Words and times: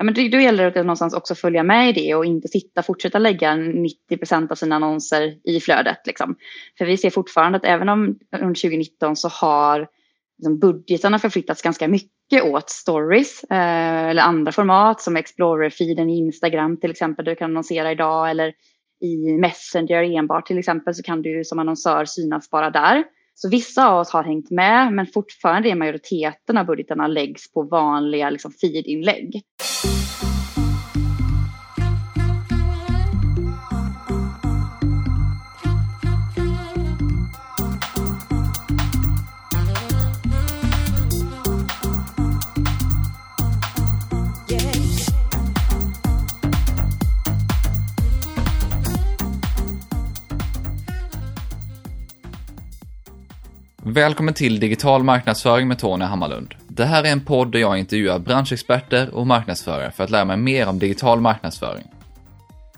Ja, 0.00 0.04
men 0.04 0.14
då 0.14 0.38
gäller 0.38 0.70
det 0.70 0.80
att 0.80 0.86
någonstans 0.86 1.14
också 1.14 1.34
följa 1.34 1.62
med 1.62 1.88
i 1.88 1.92
det 1.92 2.14
och 2.14 2.24
inte 2.24 2.48
sitta 2.48 2.82
fortsätta 2.82 3.18
lägga 3.18 3.56
90 3.56 4.16
procent 4.16 4.50
av 4.50 4.54
sina 4.54 4.76
annonser 4.76 5.36
i 5.44 5.60
flödet. 5.60 6.06
Liksom. 6.06 6.36
För 6.78 6.84
vi 6.84 6.96
ser 6.96 7.10
fortfarande 7.10 7.56
att 7.58 7.64
även 7.64 7.88
om 7.88 8.18
under 8.36 8.60
2019 8.60 9.16
så 9.16 9.28
har 9.28 9.88
liksom, 10.38 10.58
budgetarna 10.58 11.18
förflyttats 11.18 11.62
ganska 11.62 11.88
mycket 11.88 12.44
åt 12.44 12.70
stories 12.70 13.44
eh, 13.44 14.08
eller 14.08 14.22
andra 14.22 14.52
format 14.52 15.00
som 15.00 15.16
Explorer-feeden 15.16 16.10
i 16.10 16.18
Instagram 16.18 16.76
till 16.76 16.90
exempel 16.90 17.24
där 17.24 17.32
du 17.32 17.36
kan 17.36 17.50
annonsera 17.50 17.92
idag 17.92 18.30
eller 18.30 18.52
i 19.00 19.38
Messenger 19.38 20.18
enbart 20.18 20.46
till 20.46 20.58
exempel 20.58 20.94
så 20.94 21.02
kan 21.02 21.22
du 21.22 21.44
som 21.44 21.58
annonsör 21.58 22.04
synas 22.04 22.50
bara 22.50 22.70
där. 22.70 23.04
Så 23.34 23.48
vissa 23.48 23.88
av 23.88 24.00
oss 24.00 24.10
har 24.10 24.22
hängt 24.22 24.50
med 24.50 24.92
men 24.92 25.06
fortfarande 25.06 25.68
är 25.68 25.74
majoriteten 25.74 26.58
av 26.58 26.66
budgetarna 26.66 27.06
läggs 27.06 27.52
på 27.52 27.62
vanliga 27.62 28.30
liksom, 28.30 28.52
feed-inlägg. 28.52 29.42
Välkommen 53.90 54.34
till 54.34 54.60
Digital 54.60 55.02
marknadsföring 55.02 55.68
med 55.68 55.78
Tony 55.78 56.04
Hammarlund. 56.04 56.54
Det 56.68 56.84
här 56.84 57.04
är 57.04 57.12
en 57.12 57.24
podd 57.24 57.52
där 57.52 57.58
jag 57.58 57.78
intervjuar 57.78 58.18
branschexperter 58.18 59.14
och 59.14 59.26
marknadsförare 59.26 59.90
för 59.90 60.04
att 60.04 60.10
lära 60.10 60.24
mig 60.24 60.36
mer 60.36 60.68
om 60.68 60.78
digital 60.78 61.20
marknadsföring. 61.20 61.84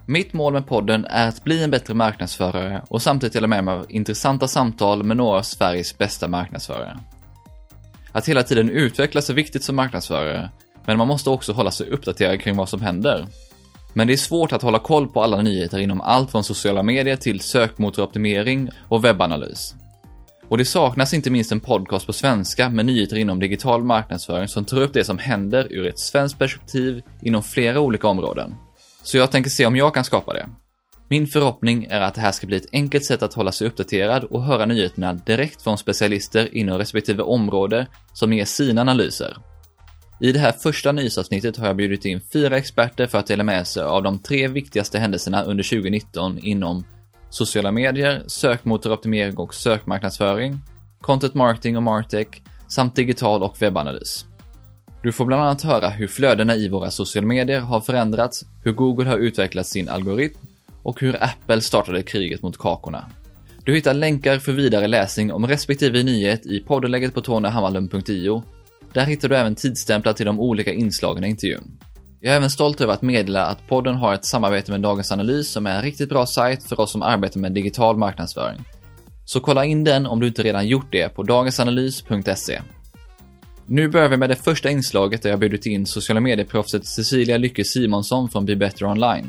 Mitt 0.07 0.33
mål 0.33 0.53
med 0.53 0.67
podden 0.67 1.05
är 1.05 1.29
att 1.29 1.45
bli 1.45 1.63
en 1.63 1.71
bättre 1.71 1.95
marknadsförare 1.95 2.83
och 2.89 3.03
samtidigt 3.03 3.33
dela 3.33 3.47
med 3.47 3.65
mig 3.65 3.75
av 3.75 3.87
intressanta 3.89 4.49
samtal 4.49 5.03
med 5.03 5.17
några 5.17 5.39
av 5.39 5.43
Sveriges 5.43 5.99
bästa 5.99 6.29
marknadsförare. 6.29 6.99
Att 8.13 8.29
hela 8.29 8.43
tiden 8.43 8.71
utvecklas 8.71 9.31
är 9.31 9.35
viktigt 9.35 9.65
som 9.65 9.77
marknadsförare, 9.77 10.51
men 10.85 10.99
man 10.99 11.09
måste 11.09 11.31
också 11.31 11.53
hålla 11.53 11.71
sig 11.71 11.91
uppdaterad 11.91 12.41
kring 12.41 12.57
vad 12.57 12.69
som 12.69 12.81
händer. 12.81 13.27
Men 13.93 14.07
det 14.07 14.13
är 14.13 14.17
svårt 14.17 14.53
att 14.53 14.63
hålla 14.63 14.79
koll 14.79 15.09
på 15.09 15.23
alla 15.23 15.43
nyheter 15.43 15.79
inom 15.79 16.01
allt 16.01 16.31
från 16.31 16.45
sociala 16.45 16.83
medier 16.83 17.17
till 17.17 17.41
sökmotoroptimering 17.41 18.69
och 18.89 19.05
webbanalys. 19.05 19.75
Och 20.53 20.59
det 20.59 20.65
saknas 20.65 21.15
inte 21.15 21.31
minst 21.31 21.53
en 21.53 21.61
podcast 21.61 22.07
på 22.07 22.13
svenska 22.13 22.69
med 22.69 22.87
nyheter 22.87 23.17
inom 23.17 23.39
digital 23.41 23.85
marknadsföring 23.85 24.49
som 24.49 24.65
tar 24.65 24.81
upp 24.81 24.93
det 24.93 25.05
som 25.05 25.19
händer 25.19 25.67
ur 25.71 25.87
ett 25.87 25.99
svenskt 25.99 26.39
perspektiv 26.39 27.03
inom 27.23 27.43
flera 27.43 27.81
olika 27.81 28.09
områden. 28.09 28.55
Så 29.03 29.17
jag 29.17 29.31
tänker 29.31 29.51
se 29.51 29.67
om 29.67 29.77
jag 29.77 29.95
kan 29.95 30.05
skapa 30.05 30.33
det. 30.33 30.49
Min 31.09 31.27
förhoppning 31.27 31.87
är 31.91 32.01
att 32.01 32.15
det 32.15 32.21
här 32.21 32.33
ska 32.33 32.47
bli 32.47 32.57
ett 32.57 32.73
enkelt 32.73 33.05
sätt 33.05 33.23
att 33.23 33.35
hålla 33.35 33.53
sig 33.53 33.67
uppdaterad 33.67 34.25
och 34.25 34.43
höra 34.43 34.67
nyheterna 34.67 35.13
direkt 35.15 35.63
från 35.63 35.79
specialister 35.79 36.57
inom 36.57 36.79
respektive 36.79 37.23
område 37.23 37.87
som 38.13 38.33
ger 38.33 38.45
sina 38.45 38.81
analyser. 38.81 39.37
I 40.21 40.33
det 40.33 40.39
här 40.39 40.53
första 40.53 40.93
nyhetsavsnittet 40.93 41.57
har 41.57 41.67
jag 41.67 41.77
bjudit 41.77 42.05
in 42.05 42.21
fyra 42.33 42.57
experter 42.57 43.07
för 43.07 43.19
att 43.19 43.27
dela 43.27 43.45
med 43.45 43.67
sig 43.67 43.83
av 43.83 44.03
de 44.03 44.19
tre 44.19 44.49
viktigaste 44.49 44.99
händelserna 44.99 45.43
under 45.43 45.65
2019 45.65 46.39
inom 46.39 46.85
sociala 47.33 47.73
medier, 47.73 48.23
sökmotoroptimering 48.27 49.37
och 49.37 49.55
sökmarknadsföring, 49.55 50.59
content 51.01 51.35
marketing 51.35 51.77
och 51.77 51.83
martech 51.83 52.27
samt 52.69 52.97
digital 52.97 53.43
och 53.43 53.63
webbanalys. 53.63 54.27
Du 55.03 55.13
får 55.13 55.25
bland 55.25 55.43
annat 55.43 55.63
höra 55.63 55.89
hur 55.89 56.07
flödena 56.07 56.57
i 56.57 56.69
våra 56.69 56.91
sociala 56.91 57.27
medier 57.27 57.61
har 57.61 57.81
förändrats, 57.81 58.45
hur 58.65 58.73
Google 58.73 59.09
har 59.09 59.19
utvecklat 59.19 59.67
sin 59.67 59.89
algoritm 59.89 60.39
och 60.83 61.01
hur 61.01 61.25
Apple 61.25 61.61
startade 61.61 62.03
kriget 62.03 62.43
mot 62.43 62.59
kakorna. 62.59 63.05
Du 63.65 63.75
hittar 63.75 63.95
länkar 63.95 64.39
för 64.39 64.53
vidare 64.53 64.87
läsning 64.87 65.33
om 65.33 65.47
respektive 65.47 66.03
nyhet 66.03 66.47
i 66.47 66.61
poddenlägget 66.61 67.15
på 67.15 67.21
tonyhammarlund.io. 67.21 68.43
Där 68.93 69.05
hittar 69.05 69.29
du 69.29 69.37
även 69.37 69.55
tidsstämplar 69.55 70.13
till 70.13 70.27
de 70.27 70.41
olika 70.41 70.73
inslagen 70.73 71.25
i 71.25 71.29
intervjun. 71.29 71.79
Jag 72.25 72.33
är 72.33 72.37
även 72.37 72.51
stolt 72.51 72.81
över 72.81 72.93
att 72.93 73.03
meddela 73.03 73.47
att 73.47 73.69
podden 73.69 73.95
har 73.95 74.15
ett 74.15 74.25
samarbete 74.25 74.71
med 74.71 74.81
Dagens 74.81 75.13
Analys 75.13 75.49
som 75.49 75.67
är 75.67 75.77
en 75.77 75.83
riktigt 75.83 76.09
bra 76.09 76.27
sajt 76.27 76.65
för 76.65 76.81
oss 76.81 76.93
som 76.93 77.03
arbetar 77.03 77.41
med 77.41 77.53
digital 77.53 77.97
marknadsföring. 77.97 78.65
Så 79.25 79.41
kolla 79.41 79.65
in 79.65 79.85
den 79.85 80.07
om 80.07 80.21
du 80.21 80.27
inte 80.27 80.43
redan 80.43 80.67
gjort 80.69 80.93
det 80.93 81.09
på 81.09 81.23
dagensanalys.se. 81.23 82.61
Nu 83.67 83.89
börjar 83.89 84.09
vi 84.09 84.17
med 84.17 84.31
det 84.31 84.37
första 84.37 84.71
inslaget 84.71 85.23
där 85.23 85.31
jag 85.31 85.39
bjudit 85.39 85.67
in 85.67 85.87
sociala 85.87 86.21
medieproffset 86.21 86.87
Cecilia 86.87 87.39
Lycke 87.39 87.65
Simonsson 87.65 88.29
från 88.29 88.47
Be 88.47 88.57
Better 88.57 88.87
Online. 88.87 89.29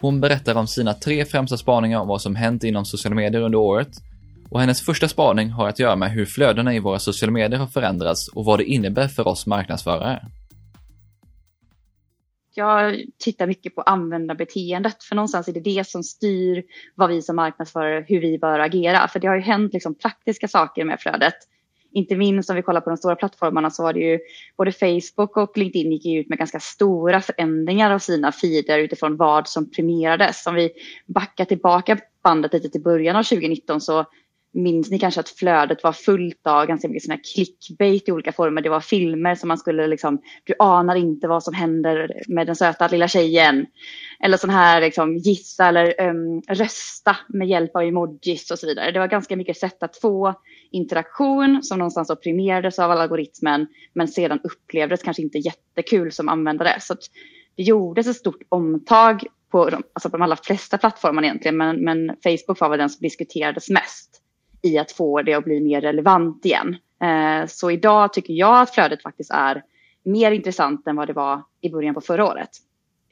Hon 0.00 0.20
berättar 0.20 0.54
om 0.54 0.66
sina 0.66 0.94
tre 0.94 1.24
främsta 1.24 1.56
spaningar 1.56 2.00
om 2.00 2.08
vad 2.08 2.22
som 2.22 2.36
hänt 2.36 2.64
inom 2.64 2.84
sociala 2.84 3.14
medier 3.14 3.42
under 3.42 3.58
året 3.58 3.90
och 4.50 4.60
hennes 4.60 4.82
första 4.82 5.08
spaning 5.08 5.50
har 5.50 5.68
att 5.68 5.78
göra 5.78 5.96
med 5.96 6.10
hur 6.10 6.26
flödena 6.26 6.74
i 6.74 6.78
våra 6.78 6.98
sociala 6.98 7.32
medier 7.32 7.58
har 7.58 7.66
förändrats 7.66 8.28
och 8.28 8.44
vad 8.44 8.58
det 8.58 8.64
innebär 8.64 9.08
för 9.08 9.28
oss 9.28 9.46
marknadsförare 9.46 10.22
jag 12.56 13.04
tittar 13.18 13.46
mycket 13.46 13.74
på 13.74 13.82
användarbeteendet 13.82 15.04
för 15.04 15.16
någonstans 15.16 15.48
är 15.48 15.52
det 15.52 15.60
det 15.60 15.86
som 15.86 16.02
styr 16.02 16.64
vad 16.94 17.08
vi 17.08 17.22
som 17.22 17.36
marknadsförare, 17.36 18.04
hur 18.08 18.20
vi 18.20 18.38
bör 18.38 18.58
agera. 18.58 19.08
För 19.08 19.20
det 19.20 19.26
har 19.26 19.34
ju 19.34 19.42
hänt 19.42 19.72
liksom 19.72 19.94
praktiska 19.94 20.48
saker 20.48 20.84
med 20.84 21.00
flödet. 21.00 21.34
Inte 21.94 22.16
minst 22.16 22.50
om 22.50 22.56
vi 22.56 22.62
kollar 22.62 22.80
på 22.80 22.90
de 22.90 22.96
stora 22.96 23.16
plattformarna 23.16 23.70
så 23.70 23.82
var 23.82 23.92
det 23.92 24.00
ju 24.00 24.18
både 24.56 24.72
Facebook 24.72 25.36
och 25.36 25.58
LinkedIn 25.58 25.92
gick 25.92 26.06
ut 26.06 26.28
med 26.28 26.38
ganska 26.38 26.60
stora 26.60 27.20
förändringar 27.20 27.90
av 27.90 27.98
sina 27.98 28.32
feeder 28.32 28.78
utifrån 28.78 29.16
vad 29.16 29.48
som 29.48 29.70
premierades. 29.70 30.46
Om 30.46 30.54
vi 30.54 30.70
backar 31.06 31.44
tillbaka 31.44 31.98
bandet 32.22 32.52
lite 32.52 32.68
till 32.68 32.82
början 32.82 33.16
av 33.16 33.22
2019 33.22 33.80
så 33.80 34.06
minns 34.54 34.90
ni 34.90 34.98
kanske 34.98 35.20
att 35.20 35.28
flödet 35.28 35.82
var 35.82 35.92
fullt 35.92 36.46
av 36.46 36.66
ganska 36.66 36.88
mycket 36.88 37.02
såna 37.02 37.14
här 37.14 37.22
clickbait 37.34 38.08
i 38.08 38.12
olika 38.12 38.32
former. 38.32 38.62
Det 38.62 38.68
var 38.68 38.80
filmer 38.80 39.34
som 39.34 39.48
man 39.48 39.58
skulle 39.58 39.86
liksom, 39.86 40.22
du 40.44 40.54
anar 40.58 40.94
inte 40.94 41.28
vad 41.28 41.42
som 41.42 41.54
händer 41.54 42.22
med 42.28 42.46
den 42.46 42.56
söta 42.56 42.88
lilla 42.88 43.08
tjejen. 43.08 43.66
Eller 44.20 44.36
sån 44.36 44.50
här 44.50 44.80
liksom 44.80 45.16
gissa 45.16 45.68
eller 45.68 46.08
um, 46.08 46.42
rösta 46.48 47.16
med 47.28 47.48
hjälp 47.48 47.76
av 47.76 47.82
emojis 47.82 48.50
och 48.50 48.58
så 48.58 48.66
vidare. 48.66 48.90
Det 48.90 48.98
var 48.98 49.08
ganska 49.08 49.36
mycket 49.36 49.56
sätt 49.56 49.82
att 49.82 49.96
få 49.96 50.34
interaktion 50.70 51.62
som 51.62 51.78
någonstans 51.78 52.08
då 52.08 52.16
premierades 52.16 52.78
av 52.78 52.90
algoritmen 52.90 53.66
men 53.94 54.08
sedan 54.08 54.40
upplevdes 54.44 55.02
kanske 55.02 55.22
inte 55.22 55.38
jättekul 55.38 56.12
som 56.12 56.28
användare. 56.28 56.80
Så 56.80 56.94
det 57.56 57.62
gjordes 57.62 58.06
ett 58.06 58.16
stort 58.16 58.42
omtag 58.48 59.22
på 59.50 59.70
de, 59.70 59.82
alltså 59.92 60.10
på 60.10 60.16
de 60.16 60.22
allra 60.22 60.36
flesta 60.36 60.78
plattformar 60.78 61.22
egentligen 61.22 61.56
men, 61.56 61.84
men 61.84 62.16
Facebook 62.22 62.60
var 62.60 62.68
väl 62.68 62.78
den 62.78 62.90
som 62.90 63.02
diskuterades 63.02 63.70
mest 63.70 64.21
i 64.62 64.78
att 64.78 64.92
få 64.92 65.22
det 65.22 65.34
att 65.34 65.44
bli 65.44 65.60
mer 65.60 65.80
relevant 65.80 66.44
igen. 66.44 66.76
Eh, 67.02 67.46
så 67.46 67.70
idag 67.70 68.12
tycker 68.12 68.34
jag 68.34 68.62
att 68.62 68.74
flödet 68.74 69.02
faktiskt 69.02 69.30
är 69.30 69.62
mer 70.04 70.32
intressant 70.32 70.86
än 70.86 70.96
vad 70.96 71.06
det 71.06 71.12
var 71.12 71.42
i 71.60 71.70
början 71.70 71.94
på 71.94 72.00
förra 72.00 72.26
året. 72.26 72.50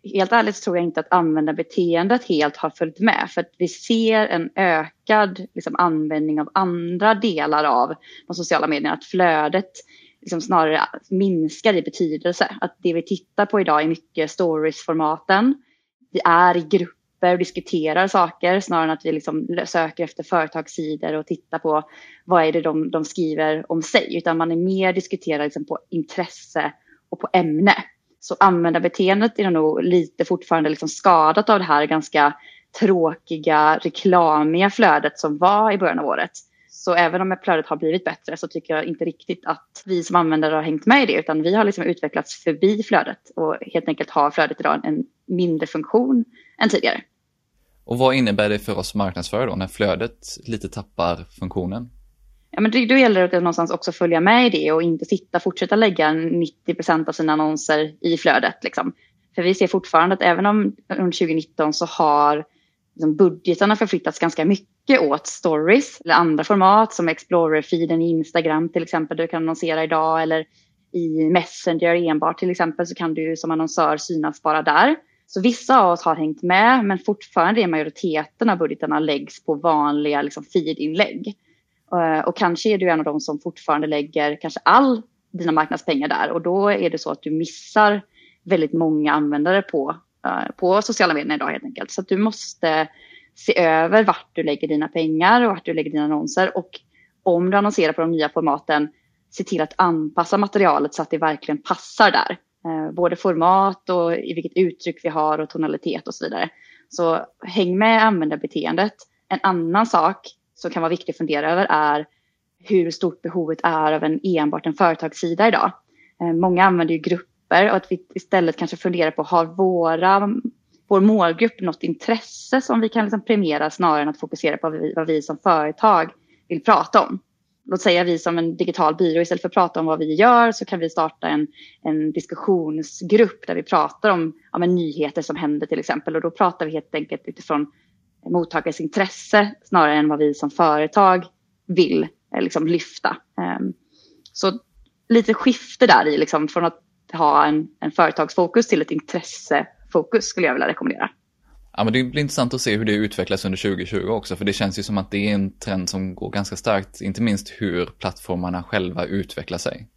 Helt 0.04 0.32
ärligt 0.32 0.56
så 0.56 0.64
tror 0.64 0.76
jag 0.76 0.84
inte 0.84 1.00
att 1.00 1.12
användarbeteendet 1.12 2.24
helt 2.24 2.56
har 2.56 2.70
följt 2.70 3.00
med 3.00 3.28
för 3.30 3.40
att 3.40 3.52
vi 3.58 3.68
ser 3.68 4.26
en 4.26 4.50
ökad 4.56 5.46
liksom, 5.54 5.76
användning 5.76 6.40
av 6.40 6.50
andra 6.54 7.14
delar 7.14 7.64
av 7.64 7.94
de 8.26 8.34
sociala 8.34 8.66
medierna. 8.66 8.94
Att 8.94 9.04
flödet 9.04 9.70
liksom, 10.20 10.40
snarare 10.40 10.80
minskar 11.10 11.74
i 11.74 11.82
betydelse. 11.82 12.56
Att 12.60 12.76
det 12.78 12.94
vi 12.94 13.02
tittar 13.02 13.46
på 13.46 13.60
idag 13.60 13.82
är 13.82 13.88
mycket 13.88 14.30
stories-formaten. 14.30 15.54
Vi 16.12 16.20
är 16.24 16.56
i 16.56 16.60
grupp 16.60 16.99
grupper 17.20 17.32
och 17.32 17.38
diskuterar 17.38 18.08
saker 18.08 18.60
snarare 18.60 18.84
än 18.84 18.90
att 18.90 19.04
vi 19.04 19.12
liksom 19.12 19.46
söker 19.64 20.04
efter 20.04 20.22
företagssidor 20.22 21.14
och 21.14 21.26
tittar 21.26 21.58
på 21.58 21.82
vad 22.24 22.44
är 22.44 22.52
det 22.52 22.60
de, 22.60 22.90
de 22.90 23.04
skriver 23.04 23.64
om 23.68 23.82
sig. 23.82 24.16
Utan 24.16 24.36
man 24.36 24.52
är 24.52 24.56
mer 24.56 24.92
diskuterar 24.92 25.44
liksom 25.44 25.66
på 25.66 25.78
intresse 25.90 26.72
och 27.10 27.20
på 27.20 27.28
ämne. 27.32 27.74
Så 28.20 28.36
användarbeteendet 28.40 29.38
är 29.38 29.50
nog 29.50 29.82
lite 29.82 30.24
fortfarande 30.24 30.70
liksom 30.70 30.88
skadat 30.88 31.50
av 31.50 31.58
det 31.58 31.64
här 31.64 31.86
ganska 31.86 32.34
tråkiga, 32.80 33.78
reklamiga 33.78 34.70
flödet 34.70 35.18
som 35.18 35.38
var 35.38 35.72
i 35.72 35.78
början 35.78 35.98
av 35.98 36.06
året. 36.06 36.30
Så 36.70 36.94
även 36.94 37.20
om 37.20 37.36
flödet 37.42 37.66
har 37.66 37.76
blivit 37.76 38.04
bättre 38.04 38.36
så 38.36 38.48
tycker 38.48 38.74
jag 38.74 38.84
inte 38.84 39.04
riktigt 39.04 39.46
att 39.46 39.82
vi 39.86 40.02
som 40.02 40.16
användare 40.16 40.54
har 40.54 40.62
hängt 40.62 40.86
med 40.86 41.02
i 41.02 41.06
det 41.06 41.18
utan 41.18 41.42
vi 41.42 41.54
har 41.54 41.64
liksom 41.64 41.84
utvecklats 41.84 42.44
förbi 42.44 42.82
flödet 42.82 43.30
och 43.36 43.56
helt 43.60 43.88
enkelt 43.88 44.10
har 44.10 44.30
flödet 44.30 44.60
idag 44.60 44.80
en 44.84 45.04
mindre 45.26 45.66
funktion 45.66 46.24
än 46.62 46.68
tidigare. 46.68 47.02
Och 47.84 47.98
vad 47.98 48.14
innebär 48.14 48.48
det 48.48 48.58
för 48.58 48.78
oss 48.78 48.94
marknadsförare 48.94 49.46
då 49.46 49.56
när 49.56 49.66
flödet 49.66 50.26
lite 50.46 50.68
tappar 50.68 51.24
funktionen? 51.38 51.90
Ja, 52.50 52.60
men 52.60 52.70
då 52.70 52.78
gäller 52.78 53.20
det 53.20 53.36
att 53.36 53.42
någonstans 53.42 53.70
också 53.70 53.92
följa 53.92 54.20
med 54.20 54.46
i 54.46 54.50
det 54.50 54.72
och 54.72 54.82
inte 54.82 55.04
sitta 55.04 55.40
fortsätta 55.40 55.76
lägga 55.76 56.12
90 56.12 56.74
procent 56.74 57.08
av 57.08 57.12
sina 57.12 57.32
annonser 57.32 57.94
i 58.00 58.16
flödet. 58.16 58.54
Liksom. 58.62 58.92
För 59.34 59.42
vi 59.42 59.54
ser 59.54 59.66
fortfarande 59.66 60.14
att 60.14 60.22
även 60.22 60.46
om 60.46 60.76
under 60.88 61.18
2019 61.18 61.72
så 61.72 61.86
har 61.86 62.44
liksom, 62.94 63.16
budgetarna 63.16 63.76
förflyttats 63.76 64.18
ganska 64.18 64.44
mycket 64.44 65.00
åt 65.00 65.26
stories 65.26 66.00
eller 66.00 66.14
andra 66.14 66.44
format 66.44 66.92
som 66.92 67.08
Explorer-feeden 67.08 68.02
i 68.02 68.10
Instagram 68.10 68.68
till 68.68 68.82
exempel. 68.82 69.16
Där 69.16 69.24
du 69.24 69.28
kan 69.28 69.42
annonsera 69.42 69.84
idag 69.84 70.22
eller 70.22 70.46
i 70.92 71.30
Messenger 71.30 72.10
enbart 72.10 72.38
till 72.38 72.50
exempel 72.50 72.86
så 72.86 72.94
kan 72.94 73.14
du 73.14 73.36
som 73.36 73.50
annonsör 73.50 73.96
synas 73.96 74.42
bara 74.42 74.62
där. 74.62 74.96
Så 75.32 75.40
vissa 75.40 75.80
av 75.80 75.92
oss 75.92 76.02
har 76.02 76.16
hängt 76.16 76.42
med 76.42 76.84
men 76.84 76.98
fortfarande 76.98 77.62
är 77.62 77.66
majoriteten 77.66 78.50
av 78.50 78.58
budgetarna 78.58 78.98
läggs 78.98 79.44
på 79.44 79.54
vanliga 79.54 80.22
liksom, 80.22 80.44
feed-inlägg. 80.44 81.34
Uh, 81.94 82.28
och 82.28 82.36
kanske 82.36 82.68
är 82.68 82.78
du 82.78 82.90
en 82.90 82.98
av 82.98 83.04
dem 83.04 83.20
som 83.20 83.38
fortfarande 83.38 83.86
lägger 83.86 84.40
kanske 84.40 84.60
all 84.64 85.02
dina 85.32 85.52
marknadspengar 85.52 86.08
där 86.08 86.30
och 86.30 86.42
då 86.42 86.68
är 86.68 86.90
det 86.90 86.98
så 86.98 87.10
att 87.10 87.22
du 87.22 87.30
missar 87.30 88.02
väldigt 88.44 88.72
många 88.72 89.12
användare 89.12 89.62
på, 89.62 89.96
uh, 90.26 90.50
på 90.56 90.82
sociala 90.82 91.14
medier 91.14 91.34
idag 91.34 91.48
helt 91.48 91.64
enkelt. 91.64 91.90
Så 91.90 92.00
att 92.00 92.08
du 92.08 92.16
måste 92.16 92.88
se 93.34 93.58
över 93.58 94.04
vart 94.04 94.30
du 94.32 94.42
lägger 94.42 94.68
dina 94.68 94.88
pengar 94.88 95.42
och 95.42 95.50
vart 95.50 95.64
du 95.64 95.74
lägger 95.74 95.90
dina 95.90 96.04
annonser 96.04 96.56
och 96.56 96.70
om 97.22 97.50
du 97.50 97.56
annonserar 97.56 97.92
på 97.92 98.00
de 98.00 98.10
nya 98.10 98.28
formaten 98.28 98.88
se 99.30 99.44
till 99.44 99.60
att 99.60 99.74
anpassa 99.76 100.38
materialet 100.38 100.94
så 100.94 101.02
att 101.02 101.10
det 101.10 101.18
verkligen 101.18 101.62
passar 101.62 102.10
där. 102.10 102.38
Eh, 102.64 102.92
både 102.92 103.16
format 103.16 103.90
och 103.90 104.16
i 104.16 104.34
vilket 104.34 104.56
uttryck 104.56 105.00
vi 105.04 105.08
har 105.08 105.38
och 105.38 105.50
tonalitet 105.50 106.08
och 106.08 106.14
så 106.14 106.24
vidare. 106.24 106.48
Så 106.88 107.26
häng 107.44 107.78
med 107.78 108.04
användarbeteendet. 108.04 108.94
En 109.28 109.38
annan 109.42 109.86
sak 109.86 110.16
som 110.54 110.70
kan 110.70 110.82
vara 110.82 110.90
viktig 110.90 111.12
att 111.12 111.16
fundera 111.16 111.52
över 111.52 111.66
är 111.70 112.06
hur 112.58 112.90
stort 112.90 113.22
behovet 113.22 113.58
är 113.62 113.92
av 113.92 114.04
en 114.04 114.20
enbart 114.22 114.66
en 114.66 114.74
företagssida 114.74 115.48
idag. 115.48 115.72
Eh, 116.20 116.32
många 116.32 116.64
använder 116.64 116.94
ju 116.94 117.00
grupper 117.00 117.70
och 117.70 117.76
att 117.76 117.92
vi 117.92 118.06
istället 118.14 118.56
kanske 118.56 118.76
funderar 118.76 119.10
på 119.10 119.22
har 119.22 119.44
våra, 119.44 120.30
vår 120.88 121.00
målgrupp 121.00 121.60
något 121.60 121.82
intresse 121.82 122.60
som 122.60 122.80
vi 122.80 122.88
kan 122.88 123.04
liksom 123.04 123.24
premiera 123.24 123.70
snarare 123.70 124.02
än 124.02 124.08
att 124.08 124.20
fokusera 124.20 124.56
på 124.56 124.70
vad 124.70 124.80
vi, 124.80 124.92
vad 124.96 125.06
vi 125.06 125.22
som 125.22 125.38
företag 125.38 126.10
vill 126.48 126.64
prata 126.64 127.06
om 127.06 127.18
låt 127.70 127.80
säga 127.80 128.04
vi 128.04 128.18
som 128.18 128.38
en 128.38 128.56
digital 128.56 128.96
byrå, 128.96 129.20
istället 129.20 129.42
för 129.42 129.48
att 129.48 129.54
prata 129.54 129.80
om 129.80 129.86
vad 129.86 129.98
vi 129.98 130.14
gör 130.14 130.52
så 130.52 130.64
kan 130.64 130.80
vi 130.80 130.90
starta 130.90 131.28
en, 131.28 131.46
en 131.82 132.12
diskussionsgrupp 132.12 133.46
där 133.46 133.54
vi 133.54 133.62
pratar 133.62 134.10
om 134.10 134.32
ja, 134.52 134.58
nyheter 134.58 135.22
som 135.22 135.36
händer 135.36 135.66
till 135.66 135.78
exempel. 135.78 136.16
Och 136.16 136.22
då 136.22 136.30
pratar 136.30 136.66
vi 136.66 136.72
helt 136.72 136.94
enkelt 136.94 137.22
utifrån 137.24 137.72
mottagares 138.30 138.80
intresse 138.80 139.54
snarare 139.64 139.94
än 139.94 140.08
vad 140.08 140.18
vi 140.18 140.34
som 140.34 140.50
företag 140.50 141.24
vill 141.66 142.02
eh, 142.34 142.42
liksom, 142.42 142.66
lyfta. 142.66 143.16
Um, 143.58 143.72
så 144.32 144.60
lite 145.08 145.34
skifte 145.34 145.86
där 145.86 146.08
i, 146.08 146.18
liksom, 146.18 146.48
från 146.48 146.64
att 146.64 146.82
ha 147.12 147.46
en, 147.46 147.68
en 147.80 147.90
företagsfokus 147.92 148.68
till 148.68 148.82
ett 148.82 148.90
intressefokus 148.90 150.24
skulle 150.24 150.46
jag 150.46 150.54
vilja 150.54 150.68
rekommendera. 150.68 151.10
Ja, 151.76 151.84
men 151.84 151.92
det 151.92 152.04
blir 152.04 152.22
intressant 152.22 152.54
att 152.54 152.60
se 152.60 152.76
hur 152.76 152.84
det 152.84 152.92
utvecklas 152.92 153.44
under 153.44 153.58
2020 153.58 154.08
också, 154.08 154.36
för 154.36 154.44
det 154.44 154.52
känns 154.52 154.78
ju 154.78 154.82
som 154.82 154.98
att 154.98 155.10
det 155.10 155.30
är 155.30 155.34
en 155.34 155.58
trend 155.58 155.88
som 155.88 156.14
går 156.14 156.30
ganska 156.30 156.56
starkt, 156.56 157.00
inte 157.00 157.22
minst 157.22 157.48
hur 157.58 157.86
plattformarna 157.86 158.62
själva 158.62 159.04
utvecklar 159.04 159.58
sig. 159.58 159.88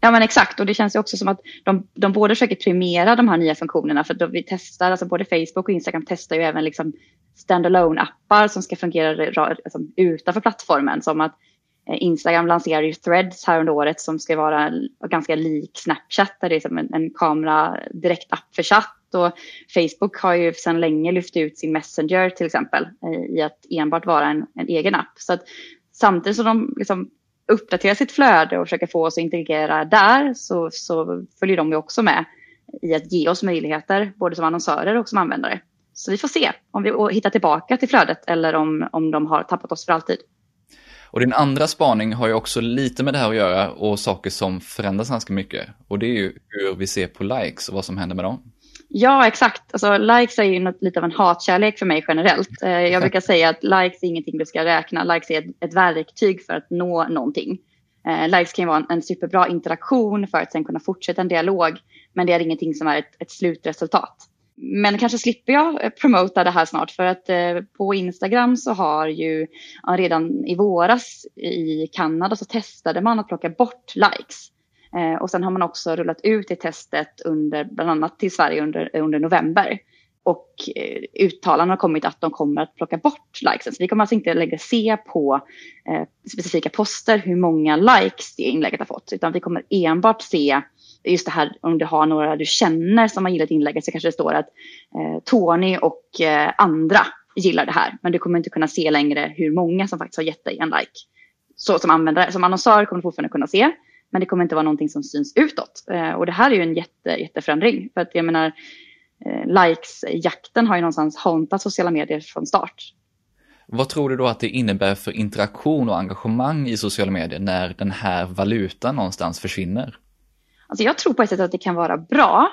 Ja 0.00 0.10
men 0.10 0.22
exakt 0.22 0.60
och 0.60 0.66
det 0.66 0.74
känns 0.74 0.94
ju 0.94 1.00
också 1.00 1.16
som 1.16 1.28
att 1.28 1.40
de, 1.64 1.88
de 1.94 2.12
både 2.12 2.34
försöker 2.34 2.56
premiera 2.56 3.16
de 3.16 3.28
här 3.28 3.36
nya 3.36 3.54
funktionerna 3.54 4.04
för 4.04 4.14
då 4.14 4.26
vi 4.26 4.42
testar, 4.42 4.90
alltså 4.90 5.06
både 5.06 5.24
Facebook 5.24 5.68
och 5.68 5.70
Instagram 5.70 6.04
testar 6.08 6.36
ju 6.36 6.42
även 6.42 6.64
liksom 6.64 6.92
standalone 7.34 8.00
appar 8.00 8.48
som 8.48 8.62
ska 8.62 8.76
fungera 8.76 9.44
alltså, 9.44 9.78
utanför 9.96 10.40
plattformen 10.40 11.02
som 11.02 11.20
att 11.20 11.36
eh, 11.88 11.96
Instagram 11.98 12.46
lanserar 12.46 12.82
ju 12.82 12.92
threads 12.92 13.46
här 13.46 13.60
under 13.60 13.72
året 13.72 14.00
som 14.00 14.18
ska 14.18 14.36
vara 14.36 14.72
ganska 15.08 15.34
lik 15.34 15.70
Snapchat 15.74 16.36
där 16.40 16.48
det 16.48 16.56
är 16.56 16.60
som 16.60 16.78
en, 16.78 16.94
en 16.94 17.10
kamera 17.14 17.80
direkt 17.90 18.32
app 18.32 18.54
för 18.54 18.62
chatt 18.62 18.95
och 19.14 19.32
Facebook 19.74 20.16
har 20.16 20.34
ju 20.34 20.52
sedan 20.52 20.80
länge 20.80 21.12
lyft 21.12 21.36
ut 21.36 21.58
sin 21.58 21.72
Messenger 21.72 22.30
till 22.30 22.46
exempel 22.46 22.84
eh, 22.84 23.36
i 23.36 23.42
att 23.42 23.58
enbart 23.70 24.06
vara 24.06 24.26
en, 24.26 24.46
en 24.54 24.68
egen 24.68 24.94
app. 24.94 25.12
Så 25.16 25.32
att 25.32 25.42
samtidigt 25.92 26.36
som 26.36 26.44
de 26.44 26.74
liksom 26.76 27.10
uppdaterar 27.52 27.94
sitt 27.94 28.12
flöde 28.12 28.58
och 28.58 28.66
försöker 28.66 28.86
få 28.86 29.06
oss 29.06 29.18
att 29.18 29.22
integrera 29.22 29.84
där 29.84 30.34
så, 30.34 30.68
så 30.72 31.24
följer 31.40 31.56
de 31.56 31.70
ju 31.70 31.76
också 31.76 32.02
med 32.02 32.24
i 32.82 32.94
att 32.94 33.12
ge 33.12 33.28
oss 33.28 33.42
möjligheter 33.42 34.12
både 34.16 34.36
som 34.36 34.44
annonsörer 34.44 34.98
och 34.98 35.08
som 35.08 35.18
användare. 35.18 35.60
Så 35.92 36.10
vi 36.10 36.18
får 36.18 36.28
se 36.28 36.52
om 36.70 36.82
vi 36.82 37.14
hittar 37.14 37.30
tillbaka 37.30 37.76
till 37.76 37.88
flödet 37.88 38.24
eller 38.26 38.54
om, 38.54 38.88
om 38.92 39.10
de 39.10 39.26
har 39.26 39.42
tappat 39.42 39.72
oss 39.72 39.86
för 39.86 39.92
alltid. 39.92 40.18
Och 41.10 41.20
din 41.20 41.32
andra 41.32 41.66
spaning 41.66 42.12
har 42.12 42.26
ju 42.26 42.32
också 42.32 42.60
lite 42.60 43.02
med 43.02 43.14
det 43.14 43.18
här 43.18 43.30
att 43.30 43.36
göra 43.36 43.70
och 43.70 43.98
saker 43.98 44.30
som 44.30 44.60
förändras 44.60 45.10
ganska 45.10 45.32
mycket. 45.32 45.68
Och 45.88 45.98
det 45.98 46.06
är 46.06 46.14
ju 46.14 46.38
hur 46.48 46.74
vi 46.74 46.86
ser 46.86 47.06
på 47.06 47.24
likes 47.24 47.68
och 47.68 47.74
vad 47.74 47.84
som 47.84 47.98
händer 47.98 48.16
med 48.16 48.24
dem. 48.24 48.52
Ja, 48.88 49.26
exakt. 49.26 49.62
Alltså, 49.72 49.98
likes 49.98 50.38
är 50.38 50.42
ju 50.44 50.60
något, 50.60 50.82
lite 50.82 51.00
av 51.00 51.04
en 51.04 51.12
hatkärlek 51.12 51.78
för 51.78 51.86
mig 51.86 52.04
generellt. 52.08 52.62
Eh, 52.62 52.70
jag 52.70 53.02
brukar 53.02 53.20
säga 53.20 53.48
att 53.48 53.62
likes 53.62 54.02
är 54.02 54.06
ingenting 54.06 54.38
du 54.38 54.46
ska 54.46 54.64
räkna. 54.64 55.04
Likes 55.04 55.30
är 55.30 55.38
ett, 55.38 55.56
ett 55.60 55.74
verktyg 55.74 56.46
för 56.46 56.54
att 56.54 56.70
nå 56.70 57.08
någonting. 57.08 57.58
Eh, 58.08 58.28
likes 58.28 58.52
kan 58.52 58.62
ju 58.62 58.66
vara 58.66 58.76
en, 58.78 58.86
en, 58.88 59.02
superbra 59.02 59.48
interaktion 59.48 60.26
för 60.26 60.38
att 60.38 60.52
sen 60.52 60.64
kunna 60.64 60.80
fortsätta 60.80 61.20
en 61.20 61.28
dialog. 61.28 61.78
Men 62.12 62.26
det 62.26 62.32
är 62.32 62.40
ingenting 62.40 62.74
som 62.74 62.86
är 62.86 62.98
ett, 62.98 63.22
ett 63.22 63.30
slutresultat. 63.30 64.16
Men 64.56 64.98
kanske 64.98 65.18
slipper 65.18 65.52
jag 65.52 65.84
eh, 65.84 65.90
promota 65.90 66.44
det 66.44 66.50
här 66.50 66.64
snart 66.64 66.90
för 66.90 67.04
att 67.04 67.30
på 67.78 67.94
Instagram 67.94 68.56
så 68.56 68.72
har 68.72 69.06
ju 69.06 69.46
redan 69.88 70.44
i 70.44 70.54
våras 70.54 71.26
i 71.36 71.86
Kanada 71.92 72.36
så 72.36 72.44
testade 72.44 73.00
man 73.00 73.18
att 73.18 73.28
plocka 73.28 73.48
bort 73.48 73.92
likes. 73.94 74.50
Eh, 74.96 75.14
och 75.14 75.30
sen 75.30 75.44
har 75.44 75.50
man 75.50 75.62
också 75.62 75.96
rullat 75.96 76.20
ut 76.22 76.48
det 76.48 76.56
testet 76.56 77.20
under, 77.24 77.64
bland 77.64 77.90
annat 77.90 78.18
till 78.18 78.32
Sverige 78.32 78.62
under, 78.62 78.96
under 78.96 79.18
november. 79.18 79.78
Och 80.22 80.54
eh, 80.76 81.02
uttalanden 81.26 81.70
har 81.70 81.76
kommit 81.76 82.04
att 82.04 82.20
de 82.20 82.30
kommer 82.30 82.62
att 82.62 82.74
plocka 82.74 82.96
bort 82.96 83.42
likesen. 83.42 83.72
Så 83.72 83.76
vi 83.82 83.88
kommer 83.88 84.02
alltså 84.02 84.14
inte 84.14 84.34
längre 84.34 84.58
se 84.58 84.96
på 84.96 85.40
eh, 85.88 86.02
specifika 86.32 86.68
poster 86.68 87.18
hur 87.18 87.36
många 87.36 87.76
likes 87.76 88.36
det 88.36 88.42
inlägget 88.42 88.80
har 88.80 88.86
fått. 88.86 89.12
Utan 89.12 89.32
vi 89.32 89.40
kommer 89.40 89.62
enbart 89.70 90.22
se 90.22 90.60
just 91.04 91.26
det 91.26 91.32
här 91.32 91.56
om 91.60 91.78
du 91.78 91.84
har 91.84 92.06
några 92.06 92.36
du 92.36 92.44
känner 92.44 93.08
som 93.08 93.24
har 93.24 93.32
gillat 93.32 93.50
inlägget 93.50 93.84
så 93.84 93.90
kanske 93.90 94.08
det 94.08 94.12
står 94.12 94.34
att 94.34 94.48
eh, 94.94 95.22
Tony 95.24 95.76
och 95.76 96.20
eh, 96.20 96.52
andra 96.58 97.00
gillar 97.36 97.66
det 97.66 97.72
här. 97.72 97.98
Men 98.02 98.12
du 98.12 98.18
kommer 98.18 98.38
inte 98.38 98.50
kunna 98.50 98.68
se 98.68 98.90
längre 98.90 99.32
hur 99.36 99.54
många 99.54 99.88
som 99.88 99.98
faktiskt 99.98 100.16
har 100.16 100.24
gett 100.24 100.44
dig 100.44 100.58
en 100.58 100.68
like. 100.68 100.90
Så 101.56 101.78
som 101.78 101.90
användare, 101.90 102.32
som 102.32 102.44
annonsör 102.44 102.84
kommer 102.84 102.98
du 102.98 103.02
fortfarande 103.02 103.32
kunna 103.32 103.46
se. 103.46 103.72
Men 104.10 104.20
det 104.20 104.26
kommer 104.26 104.42
inte 104.42 104.54
vara 104.54 104.62
någonting 104.62 104.88
som 104.88 105.02
syns 105.02 105.32
utåt. 105.36 105.84
Eh, 105.90 106.10
och 106.10 106.26
det 106.26 106.32
här 106.32 106.50
är 106.50 106.54
ju 106.54 106.62
en 106.62 106.74
jätte, 106.74 107.10
jätteförändring. 107.10 107.90
För 107.94 108.00
att 108.00 108.10
jag 108.14 108.24
menar, 108.24 108.52
eh, 109.26 109.46
likes-jakten 109.46 110.66
har 110.66 110.76
ju 110.76 110.80
någonstans 110.80 111.16
hauntat 111.16 111.62
sociala 111.62 111.90
medier 111.90 112.20
från 112.20 112.46
start. 112.46 112.92
Vad 113.68 113.88
tror 113.88 114.10
du 114.10 114.16
då 114.16 114.26
att 114.26 114.40
det 114.40 114.48
innebär 114.48 114.94
för 114.94 115.12
interaktion 115.12 115.88
och 115.88 115.98
engagemang 115.98 116.68
i 116.68 116.76
sociala 116.76 117.10
medier 117.10 117.40
när 117.40 117.74
den 117.78 117.90
här 117.90 118.26
valutan 118.26 118.96
någonstans 118.96 119.40
försvinner? 119.40 119.98
Alltså 120.68 120.84
jag 120.84 120.98
tror 120.98 121.14
på 121.14 121.22
ett 121.22 121.30
sätt 121.30 121.40
att 121.40 121.52
det 121.52 121.58
kan 121.58 121.74
vara 121.74 121.96
bra. 121.96 122.52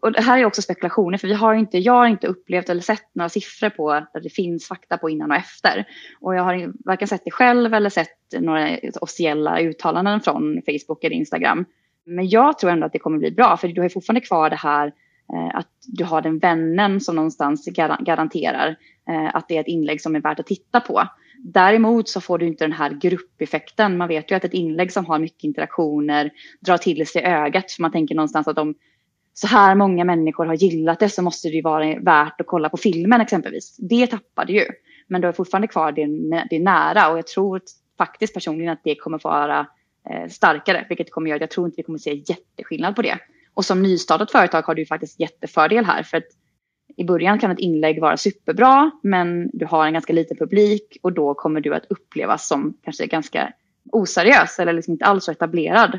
Och 0.00 0.12
det 0.12 0.20
här 0.20 0.38
är 0.38 0.44
också 0.44 0.62
spekulationer 0.62 1.18
för 1.18 1.28
vi 1.28 1.34
har 1.34 1.54
inte, 1.54 1.78
jag 1.78 1.92
har 1.92 2.06
inte 2.06 2.26
upplevt 2.26 2.68
eller 2.68 2.82
sett 2.82 3.14
några 3.14 3.28
siffror 3.28 3.70
på 3.70 3.90
att 3.90 4.22
det 4.22 4.30
finns 4.30 4.68
fakta 4.68 4.98
på 4.98 5.10
innan 5.10 5.30
och 5.30 5.36
efter. 5.36 5.84
Och 6.20 6.34
jag 6.34 6.42
har 6.42 6.72
varken 6.84 7.08
sett 7.08 7.24
det 7.24 7.30
själv 7.30 7.74
eller 7.74 7.90
sett 7.90 8.08
några 8.38 8.78
officiella 9.00 9.60
uttalanden 9.60 10.20
från 10.20 10.62
Facebook 10.66 11.04
eller 11.04 11.16
Instagram. 11.16 11.64
Men 12.04 12.28
jag 12.28 12.58
tror 12.58 12.70
ändå 12.70 12.86
att 12.86 12.92
det 12.92 12.98
kommer 12.98 13.18
bli 13.18 13.30
bra 13.30 13.56
för 13.56 13.68
du 13.68 13.80
har 13.80 13.88
fortfarande 13.88 14.20
kvar 14.20 14.50
det 14.50 14.56
här 14.56 14.92
Eh, 15.32 15.58
att 15.58 15.68
du 15.86 16.04
har 16.04 16.22
den 16.22 16.38
vännen 16.38 17.00
som 17.00 17.16
någonstans 17.16 17.68
garanterar 18.00 18.76
eh, 19.08 19.36
att 19.36 19.48
det 19.48 19.56
är 19.56 19.60
ett 19.60 19.66
inlägg 19.66 20.00
som 20.00 20.16
är 20.16 20.20
värt 20.20 20.40
att 20.40 20.46
titta 20.46 20.80
på. 20.80 21.02
Däremot 21.44 22.08
så 22.08 22.20
får 22.20 22.38
du 22.38 22.46
inte 22.46 22.64
den 22.64 22.72
här 22.72 22.90
gruppeffekten. 22.90 23.96
Man 23.96 24.08
vet 24.08 24.30
ju 24.30 24.34
att 24.34 24.44
ett 24.44 24.54
inlägg 24.54 24.92
som 24.92 25.06
har 25.06 25.18
mycket 25.18 25.44
interaktioner 25.44 26.30
drar 26.60 26.76
till 26.76 27.06
sig 27.06 27.22
ögat. 27.22 27.72
För 27.72 27.82
man 27.82 27.92
tänker 27.92 28.14
någonstans 28.14 28.48
att 28.48 28.58
om 28.58 28.74
så 29.34 29.46
här 29.46 29.74
många 29.74 30.04
människor 30.04 30.46
har 30.46 30.54
gillat 30.54 31.00
det 31.00 31.08
så 31.08 31.22
måste 31.22 31.48
det 31.48 31.54
ju 31.54 31.62
vara 31.62 31.98
värt 32.00 32.40
att 32.40 32.46
kolla 32.46 32.68
på 32.68 32.76
filmen 32.76 33.20
exempelvis. 33.20 33.76
Det 33.78 34.06
tappar 34.06 34.44
du 34.44 34.52
ju. 34.52 34.64
Men 35.06 35.20
du 35.20 35.28
har 35.28 35.32
fortfarande 35.32 35.68
kvar 35.68 35.92
det, 35.92 36.06
det 36.50 36.58
nära 36.58 37.10
och 37.10 37.18
jag 37.18 37.26
tror 37.26 37.60
faktiskt 37.98 38.34
personligen 38.34 38.72
att 38.72 38.84
det 38.84 38.94
kommer 38.94 39.20
vara 39.24 39.66
eh, 40.10 40.28
starkare. 40.28 40.86
Vilket 40.88 41.12
kommer 41.12 41.28
göra 41.28 41.36
att 41.36 41.40
jag 41.40 41.50
tror 41.50 41.66
inte 41.66 41.76
vi 41.76 41.82
kommer 41.82 41.98
se 41.98 42.14
jätteskillnad 42.14 42.96
på 42.96 43.02
det. 43.02 43.18
Och 43.54 43.64
som 43.64 43.82
nystartat 43.82 44.32
företag 44.32 44.62
har 44.62 44.74
du 44.74 44.86
faktiskt 44.86 45.20
jättefördel 45.20 45.84
här. 45.84 46.02
För 46.02 46.16
att 46.16 46.24
i 46.96 47.04
början 47.04 47.38
kan 47.38 47.50
ett 47.50 47.58
inlägg 47.58 48.00
vara 48.00 48.16
superbra 48.16 48.90
men 49.02 49.50
du 49.52 49.66
har 49.66 49.86
en 49.86 49.92
ganska 49.92 50.12
liten 50.12 50.36
publik 50.36 50.98
och 51.02 51.12
då 51.12 51.34
kommer 51.34 51.60
du 51.60 51.74
att 51.74 51.84
upplevas 51.90 52.48
som 52.48 52.74
kanske 52.84 53.06
ganska 53.06 53.52
oseriös 53.92 54.58
eller 54.58 54.72
liksom 54.72 54.92
inte 54.92 55.04
alls 55.04 55.24
så 55.24 55.32
etablerad. 55.32 55.98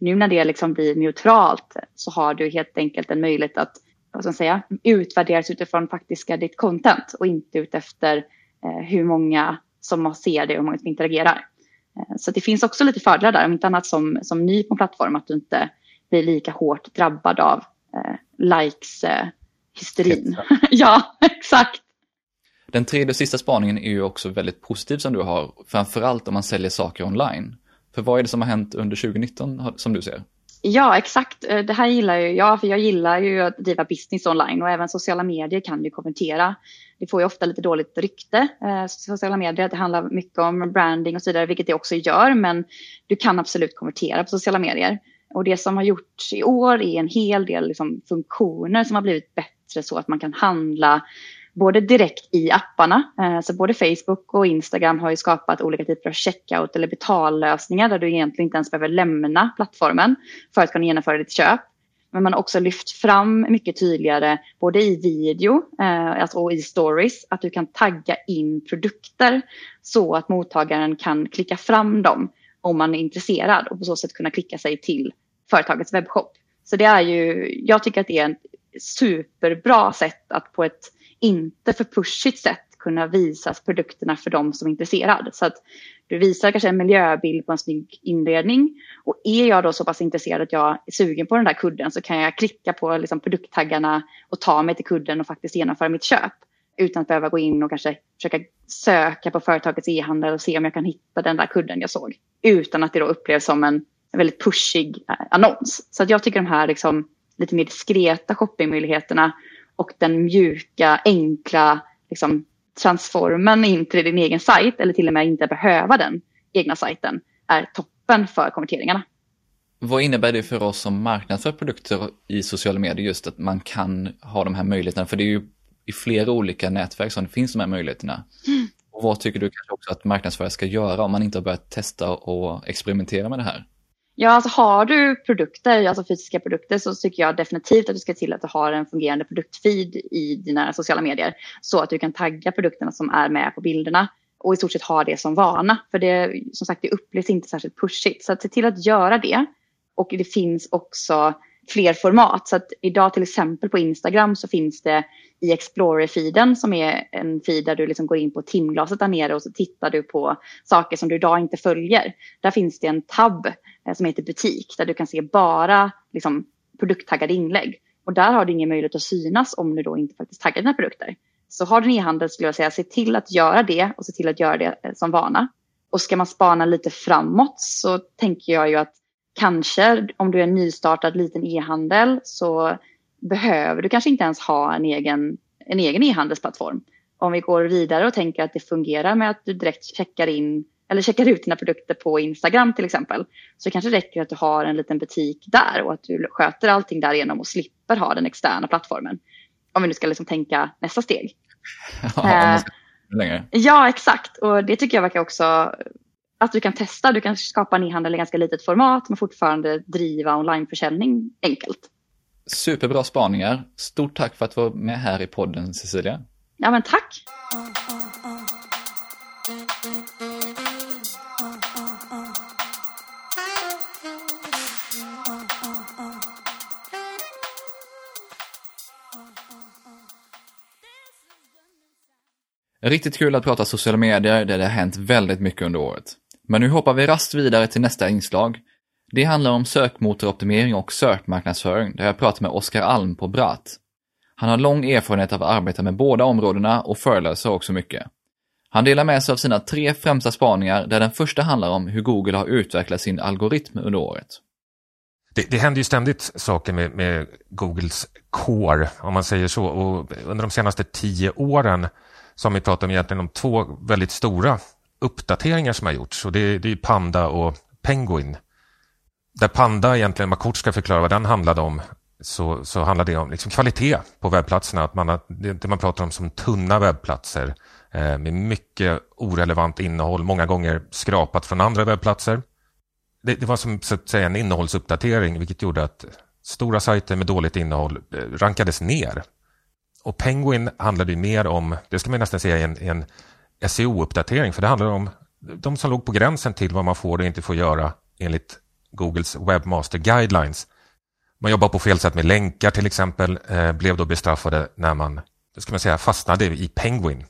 Nu 0.00 0.16
när 0.16 0.28
det 0.28 0.44
liksom 0.44 0.72
blir 0.72 0.94
neutralt 0.94 1.76
så 1.94 2.10
har 2.10 2.34
du 2.34 2.50
helt 2.50 2.78
enkelt 2.78 3.10
en 3.10 3.20
möjlighet 3.20 3.58
att 3.58 3.76
vad 4.12 4.24
ska 4.24 4.32
säga, 4.32 4.62
utvärderas 4.82 5.50
utifrån 5.50 5.88
faktiska 5.88 6.36
ditt 6.36 6.56
content 6.56 7.14
och 7.18 7.26
inte 7.26 7.58
utefter 7.58 8.24
eh, 8.64 8.84
hur 8.86 9.04
många 9.04 9.56
som 9.80 10.14
ser 10.14 10.46
det 10.46 10.54
och 10.54 10.58
hur 10.58 10.64
många 10.64 10.78
som 10.78 10.86
interagerar. 10.86 11.46
Eh, 11.96 12.16
så 12.16 12.30
det 12.30 12.40
finns 12.40 12.62
också 12.62 12.84
lite 12.84 13.00
fördelar 13.00 13.32
där, 13.32 13.44
om 13.44 13.52
inte 13.52 13.66
annat 13.66 13.86
som, 13.86 14.18
som 14.22 14.46
ny 14.46 14.62
på 14.62 14.74
en 14.74 14.76
plattform, 14.76 15.16
att 15.16 15.26
du 15.26 15.34
inte 15.34 15.70
blir 16.10 16.22
lika 16.22 16.50
hårt 16.50 16.94
drabbad 16.94 17.40
av 17.40 17.64
eh, 17.94 18.14
likes 18.38 19.04
eh, 19.04 19.26
ja, 20.70 21.16
exakt. 21.20 21.82
Den 22.66 22.84
tredje 22.84 23.08
och 23.08 23.16
sista 23.16 23.38
spaningen 23.38 23.78
är 23.78 23.90
ju 23.90 24.02
också 24.02 24.28
väldigt 24.28 24.60
positiv 24.60 24.98
som 24.98 25.12
du 25.12 25.20
har, 25.20 25.52
framförallt 25.66 26.28
om 26.28 26.34
man 26.34 26.42
säljer 26.42 26.70
saker 26.70 27.04
online. 27.04 27.56
För 27.94 28.02
vad 28.02 28.18
är 28.18 28.22
det 28.22 28.28
som 28.28 28.40
har 28.40 28.48
hänt 28.48 28.74
under 28.74 28.96
2019 28.96 29.72
som 29.76 29.92
du 29.92 30.02
ser? 30.02 30.22
Ja, 30.62 30.98
exakt. 30.98 31.44
Eh, 31.44 31.58
det 31.58 31.72
här 31.72 31.86
gillar 31.86 32.16
ju 32.16 32.28
jag, 32.28 32.60
för 32.60 32.66
jag 32.66 32.78
gillar 32.78 33.20
ju 33.20 33.40
att 33.40 33.58
driva 33.58 33.84
business 33.84 34.26
online 34.26 34.62
och 34.62 34.70
även 34.70 34.88
sociala 34.88 35.22
medier 35.22 35.60
kan 35.60 35.84
ju 35.84 35.90
kommentera. 35.90 36.54
Det 36.98 37.10
får 37.10 37.20
ju 37.20 37.26
ofta 37.26 37.46
lite 37.46 37.60
dåligt 37.60 37.98
rykte, 37.98 38.48
sociala 38.88 39.36
medier. 39.36 39.68
Det 39.68 39.76
handlar 39.76 40.02
mycket 40.10 40.38
om 40.38 40.72
branding 40.72 41.16
och 41.16 41.22
så 41.22 41.30
vidare, 41.30 41.46
vilket 41.46 41.66
det 41.66 41.74
också 41.74 41.94
gör, 41.94 42.34
men 42.34 42.64
du 43.06 43.16
kan 43.16 43.38
absolut 43.38 43.76
konvertera 43.76 44.24
på 44.24 44.30
sociala 44.30 44.58
medier. 44.58 44.98
Och 45.34 45.44
det 45.44 45.56
som 45.56 45.76
har 45.76 45.84
gjorts 45.84 46.32
i 46.32 46.42
år 46.42 46.82
är 46.82 47.00
en 47.00 47.08
hel 47.08 47.46
del 47.46 47.68
liksom, 47.68 48.00
funktioner 48.08 48.84
som 48.84 48.94
har 48.94 49.02
blivit 49.02 49.34
bättre 49.34 49.82
så 49.82 49.98
att 49.98 50.08
man 50.08 50.18
kan 50.18 50.32
handla 50.32 51.02
både 51.52 51.80
direkt 51.80 52.34
i 52.34 52.50
apparna. 52.50 53.02
Eh, 53.20 53.40
så 53.40 53.54
både 53.54 53.74
Facebook 53.74 54.34
och 54.34 54.46
Instagram 54.46 54.98
har 54.98 55.10
ju 55.10 55.16
skapat 55.16 55.60
olika 55.60 55.84
typer 55.84 56.10
av 56.10 56.14
checkout 56.14 56.76
eller 56.76 56.88
betallösningar 56.88 57.88
där 57.88 57.98
du 57.98 58.08
egentligen 58.08 58.46
inte 58.46 58.56
ens 58.56 58.70
behöver 58.70 58.88
lämna 58.88 59.52
plattformen 59.56 60.16
för 60.54 60.62
att 60.62 60.72
kunna 60.72 60.84
genomföra 60.84 61.18
ditt 61.18 61.32
köp. 61.32 61.60
Men 62.12 62.22
man 62.22 62.32
har 62.32 62.40
också 62.40 62.60
lyft 62.60 62.90
fram 62.90 63.46
mycket 63.48 63.80
tydligare 63.80 64.38
både 64.60 64.82
i 64.82 64.96
video 64.96 65.62
eh, 65.80 66.22
alltså 66.22 66.38
och 66.38 66.52
i 66.52 66.58
stories 66.58 67.26
att 67.30 67.42
du 67.42 67.50
kan 67.50 67.66
tagga 67.66 68.16
in 68.26 68.64
produkter 68.64 69.42
så 69.82 70.14
att 70.14 70.28
mottagaren 70.28 70.96
kan 70.96 71.28
klicka 71.28 71.56
fram 71.56 72.02
dem 72.02 72.32
om 72.60 72.78
man 72.78 72.94
är 72.94 72.98
intresserad 72.98 73.68
och 73.68 73.78
på 73.78 73.84
så 73.84 73.96
sätt 73.96 74.12
kunna 74.12 74.30
klicka 74.30 74.58
sig 74.58 74.80
till 74.80 75.12
företagets 75.50 75.94
webbshop. 75.94 76.32
Så 76.64 76.76
det 76.76 76.84
är 76.84 77.00
ju, 77.00 77.50
jag 77.64 77.82
tycker 77.82 78.00
att 78.00 78.06
det 78.06 78.18
är 78.18 78.30
ett 78.30 78.82
superbra 78.82 79.92
sätt 79.92 80.24
att 80.32 80.52
på 80.52 80.64
ett 80.64 80.92
inte 81.20 81.72
för 81.72 81.84
pushigt 81.84 82.38
sätt 82.38 82.78
kunna 82.78 83.06
visa 83.06 83.54
produkterna 83.64 84.16
för 84.16 84.30
de 84.30 84.52
som 84.52 84.68
är 84.68 84.70
intresserade. 84.70 85.30
Så 85.32 85.46
att 85.46 85.54
du 86.06 86.18
visar 86.18 86.50
kanske 86.50 86.68
en 86.68 86.76
miljöbild 86.76 87.46
på 87.46 87.52
en 87.52 87.58
snygg 87.58 87.98
inredning. 88.02 88.74
Och 89.04 89.20
är 89.24 89.46
jag 89.46 89.64
då 89.64 89.72
så 89.72 89.84
pass 89.84 90.00
intresserad 90.00 90.42
att 90.42 90.52
jag 90.52 90.78
är 90.86 90.92
sugen 90.92 91.26
på 91.26 91.36
den 91.36 91.44
där 91.44 91.52
kudden 91.52 91.90
så 91.90 92.00
kan 92.00 92.18
jag 92.18 92.38
klicka 92.38 92.72
på 92.72 92.96
liksom 92.96 93.20
produkttaggarna 93.20 94.02
och 94.28 94.40
ta 94.40 94.62
mig 94.62 94.74
till 94.74 94.84
kudden 94.84 95.20
och 95.20 95.26
faktiskt 95.26 95.56
genomföra 95.56 95.88
mitt 95.88 96.04
köp. 96.04 96.32
Utan 96.80 97.00
att 97.00 97.08
behöva 97.08 97.28
gå 97.28 97.38
in 97.38 97.62
och 97.62 97.70
kanske 97.70 97.98
försöka 98.16 98.40
söka 98.66 99.30
på 99.30 99.40
företagets 99.40 99.88
e-handel 99.88 100.34
och 100.34 100.40
se 100.40 100.58
om 100.58 100.64
jag 100.64 100.74
kan 100.74 100.84
hitta 100.84 101.22
den 101.22 101.36
där 101.36 101.46
kudden 101.46 101.80
jag 101.80 101.90
såg. 101.90 102.16
Utan 102.42 102.82
att 102.82 102.92
det 102.92 102.98
då 102.98 103.06
upplevs 103.06 103.44
som 103.44 103.64
en 103.64 103.84
väldigt 104.12 104.44
pushig 104.44 105.04
eh, 105.08 105.26
annons. 105.30 105.88
Så 105.90 106.02
att 106.02 106.10
jag 106.10 106.22
tycker 106.22 106.40
de 106.40 106.46
här 106.46 106.66
liksom 106.66 107.08
lite 107.36 107.54
mer 107.54 107.64
diskreta 107.64 108.34
shoppingmöjligheterna 108.34 109.32
och 109.76 109.90
den 109.98 110.24
mjuka, 110.24 111.00
enkla 111.04 111.80
liksom, 112.10 112.44
transformen 112.82 113.64
in 113.64 113.86
till 113.86 114.04
din 114.04 114.18
egen 114.18 114.40
sajt 114.40 114.80
eller 114.80 114.92
till 114.92 115.06
och 115.06 115.14
med 115.14 115.26
inte 115.26 115.46
behöva 115.46 115.96
den 115.96 116.20
egna 116.52 116.76
sajten 116.76 117.20
är 117.46 117.70
toppen 117.74 118.26
för 118.26 118.50
konverteringarna. 118.50 119.02
Vad 119.78 120.02
innebär 120.02 120.32
det 120.32 120.42
för 120.42 120.62
oss 120.62 120.78
som 120.78 121.02
marknadsför 121.02 121.52
produkter 121.52 122.08
i 122.28 122.42
sociala 122.42 122.78
medier 122.78 123.06
just 123.06 123.26
att 123.26 123.38
man 123.38 123.60
kan 123.60 124.08
ha 124.22 124.44
de 124.44 124.54
här 124.54 124.64
möjligheterna? 124.64 125.06
För 125.06 125.16
det 125.16 125.22
är 125.22 125.26
ju 125.26 125.46
i 125.90 125.92
flera 125.92 126.30
olika 126.30 126.70
nätverk 126.70 127.12
som 127.12 127.24
det 127.24 127.30
finns 127.30 127.52
de 127.52 127.60
här 127.60 127.66
möjligheterna. 127.66 128.24
Mm. 128.46 128.68
Och 128.90 129.02
vad 129.02 129.20
tycker 129.20 129.40
du 129.40 129.50
kanske 129.50 129.72
också 129.72 129.92
att 129.92 130.04
marknadsförare 130.04 130.50
ska 130.50 130.66
göra 130.66 131.02
om 131.02 131.12
man 131.12 131.22
inte 131.22 131.38
har 131.38 131.42
börjat 131.42 131.70
testa 131.70 132.10
och 132.10 132.68
experimentera 132.68 133.28
med 133.28 133.38
det 133.38 133.42
här? 133.42 133.64
Ja, 134.14 134.30
alltså 134.30 134.62
har 134.62 134.84
du 134.84 135.16
produkter, 135.16 135.88
alltså 135.88 136.04
fysiska 136.04 136.40
produkter, 136.40 136.78
så 136.78 136.94
tycker 136.94 137.22
jag 137.22 137.36
definitivt 137.36 137.88
att 137.88 137.94
du 137.94 138.00
ska 138.00 138.14
till 138.14 138.32
att 138.32 138.40
du 138.40 138.48
har 138.50 138.72
en 138.72 138.86
fungerande 138.86 139.24
produktfeed 139.24 139.96
i 139.96 140.36
dina 140.44 140.72
sociala 140.72 141.02
medier. 141.02 141.34
Så 141.60 141.78
att 141.80 141.90
du 141.90 141.98
kan 141.98 142.12
tagga 142.12 142.52
produkterna 142.52 142.92
som 142.92 143.10
är 143.10 143.28
med 143.28 143.54
på 143.54 143.60
bilderna 143.60 144.08
och 144.38 144.54
i 144.54 144.56
stort 144.56 144.72
sett 144.72 144.82
ha 144.82 145.04
det 145.04 145.20
som 145.20 145.34
vana. 145.34 145.78
För 145.90 145.98
det, 145.98 146.42
som 146.52 146.66
sagt, 146.66 146.82
det 146.82 146.90
upplevs 146.90 147.30
inte 147.30 147.48
särskilt 147.48 147.76
pushigt. 147.76 148.24
Så 148.24 148.32
att 148.32 148.42
se 148.42 148.48
till 148.48 148.64
att 148.64 148.86
göra 148.86 149.18
det. 149.18 149.46
Och 149.94 150.08
det 150.10 150.24
finns 150.24 150.68
också 150.70 151.34
fler 151.68 151.92
format. 151.92 152.48
Så 152.48 152.56
att 152.56 152.68
idag 152.80 153.14
till 153.14 153.22
exempel 153.22 153.70
på 153.70 153.78
Instagram 153.78 154.36
så 154.36 154.48
finns 154.48 154.82
det 154.82 155.04
i 155.40 155.52
Explorer-feeden 155.52 156.56
som 156.56 156.72
är 156.72 157.08
en 157.12 157.40
feed 157.40 157.64
där 157.64 157.76
du 157.76 157.86
liksom 157.86 158.06
går 158.06 158.18
in 158.18 158.32
på 158.32 158.42
timglaset 158.42 158.98
där 158.98 159.08
nere 159.08 159.34
och 159.34 159.42
så 159.42 159.50
tittar 159.50 159.90
du 159.90 160.02
på 160.02 160.36
saker 160.64 160.96
som 160.96 161.08
du 161.08 161.14
idag 161.14 161.40
inte 161.40 161.56
följer. 161.56 162.14
Där 162.40 162.50
finns 162.50 162.80
det 162.80 162.86
en 162.86 163.02
tab 163.02 163.46
eh, 163.46 163.94
som 163.94 164.06
heter 164.06 164.22
butik 164.22 164.74
där 164.78 164.86
du 164.86 164.94
kan 164.94 165.06
se 165.06 165.22
bara 165.22 165.92
liksom, 166.12 166.46
produkttaggade 166.80 167.34
inlägg. 167.34 167.80
Och 168.04 168.12
där 168.12 168.32
har 168.32 168.44
du 168.44 168.52
ingen 168.52 168.68
möjlighet 168.68 168.94
att 168.94 169.02
synas 169.02 169.54
om 169.56 169.76
du 169.76 169.82
då 169.82 169.96
inte 169.96 170.14
faktiskt 170.14 170.40
taggar 170.40 170.62
dina 170.62 170.74
produkter. 170.74 171.16
Så 171.48 171.64
har 171.64 171.80
du 171.80 171.86
en 171.86 171.94
e-handel 171.94 172.30
skulle 172.30 172.48
jag 172.48 172.54
säga, 172.54 172.70
se 172.70 172.84
till 172.84 173.16
att 173.16 173.32
göra 173.32 173.62
det 173.62 173.92
och 173.96 174.06
se 174.06 174.12
till 174.12 174.28
att 174.28 174.40
göra 174.40 174.56
det 174.56 174.78
eh, 174.82 174.92
som 174.94 175.10
vana. 175.10 175.48
Och 175.90 176.00
ska 176.00 176.16
man 176.16 176.26
spana 176.26 176.64
lite 176.64 176.90
framåt 176.90 177.60
så 177.60 177.98
tänker 177.98 178.52
jag 178.52 178.68
ju 178.68 178.76
att 178.76 178.94
kanske 179.32 180.08
om 180.16 180.30
du 180.30 180.38
är 180.38 180.44
en 180.44 180.54
nystartad 180.54 181.16
liten 181.16 181.44
e-handel 181.44 182.20
så 182.24 182.78
behöver 183.20 183.82
du 183.82 183.88
kanske 183.88 184.10
inte 184.10 184.24
ens 184.24 184.40
ha 184.40 184.74
en 184.74 184.84
egen, 184.84 185.38
en 185.66 185.80
egen 185.80 186.02
e-handelsplattform. 186.02 186.80
Om 187.18 187.32
vi 187.32 187.40
går 187.40 187.62
vidare 187.62 188.06
och 188.06 188.14
tänker 188.14 188.42
att 188.42 188.52
det 188.52 188.60
fungerar 188.60 189.14
med 189.14 189.30
att 189.30 189.42
du 189.44 189.52
direkt 189.52 189.96
checkar 189.96 190.26
in 190.26 190.64
eller 190.88 191.02
checkar 191.02 191.28
ut 191.28 191.44
dina 191.44 191.56
produkter 191.56 191.94
på 191.94 192.20
Instagram 192.20 192.72
till 192.72 192.84
exempel. 192.84 193.24
Så 193.58 193.70
kanske 193.70 193.90
det 193.90 193.96
räcker 193.96 194.22
att 194.22 194.28
du 194.28 194.36
har 194.38 194.64
en 194.64 194.76
liten 194.76 194.98
butik 194.98 195.44
där 195.46 195.82
och 195.82 195.92
att 195.92 196.02
du 196.02 196.26
sköter 196.30 196.68
allting 196.68 197.00
därigenom 197.00 197.40
och 197.40 197.46
slipper 197.46 197.96
ha 197.96 198.14
den 198.14 198.26
externa 198.26 198.68
plattformen. 198.68 199.18
Om 199.72 199.82
vi 199.82 199.88
nu 199.88 199.94
ska 199.94 200.06
liksom 200.06 200.26
tänka 200.26 200.70
nästa 200.80 201.02
steg. 201.02 201.36
Ja, 202.16 202.58
längre. 203.18 203.44
ja, 203.50 203.88
exakt. 203.88 204.38
Och 204.38 204.64
det 204.64 204.76
tycker 204.76 204.96
jag 204.96 205.02
verkar 205.02 205.20
också 205.20 205.44
att 206.38 206.52
du 206.52 206.60
kan 206.60 206.72
testa. 206.72 207.12
Du 207.12 207.20
kan 207.20 207.36
skapa 207.36 207.76
en 207.76 207.84
e-handel 207.84 208.14
i 208.14 208.16
ganska 208.16 208.38
litet 208.38 208.64
format 208.64 209.08
men 209.08 209.16
fortfarande 209.16 209.78
driva 209.78 210.36
onlineförsäljning 210.36 211.30
enkelt. 211.42 211.78
Superbra 212.52 213.04
spaningar. 213.04 213.64
Stort 213.76 214.16
tack 214.16 214.34
för 214.34 214.44
att 214.44 214.54
du 214.54 214.60
var 214.60 214.70
med 214.70 215.00
här 215.00 215.22
i 215.22 215.26
podden 215.26 215.74
Cecilia. 215.74 216.20
Ja 216.56 216.70
men 216.70 216.82
tack. 216.82 217.24
Riktigt 232.82 233.18
kul 233.18 233.34
att 233.34 233.44
prata 233.44 233.64
sociala 233.64 233.98
medier 233.98 234.44
där 234.44 234.58
det 234.58 234.64
har 234.64 234.70
hänt 234.70 234.96
väldigt 234.96 235.40
mycket 235.40 235.62
under 235.62 235.80
året. 235.80 236.04
Men 236.48 236.60
nu 236.60 236.68
hoppar 236.68 236.94
vi 236.94 237.06
rast 237.06 237.34
vidare 237.34 237.66
till 237.66 237.80
nästa 237.80 238.08
inslag. 238.08 238.58
Det 239.12 239.24
handlar 239.24 239.50
om 239.50 239.64
sökmotoroptimering 239.64 240.74
och 240.74 240.92
sökmarknadsföring 240.92 241.96
där 241.96 242.06
jag 242.06 242.18
pratar 242.18 242.42
med 242.42 242.50
Oskar 242.50 242.82
Alm 242.82 243.16
på 243.16 243.28
Brat. 243.28 243.76
Han 244.34 244.50
har 244.50 244.56
lång 244.56 244.90
erfarenhet 244.90 245.32
av 245.32 245.42
att 245.42 245.50
arbeta 245.50 245.82
med 245.82 245.96
båda 245.96 246.24
områdena 246.24 246.80
och 246.80 246.98
föreläser 246.98 247.50
också 247.50 247.72
mycket. 247.72 248.06
Han 248.70 248.84
delar 248.84 249.04
med 249.04 249.22
sig 249.22 249.32
av 249.32 249.36
sina 249.36 249.60
tre 249.60 249.94
främsta 249.94 250.32
spaningar 250.32 250.86
där 250.86 251.00
den 251.00 251.10
första 251.10 251.42
handlar 251.42 251.70
om 251.70 251.86
hur 251.86 252.02
Google 252.02 252.36
har 252.36 252.46
utvecklat 252.46 253.00
sin 253.00 253.20
algoritm 253.20 253.78
under 253.78 253.98
året. 253.98 254.26
Det, 255.34 255.50
det 255.50 255.58
händer 255.58 255.78
ju 255.78 255.84
ständigt 255.84 256.32
saker 256.34 256.72
med, 256.72 256.90
med, 256.90 257.26
Googles 257.50 258.06
core, 258.30 258.88
om 259.00 259.14
man 259.14 259.24
säger 259.24 259.48
så. 259.48 259.64
Och 259.64 260.12
under 260.26 260.42
de 260.42 260.50
senaste 260.50 260.84
tio 260.84 261.30
åren 261.30 261.86
så 262.34 262.48
har 262.48 262.54
vi 262.54 262.60
pratat 262.60 262.82
om 262.82 262.90
egentligen 262.90 263.20
om 263.20 263.28
två 263.28 263.78
väldigt 263.88 264.10
stora 264.10 264.58
uppdateringar 265.00 265.72
som 265.72 265.86
har 265.86 265.92
gjorts. 265.92 266.24
Och 266.24 266.32
det, 266.32 266.58
det 266.58 266.72
är 266.72 266.76
Panda 266.76 267.28
och 267.28 267.56
Penguin. 267.82 268.36
Där 269.40 269.48
Panda 269.48 269.96
egentligen, 269.96 270.26
om 270.26 270.30
man 270.30 270.38
kort 270.38 270.56
ska 270.56 270.72
förklara 270.72 271.00
vad 271.00 271.10
den 271.10 271.24
handlade 271.24 271.60
om, 271.60 271.82
så, 272.20 272.64
så 272.64 272.84
handlar 272.84 273.04
det 273.04 273.16
om 273.16 273.30
liksom 273.30 273.50
kvalitet 273.50 273.98
på 274.20 274.28
webbplatserna. 274.28 274.84
Att 274.84 274.94
man 274.94 275.08
har, 275.08 275.20
det 275.28 275.68
man 275.68 275.78
pratar 275.78 276.04
om 276.04 276.10
som 276.10 276.30
tunna 276.30 276.78
webbplatser 276.78 277.54
eh, 277.92 278.18
med 278.18 278.32
mycket 278.32 279.00
orelevant 279.16 279.80
innehåll, 279.80 280.22
många 280.22 280.46
gånger 280.46 280.82
skrapat 280.90 281.46
från 281.46 281.60
andra 281.60 281.84
webbplatser. 281.84 282.42
Det, 283.22 283.34
det 283.34 283.46
var 283.46 283.56
som 283.56 283.80
så 283.80 283.94
att 283.94 284.08
säga 284.08 284.26
en 284.26 284.36
innehållsuppdatering, 284.36 285.38
vilket 285.38 285.62
gjorde 285.62 285.84
att 285.84 286.04
stora 286.42 286.80
sajter 286.80 287.16
med 287.16 287.26
dåligt 287.26 287.56
innehåll 287.56 287.98
eh, 288.14 288.18
rankades 288.18 288.80
ner. 288.80 289.22
Och 290.04 290.16
Penguin 290.16 290.70
handlade 290.78 291.12
ju 291.12 291.18
mer 291.18 291.46
om, 291.46 291.76
det 291.88 291.98
ska 291.98 292.10
man 292.10 292.20
nästan 292.20 292.40
säga, 292.40 292.58
en, 292.58 292.76
en 292.76 293.04
SEO-uppdatering, 293.68 294.52
för 294.52 294.62
det 294.62 294.68
handlar 294.68 294.86
om 294.86 295.10
de 295.38 295.76
som 295.76 295.90
låg 295.90 296.04
på 296.04 296.12
gränsen 296.12 296.54
till 296.54 296.74
vad 296.74 296.84
man 296.84 296.94
får 296.94 297.18
och 297.18 297.24
inte 297.24 297.42
får 297.42 297.56
göra 297.56 297.92
enligt 298.18 298.58
Googles 298.92 299.36
Webmaster 299.36 299.98
Guidelines. 299.98 300.66
Man 301.40 301.50
jobbar 301.50 301.68
på 301.68 301.78
fel 301.78 301.98
sätt 301.98 302.14
med 302.14 302.24
länkar 302.24 302.70
till 302.70 302.86
exempel, 302.86 303.38
eh, 303.48 303.72
blev 303.72 303.96
då 303.96 304.04
bestraffade 304.04 304.68
när 304.74 304.94
man, 304.94 305.20
ska 305.58 305.72
man 305.72 305.80
säga, 305.80 305.98
fastnade 305.98 306.44
i 306.44 306.68
Penguin. 306.74 307.26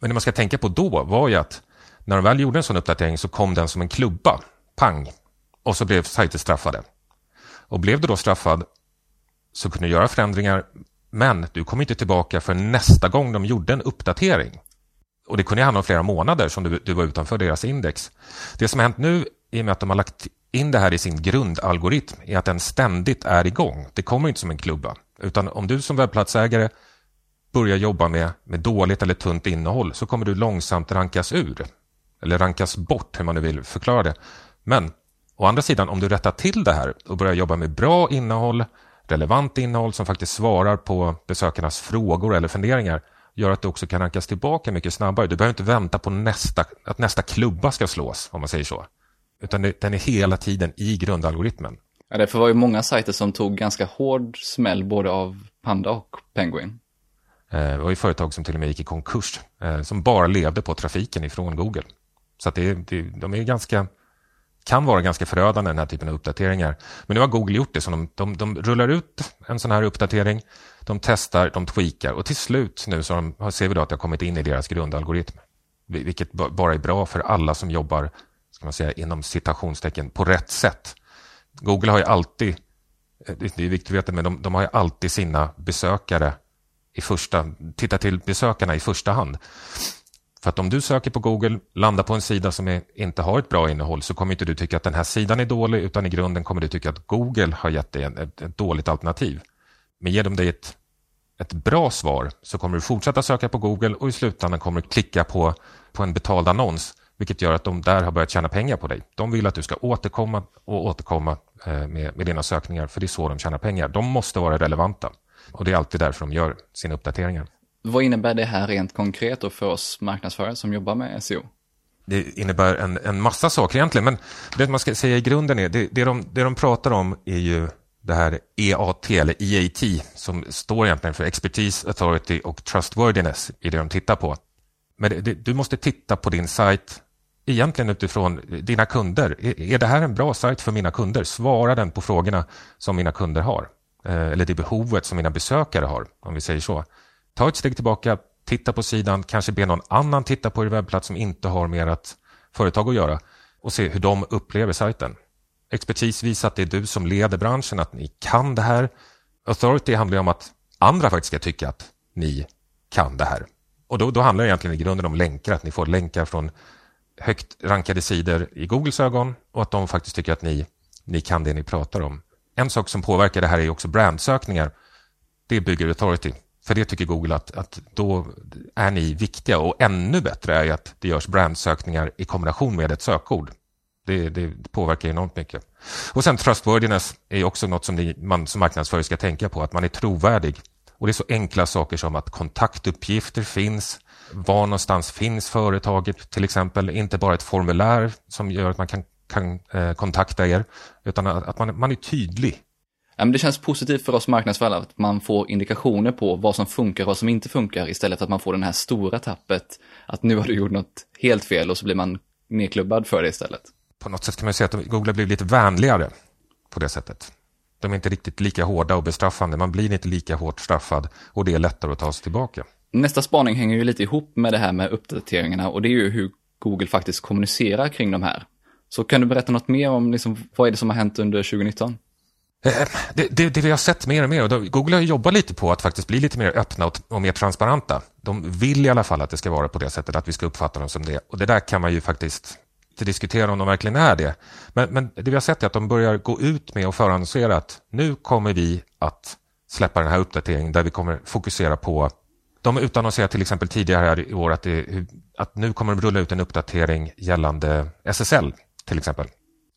Men 0.00 0.10
det 0.10 0.14
man 0.14 0.20
ska 0.20 0.32
tänka 0.32 0.58
på 0.58 0.68
då 0.68 1.04
var 1.04 1.28
ju 1.28 1.34
att 1.34 1.62
när 2.04 2.16
de 2.16 2.24
väl 2.24 2.40
gjorde 2.40 2.58
en 2.58 2.62
sån 2.62 2.76
uppdatering 2.76 3.18
så 3.18 3.28
kom 3.28 3.54
den 3.54 3.68
som 3.68 3.82
en 3.82 3.88
klubba, 3.88 4.40
pang, 4.76 5.10
och 5.62 5.76
så 5.76 5.84
blev 5.84 6.02
sajter 6.02 6.38
straffade. 6.38 6.82
Och 7.42 7.80
blev 7.80 8.00
du 8.00 8.08
då 8.08 8.16
straffad 8.16 8.64
så 9.52 9.70
kunde 9.70 9.88
du 9.88 9.92
göra 9.92 10.08
förändringar, 10.08 10.64
men 11.10 11.46
du 11.52 11.64
kom 11.64 11.80
inte 11.80 11.94
tillbaka 11.94 12.40
för 12.40 12.54
nästa 12.54 13.08
gång 13.08 13.32
de 13.32 13.44
gjorde 13.44 13.72
en 13.72 13.82
uppdatering. 13.82 14.60
Och 15.28 15.36
det 15.36 15.42
kunde 15.42 15.64
handla 15.64 15.78
om 15.78 15.84
flera 15.84 16.02
månader 16.02 16.48
som 16.48 16.64
du, 16.64 16.78
du 16.84 16.92
var 16.92 17.04
utanför 17.04 17.38
deras 17.38 17.64
index. 17.64 18.10
Det 18.58 18.68
som 18.68 18.80
har 18.80 18.84
hänt 18.84 18.98
nu 18.98 19.24
i 19.50 19.60
och 19.60 19.64
med 19.64 19.72
att 19.72 19.80
de 19.80 19.90
har 19.90 19.96
lagt 19.96 20.26
in 20.52 20.70
det 20.70 20.78
här 20.78 20.94
i 20.94 20.98
sin 20.98 21.22
grundalgoritm, 21.22 22.20
är 22.26 22.38
att 22.38 22.44
den 22.44 22.60
ständigt 22.60 23.24
är 23.24 23.46
igång. 23.46 23.86
Det 23.94 24.02
kommer 24.02 24.28
inte 24.28 24.40
som 24.40 24.50
en 24.50 24.58
klubba. 24.58 24.96
Utan 25.18 25.48
om 25.48 25.66
du 25.66 25.82
som 25.82 25.96
webbplatsägare 25.96 26.68
börjar 27.52 27.76
jobba 27.76 28.08
med, 28.08 28.30
med 28.44 28.60
dåligt 28.60 29.02
eller 29.02 29.14
tunt 29.14 29.46
innehåll 29.46 29.94
så 29.94 30.06
kommer 30.06 30.26
du 30.26 30.34
långsamt 30.34 30.92
rankas 30.92 31.32
ur. 31.32 31.66
Eller 32.22 32.38
rankas 32.38 32.76
bort, 32.76 33.20
hur 33.20 33.24
man 33.24 33.34
nu 33.34 33.40
vill 33.40 33.62
förklara 33.62 34.02
det. 34.02 34.14
Men 34.64 34.92
å 35.36 35.46
andra 35.46 35.62
sidan, 35.62 35.88
om 35.88 36.00
du 36.00 36.08
rättar 36.08 36.30
till 36.30 36.64
det 36.64 36.72
här 36.72 36.94
och 37.08 37.16
börjar 37.16 37.32
jobba 37.32 37.56
med 37.56 37.70
bra 37.70 38.08
innehåll, 38.10 38.64
relevant 39.02 39.58
innehåll 39.58 39.92
som 39.92 40.06
faktiskt 40.06 40.32
svarar 40.32 40.76
på 40.76 41.14
besökarnas 41.26 41.80
frågor 41.80 42.34
eller 42.34 42.48
funderingar, 42.48 43.02
gör 43.34 43.50
att 43.50 43.62
du 43.62 43.68
också 43.68 43.86
kan 43.86 44.00
rankas 44.00 44.26
tillbaka 44.26 44.72
mycket 44.72 44.94
snabbare. 44.94 45.26
Du 45.26 45.36
behöver 45.36 45.52
inte 45.52 45.62
vänta 45.62 45.98
på 45.98 46.10
nästa, 46.10 46.64
att 46.84 46.98
nästa 46.98 47.22
klubba 47.22 47.72
ska 47.72 47.86
slås, 47.86 48.28
om 48.32 48.40
man 48.40 48.48
säger 48.48 48.64
så. 48.64 48.86
Utan 49.40 49.62
det, 49.62 49.80
den 49.80 49.94
är 49.94 49.98
hela 49.98 50.36
tiden 50.36 50.72
i 50.76 50.96
grundalgoritmen. 50.96 51.76
Ja, 52.08 52.18
därför 52.18 52.38
var 52.38 52.48
ju 52.48 52.54
många 52.54 52.82
sajter 52.82 53.12
som 53.12 53.32
tog 53.32 53.56
ganska 53.56 53.84
hård 53.84 54.38
smäll 54.42 54.84
både 54.84 55.10
av 55.10 55.46
Panda 55.62 55.90
och 55.90 56.16
Penguin. 56.34 56.80
Eh, 57.50 57.58
det 57.58 57.78
var 57.78 57.90
ju 57.90 57.96
företag 57.96 58.34
som 58.34 58.44
till 58.44 58.54
och 58.54 58.60
med 58.60 58.68
gick 58.68 58.80
i 58.80 58.84
konkurs, 58.84 59.40
eh, 59.60 59.82
som 59.82 60.02
bara 60.02 60.26
levde 60.26 60.62
på 60.62 60.74
trafiken 60.74 61.24
ifrån 61.24 61.56
Google. 61.56 61.82
Så 62.38 62.48
att 62.48 62.54
det, 62.54 62.74
det, 62.74 63.02
de 63.02 63.34
är 63.34 63.42
ganska, 63.42 63.86
kan 64.64 64.84
vara 64.84 65.00
ganska 65.00 65.26
förödande 65.26 65.70
den 65.70 65.78
här 65.78 65.86
typen 65.86 66.08
av 66.08 66.14
uppdateringar. 66.14 66.76
Men 67.06 67.14
nu 67.14 67.20
har 67.20 67.28
Google 67.28 67.56
gjort 67.56 67.74
det, 67.74 67.80
så 67.80 67.90
de, 67.90 68.08
de, 68.14 68.36
de 68.36 68.62
rullar 68.62 68.88
ut 68.88 69.34
en 69.46 69.58
sån 69.58 69.70
här 69.70 69.82
uppdatering, 69.82 70.40
de 70.80 71.00
testar, 71.00 71.50
de 71.54 71.66
tweakar 71.66 72.12
och 72.12 72.26
till 72.26 72.36
slut 72.36 72.84
nu 72.88 73.02
så 73.02 73.14
de, 73.14 73.52
ser 73.52 73.68
vi 73.68 73.74
då 73.74 73.80
att 73.80 73.88
det 73.88 73.94
har 73.94 74.00
kommit 74.00 74.22
in 74.22 74.36
i 74.36 74.42
deras 74.42 74.68
grundalgoritm. 74.68 75.38
Vilket 75.86 76.32
bara 76.32 76.74
är 76.74 76.78
bra 76.78 77.06
för 77.06 77.20
alla 77.20 77.54
som 77.54 77.70
jobbar 77.70 78.10
ska 78.60 78.66
man 78.66 78.72
säga, 78.72 78.92
inom 78.92 79.22
citationstecken 79.22 80.10
på 80.10 80.24
rätt 80.24 80.50
sätt. 80.50 80.94
Google 81.52 81.90
har 81.90 81.98
ju 81.98 82.04
alltid, 82.04 82.56
eh, 83.26 83.34
det 83.38 83.58
är 83.58 83.68
viktigt 83.68 83.90
att 83.90 83.96
veta, 83.96 84.12
men 84.12 84.24
de, 84.24 84.42
de 84.42 84.54
har 84.54 84.62
ju 84.62 84.68
alltid 84.72 85.10
sina 85.10 85.50
besökare 85.56 86.32
i 86.94 87.00
första, 87.00 87.46
titta 87.76 87.98
till 87.98 88.18
besökarna 88.18 88.74
i 88.74 88.80
första 88.80 89.12
hand. 89.12 89.38
För 90.42 90.50
att 90.50 90.58
om 90.58 90.70
du 90.70 90.80
söker 90.80 91.10
på 91.10 91.20
Google, 91.20 91.60
landar 91.74 92.04
på 92.04 92.14
en 92.14 92.20
sida 92.20 92.52
som 92.52 92.68
är, 92.68 92.82
inte 92.94 93.22
har 93.22 93.38
ett 93.38 93.48
bra 93.48 93.70
innehåll 93.70 94.02
så 94.02 94.14
kommer 94.14 94.32
inte 94.32 94.44
du 94.44 94.54
tycka 94.54 94.76
att 94.76 94.82
den 94.82 94.94
här 94.94 95.04
sidan 95.04 95.40
är 95.40 95.44
dålig 95.44 95.78
utan 95.78 96.06
i 96.06 96.08
grunden 96.08 96.44
kommer 96.44 96.60
du 96.60 96.68
tycka 96.68 96.90
att 96.90 97.06
Google 97.06 97.54
har 97.54 97.70
gett 97.70 97.92
dig 97.92 98.04
ett, 98.04 98.42
ett 98.42 98.58
dåligt 98.58 98.88
alternativ. 98.88 99.40
Men 100.00 100.12
ger 100.12 100.24
de 100.24 100.36
dig 100.36 100.48
ett, 100.48 100.76
ett 101.38 101.52
bra 101.52 101.90
svar 101.90 102.30
så 102.42 102.58
kommer 102.58 102.76
du 102.76 102.80
fortsätta 102.80 103.22
söka 103.22 103.48
på 103.48 103.58
Google 103.58 103.94
och 103.94 104.08
i 104.08 104.12
slutändan 104.12 104.60
kommer 104.60 104.80
du 104.80 104.88
klicka 104.88 105.24
på, 105.24 105.54
på 105.92 106.02
en 106.02 106.12
betald 106.12 106.48
annons 106.48 106.94
vilket 107.20 107.42
gör 107.42 107.52
att 107.52 107.64
de 107.64 107.82
där 107.82 108.02
har 108.02 108.12
börjat 108.12 108.30
tjäna 108.30 108.48
pengar 108.48 108.76
på 108.76 108.86
dig. 108.86 109.02
De 109.14 109.30
vill 109.30 109.46
att 109.46 109.54
du 109.54 109.62
ska 109.62 109.76
återkomma 109.80 110.42
och 110.64 110.84
återkomma 110.84 111.36
eh, 111.66 111.86
med, 111.86 112.16
med 112.16 112.26
dina 112.26 112.42
sökningar 112.42 112.86
för 112.86 113.00
det 113.00 113.06
är 113.06 113.08
så 113.08 113.28
de 113.28 113.38
tjänar 113.38 113.58
pengar. 113.58 113.88
De 113.88 114.04
måste 114.04 114.38
vara 114.38 114.58
relevanta 114.58 115.10
och 115.52 115.64
det 115.64 115.72
är 115.72 115.76
alltid 115.76 116.00
därför 116.00 116.20
de 116.20 116.32
gör 116.32 116.56
sina 116.72 116.94
uppdateringar. 116.94 117.46
Vad 117.82 118.02
innebär 118.02 118.34
det 118.34 118.44
här 118.44 118.66
rent 118.66 118.94
konkret 118.94 119.52
för 119.52 119.66
oss 119.66 120.00
marknadsförare 120.00 120.56
som 120.56 120.72
jobbar 120.72 120.94
med 120.94 121.22
SEO? 121.22 121.42
Det 122.04 122.38
innebär 122.38 122.74
en, 122.74 122.98
en 123.04 123.20
massa 123.20 123.50
saker 123.50 123.78
egentligen, 123.78 124.04
men 124.04 124.16
det 124.58 124.68
man 124.68 124.80
ska 124.80 124.94
säga 124.94 125.16
i 125.16 125.20
grunden 125.20 125.58
är, 125.58 125.68
det, 125.68 125.88
det, 125.92 126.04
de, 126.04 126.24
det 126.32 126.42
de 126.42 126.54
pratar 126.54 126.90
om 126.90 127.16
är 127.24 127.38
ju 127.38 127.68
det 128.02 128.14
här 128.14 128.38
EAT, 128.56 129.10
eller 129.10 129.34
EAT, 129.38 130.04
som 130.14 130.44
står 130.48 130.86
egentligen 130.86 131.14
för 131.14 131.24
Expertise, 131.24 131.88
Authority 131.88 132.40
och 132.44 132.64
Trustworthiness 132.64 133.50
i 133.60 133.70
det 133.70 133.78
de 133.78 133.88
tittar 133.88 134.16
på. 134.16 134.36
Men 134.98 135.10
det, 135.10 135.20
det, 135.20 135.34
du 135.34 135.54
måste 135.54 135.76
titta 135.76 136.16
på 136.16 136.30
din 136.30 136.48
sajt 136.48 137.02
egentligen 137.46 137.90
utifrån 137.90 138.40
dina 138.62 138.86
kunder. 138.86 139.36
Är, 139.60 139.78
det 139.78 139.86
här 139.86 140.02
en 140.02 140.14
bra 140.14 140.34
sajt 140.34 140.60
för 140.60 140.72
mina 140.72 140.90
kunder? 140.90 141.24
Svara 141.24 141.74
den 141.74 141.90
på 141.90 142.00
frågorna 142.00 142.44
som 142.78 142.96
mina 142.96 143.12
kunder 143.12 143.42
har. 143.42 143.68
Eh, 144.04 144.14
eller 144.14 144.44
det 144.44 144.54
behovet 144.54 145.04
som 145.04 145.16
mina 145.16 145.30
besökare 145.30 145.84
har, 145.84 146.06
om 146.20 146.34
vi 146.34 146.40
säger 146.40 146.60
så. 146.60 146.84
Ta 147.34 147.48
ett 147.48 147.56
steg 147.56 147.74
tillbaka, 147.74 148.18
titta 148.44 148.72
på 148.72 148.82
sidan, 148.82 149.22
kanske 149.22 149.52
be 149.52 149.66
någon 149.66 149.80
annan 149.88 150.24
titta 150.24 150.50
på 150.50 150.64
er 150.64 150.68
webbplats 150.68 151.06
som 151.06 151.16
inte 151.16 151.48
har 151.48 151.66
med 151.66 151.88
ert 151.88 152.08
företag 152.52 152.88
att 152.88 152.94
göra 152.94 153.18
och 153.62 153.72
se 153.72 153.88
hur 153.88 154.00
de 154.00 154.24
upplever 154.30 154.72
sajten. 154.72 155.16
Expertis 155.72 156.22
visar 156.22 156.48
att 156.48 156.56
det 156.56 156.62
är 156.62 156.66
du 156.66 156.86
som 156.86 157.06
leder 157.06 157.38
branschen, 157.38 157.80
att 157.80 157.92
ni 157.92 158.08
kan 158.18 158.54
det 158.54 158.62
här. 158.62 158.88
Authority 159.46 159.94
handlar 159.94 160.18
om 160.18 160.28
att 160.28 160.50
andra 160.78 161.10
faktiskt 161.10 161.26
ska 161.26 161.38
tycka 161.38 161.68
att 161.68 161.88
ni 162.14 162.46
kan 162.88 163.16
det 163.16 163.24
här. 163.24 163.46
Och 163.86 163.98
då, 163.98 164.10
då 164.10 164.20
handlar 164.20 164.44
det 164.44 164.48
egentligen 164.48 164.74
i 164.74 164.82
grunden 164.82 165.06
om 165.06 165.14
länkar, 165.14 165.52
att 165.52 165.64
ni 165.64 165.70
får 165.70 165.86
länkar 165.86 166.24
från 166.24 166.50
högt 167.20 167.56
rankade 167.62 168.02
sidor 168.02 168.48
i 168.52 168.66
Googles 168.66 169.00
ögon 169.00 169.34
och 169.52 169.62
att 169.62 169.70
de 169.70 169.88
faktiskt 169.88 170.16
tycker 170.16 170.32
att 170.32 170.42
ni, 170.42 170.66
ni 171.04 171.20
kan 171.20 171.44
det 171.44 171.52
ni 171.52 171.62
pratar 171.62 172.00
om. 172.00 172.22
En 172.56 172.70
sak 172.70 172.88
som 172.88 173.02
påverkar 173.02 173.40
det 173.40 173.46
här 173.46 173.58
är 173.58 173.70
också 173.70 173.88
brandsökningar. 173.88 174.70
Det 175.46 175.60
bygger 175.60 175.88
authority. 175.88 176.32
För 176.64 176.74
det 176.74 176.84
tycker 176.84 177.04
Google 177.04 177.34
att, 177.34 177.50
att 177.50 177.80
då 177.94 178.26
är 178.74 178.90
ni 178.90 179.14
viktiga 179.14 179.58
och 179.58 179.74
ännu 179.78 180.20
bättre 180.20 180.54
är 180.54 180.72
att 180.72 180.94
det 180.98 181.08
görs 181.08 181.26
brandsökningar 181.26 182.10
i 182.16 182.24
kombination 182.24 182.76
med 182.76 182.92
ett 182.92 183.02
sökord. 183.02 183.50
Det, 184.06 184.28
det, 184.28 184.72
påverkar 184.72 185.08
enormt 185.08 185.36
mycket. 185.36 185.66
Och 186.12 186.24
sen 186.24 186.36
trustworthiness 186.36 187.14
är 187.28 187.44
också 187.44 187.66
något 187.66 187.84
som 187.84 187.94
ni, 187.94 188.14
man 188.18 188.46
som 188.46 188.58
marknadsförare 188.58 189.04
ska 189.04 189.16
tänka 189.16 189.48
på, 189.48 189.62
att 189.62 189.72
man 189.72 189.84
är 189.84 189.88
trovärdig. 189.88 190.60
Och 190.92 191.06
det 191.06 191.10
är 191.10 191.14
så 191.14 191.24
enkla 191.28 191.66
saker 191.66 191.96
som 191.96 192.16
att 192.16 192.30
kontaktuppgifter 192.30 193.42
finns, 193.42 194.00
var 194.32 194.66
någonstans 194.66 195.10
finns 195.10 195.50
företaget 195.50 196.30
till 196.30 196.44
exempel, 196.44 196.90
inte 196.90 197.18
bara 197.18 197.34
ett 197.34 197.42
formulär 197.42 198.12
som 198.28 198.50
gör 198.50 198.70
att 198.70 198.78
man 198.78 198.86
kan, 198.86 199.04
kan 199.28 199.60
eh, 199.72 199.92
kontakta 199.92 200.46
er, 200.46 200.64
utan 201.04 201.26
att 201.26 201.58
man, 201.58 201.78
man 201.78 201.90
är 201.90 201.94
tydlig. 201.94 202.62
Ja, 203.16 203.24
men 203.24 203.32
det 203.32 203.38
känns 203.38 203.58
positivt 203.58 204.04
för 204.04 204.14
oss 204.14 204.28
marknadsförare 204.28 204.76
att 204.76 204.98
man 204.98 205.20
får 205.20 205.50
indikationer 205.50 206.12
på 206.12 206.36
vad 206.36 206.56
som 206.56 206.66
funkar 206.66 207.04
och 207.04 207.06
vad 207.06 207.18
som 207.18 207.28
inte 207.28 207.48
funkar 207.48 207.88
istället 207.88 208.18
för 208.18 208.24
att 208.26 208.30
man 208.30 208.40
får 208.40 208.52
den 208.52 208.62
här 208.62 208.72
stora 208.72 209.18
tappet 209.18 209.66
att 210.06 210.22
nu 210.22 210.36
har 210.36 210.44
du 210.44 210.54
gjort 210.54 210.70
något 210.70 211.06
helt 211.18 211.44
fel 211.44 211.70
och 211.70 211.78
så 211.78 211.84
blir 211.84 211.94
man 211.94 212.18
nedklubbad 212.48 213.06
för 213.06 213.22
det 213.22 213.28
istället. 213.28 213.62
På 213.98 214.08
något 214.08 214.24
sätt 214.24 214.36
kan 214.36 214.44
man 214.44 214.54
säga 214.54 214.68
att 214.72 214.86
Google 214.86 215.12
blir 215.12 215.26
lite 215.26 215.44
vänligare 215.44 216.10
på 216.70 216.80
det 216.80 216.88
sättet. 216.88 217.32
De 217.80 217.92
är 217.92 217.94
inte 217.94 218.08
riktigt 218.08 218.40
lika 218.40 218.64
hårda 218.64 218.96
och 218.96 219.02
bestraffande. 219.02 219.56
Man 219.56 219.72
blir 219.72 219.92
inte 219.92 220.08
lika 220.08 220.36
hårt 220.36 220.60
straffad 220.60 221.08
och 221.32 221.44
det 221.44 221.54
är 221.54 221.58
lättare 221.58 221.92
att 221.92 221.98
ta 221.98 222.12
sig 222.12 222.22
tillbaka. 222.22 222.64
Nästa 222.92 223.22
spaning 223.22 223.54
hänger 223.54 223.76
ju 223.76 223.84
lite 223.84 224.02
ihop 224.02 224.32
med 224.36 224.52
det 224.52 224.58
här 224.58 224.72
med 224.72 224.90
uppdateringarna 224.90 225.68
och 225.68 225.82
det 225.82 225.88
är 225.88 225.90
ju 225.90 226.10
hur 226.10 226.30
Google 226.58 226.86
faktiskt 226.86 227.20
kommunicerar 227.20 227.88
kring 227.88 228.10
de 228.10 228.22
här. 228.22 228.44
Så 228.88 229.04
kan 229.04 229.20
du 229.20 229.26
berätta 229.26 229.52
något 229.52 229.68
mer 229.68 229.90
om 229.90 230.12
liksom, 230.12 230.36
vad 230.56 230.68
är 230.68 230.70
det 230.70 230.76
som 230.76 230.90
har 230.90 230.96
hänt 230.96 231.18
under 231.18 231.42
2019? 231.42 231.98
Eh, 232.64 232.72
det, 233.14 233.28
det, 233.30 233.48
det, 233.48 233.60
vi 233.60 233.70
har 233.70 233.76
sett 233.76 234.06
mer 234.06 234.22
och 234.22 234.30
mer, 234.30 234.54
och 234.54 234.66
Google 234.66 234.96
har 234.96 235.02
jobbat 235.02 235.34
lite 235.34 235.54
på 235.54 235.72
att 235.72 235.82
faktiskt 235.82 236.08
bli 236.08 236.20
lite 236.20 236.38
mer 236.38 236.58
öppna 236.58 236.86
och, 236.86 236.98
och, 237.08 237.22
mer 237.22 237.32
transparenta. 237.32 238.02
De 238.20 238.50
vill 238.50 238.86
i 238.86 238.88
alla 238.88 239.04
fall 239.04 239.20
att 239.20 239.30
det 239.30 239.36
ska 239.36 239.50
vara 239.50 239.68
på 239.68 239.78
det 239.78 239.90
sättet, 239.90 240.16
att 240.16 240.28
vi 240.28 240.32
ska 240.32 240.46
uppfatta 240.46 240.80
dem 240.80 240.88
som 240.88 241.04
det. 241.04 241.20
Och 241.28 241.38
det 241.38 241.46
där 241.46 241.60
kan 241.60 241.80
man 241.80 241.92
ju 241.92 242.00
faktiskt 242.00 242.58
inte 242.90 243.04
diskutera 243.04 243.52
om 243.52 243.58
de 243.58 243.68
verkligen 243.68 243.96
är 243.96 244.16
det. 244.16 244.34
Men, 244.68 244.88
men 244.90 245.10
det 245.14 245.30
vi 245.30 245.34
har 245.34 245.40
sett 245.40 245.62
är 245.62 245.66
att 245.66 245.72
de 245.72 245.88
börjar 245.88 246.16
gå 246.16 246.40
ut 246.40 246.74
med 246.74 246.88
och 246.88 246.94
förannonsera 246.94 247.56
att 247.56 247.78
nu 247.90 248.14
kommer 248.14 248.52
vi 248.52 248.82
att 248.98 249.36
släppa 249.70 250.00
den 250.00 250.10
här 250.10 250.18
uppdateringen 250.18 250.72
där 250.72 250.82
vi 250.82 250.90
kommer 250.90 251.20
fokusera 251.24 251.76
på 251.76 252.04
de 252.62 252.78
utannonserade 252.78 253.30
till 253.30 253.42
exempel 253.42 253.68
tidigare 253.68 254.24
i 254.24 254.34
år 254.34 254.52
att, 254.52 254.62
det, 254.62 254.86
att 255.38 255.56
nu 255.56 255.72
kommer 255.72 255.94
de 255.94 256.00
rulla 256.00 256.20
ut 256.20 256.32
en 256.32 256.40
uppdatering 256.40 257.12
gällande 257.16 257.86
SSL 258.04 258.54
till 258.84 258.98
exempel. 258.98 259.26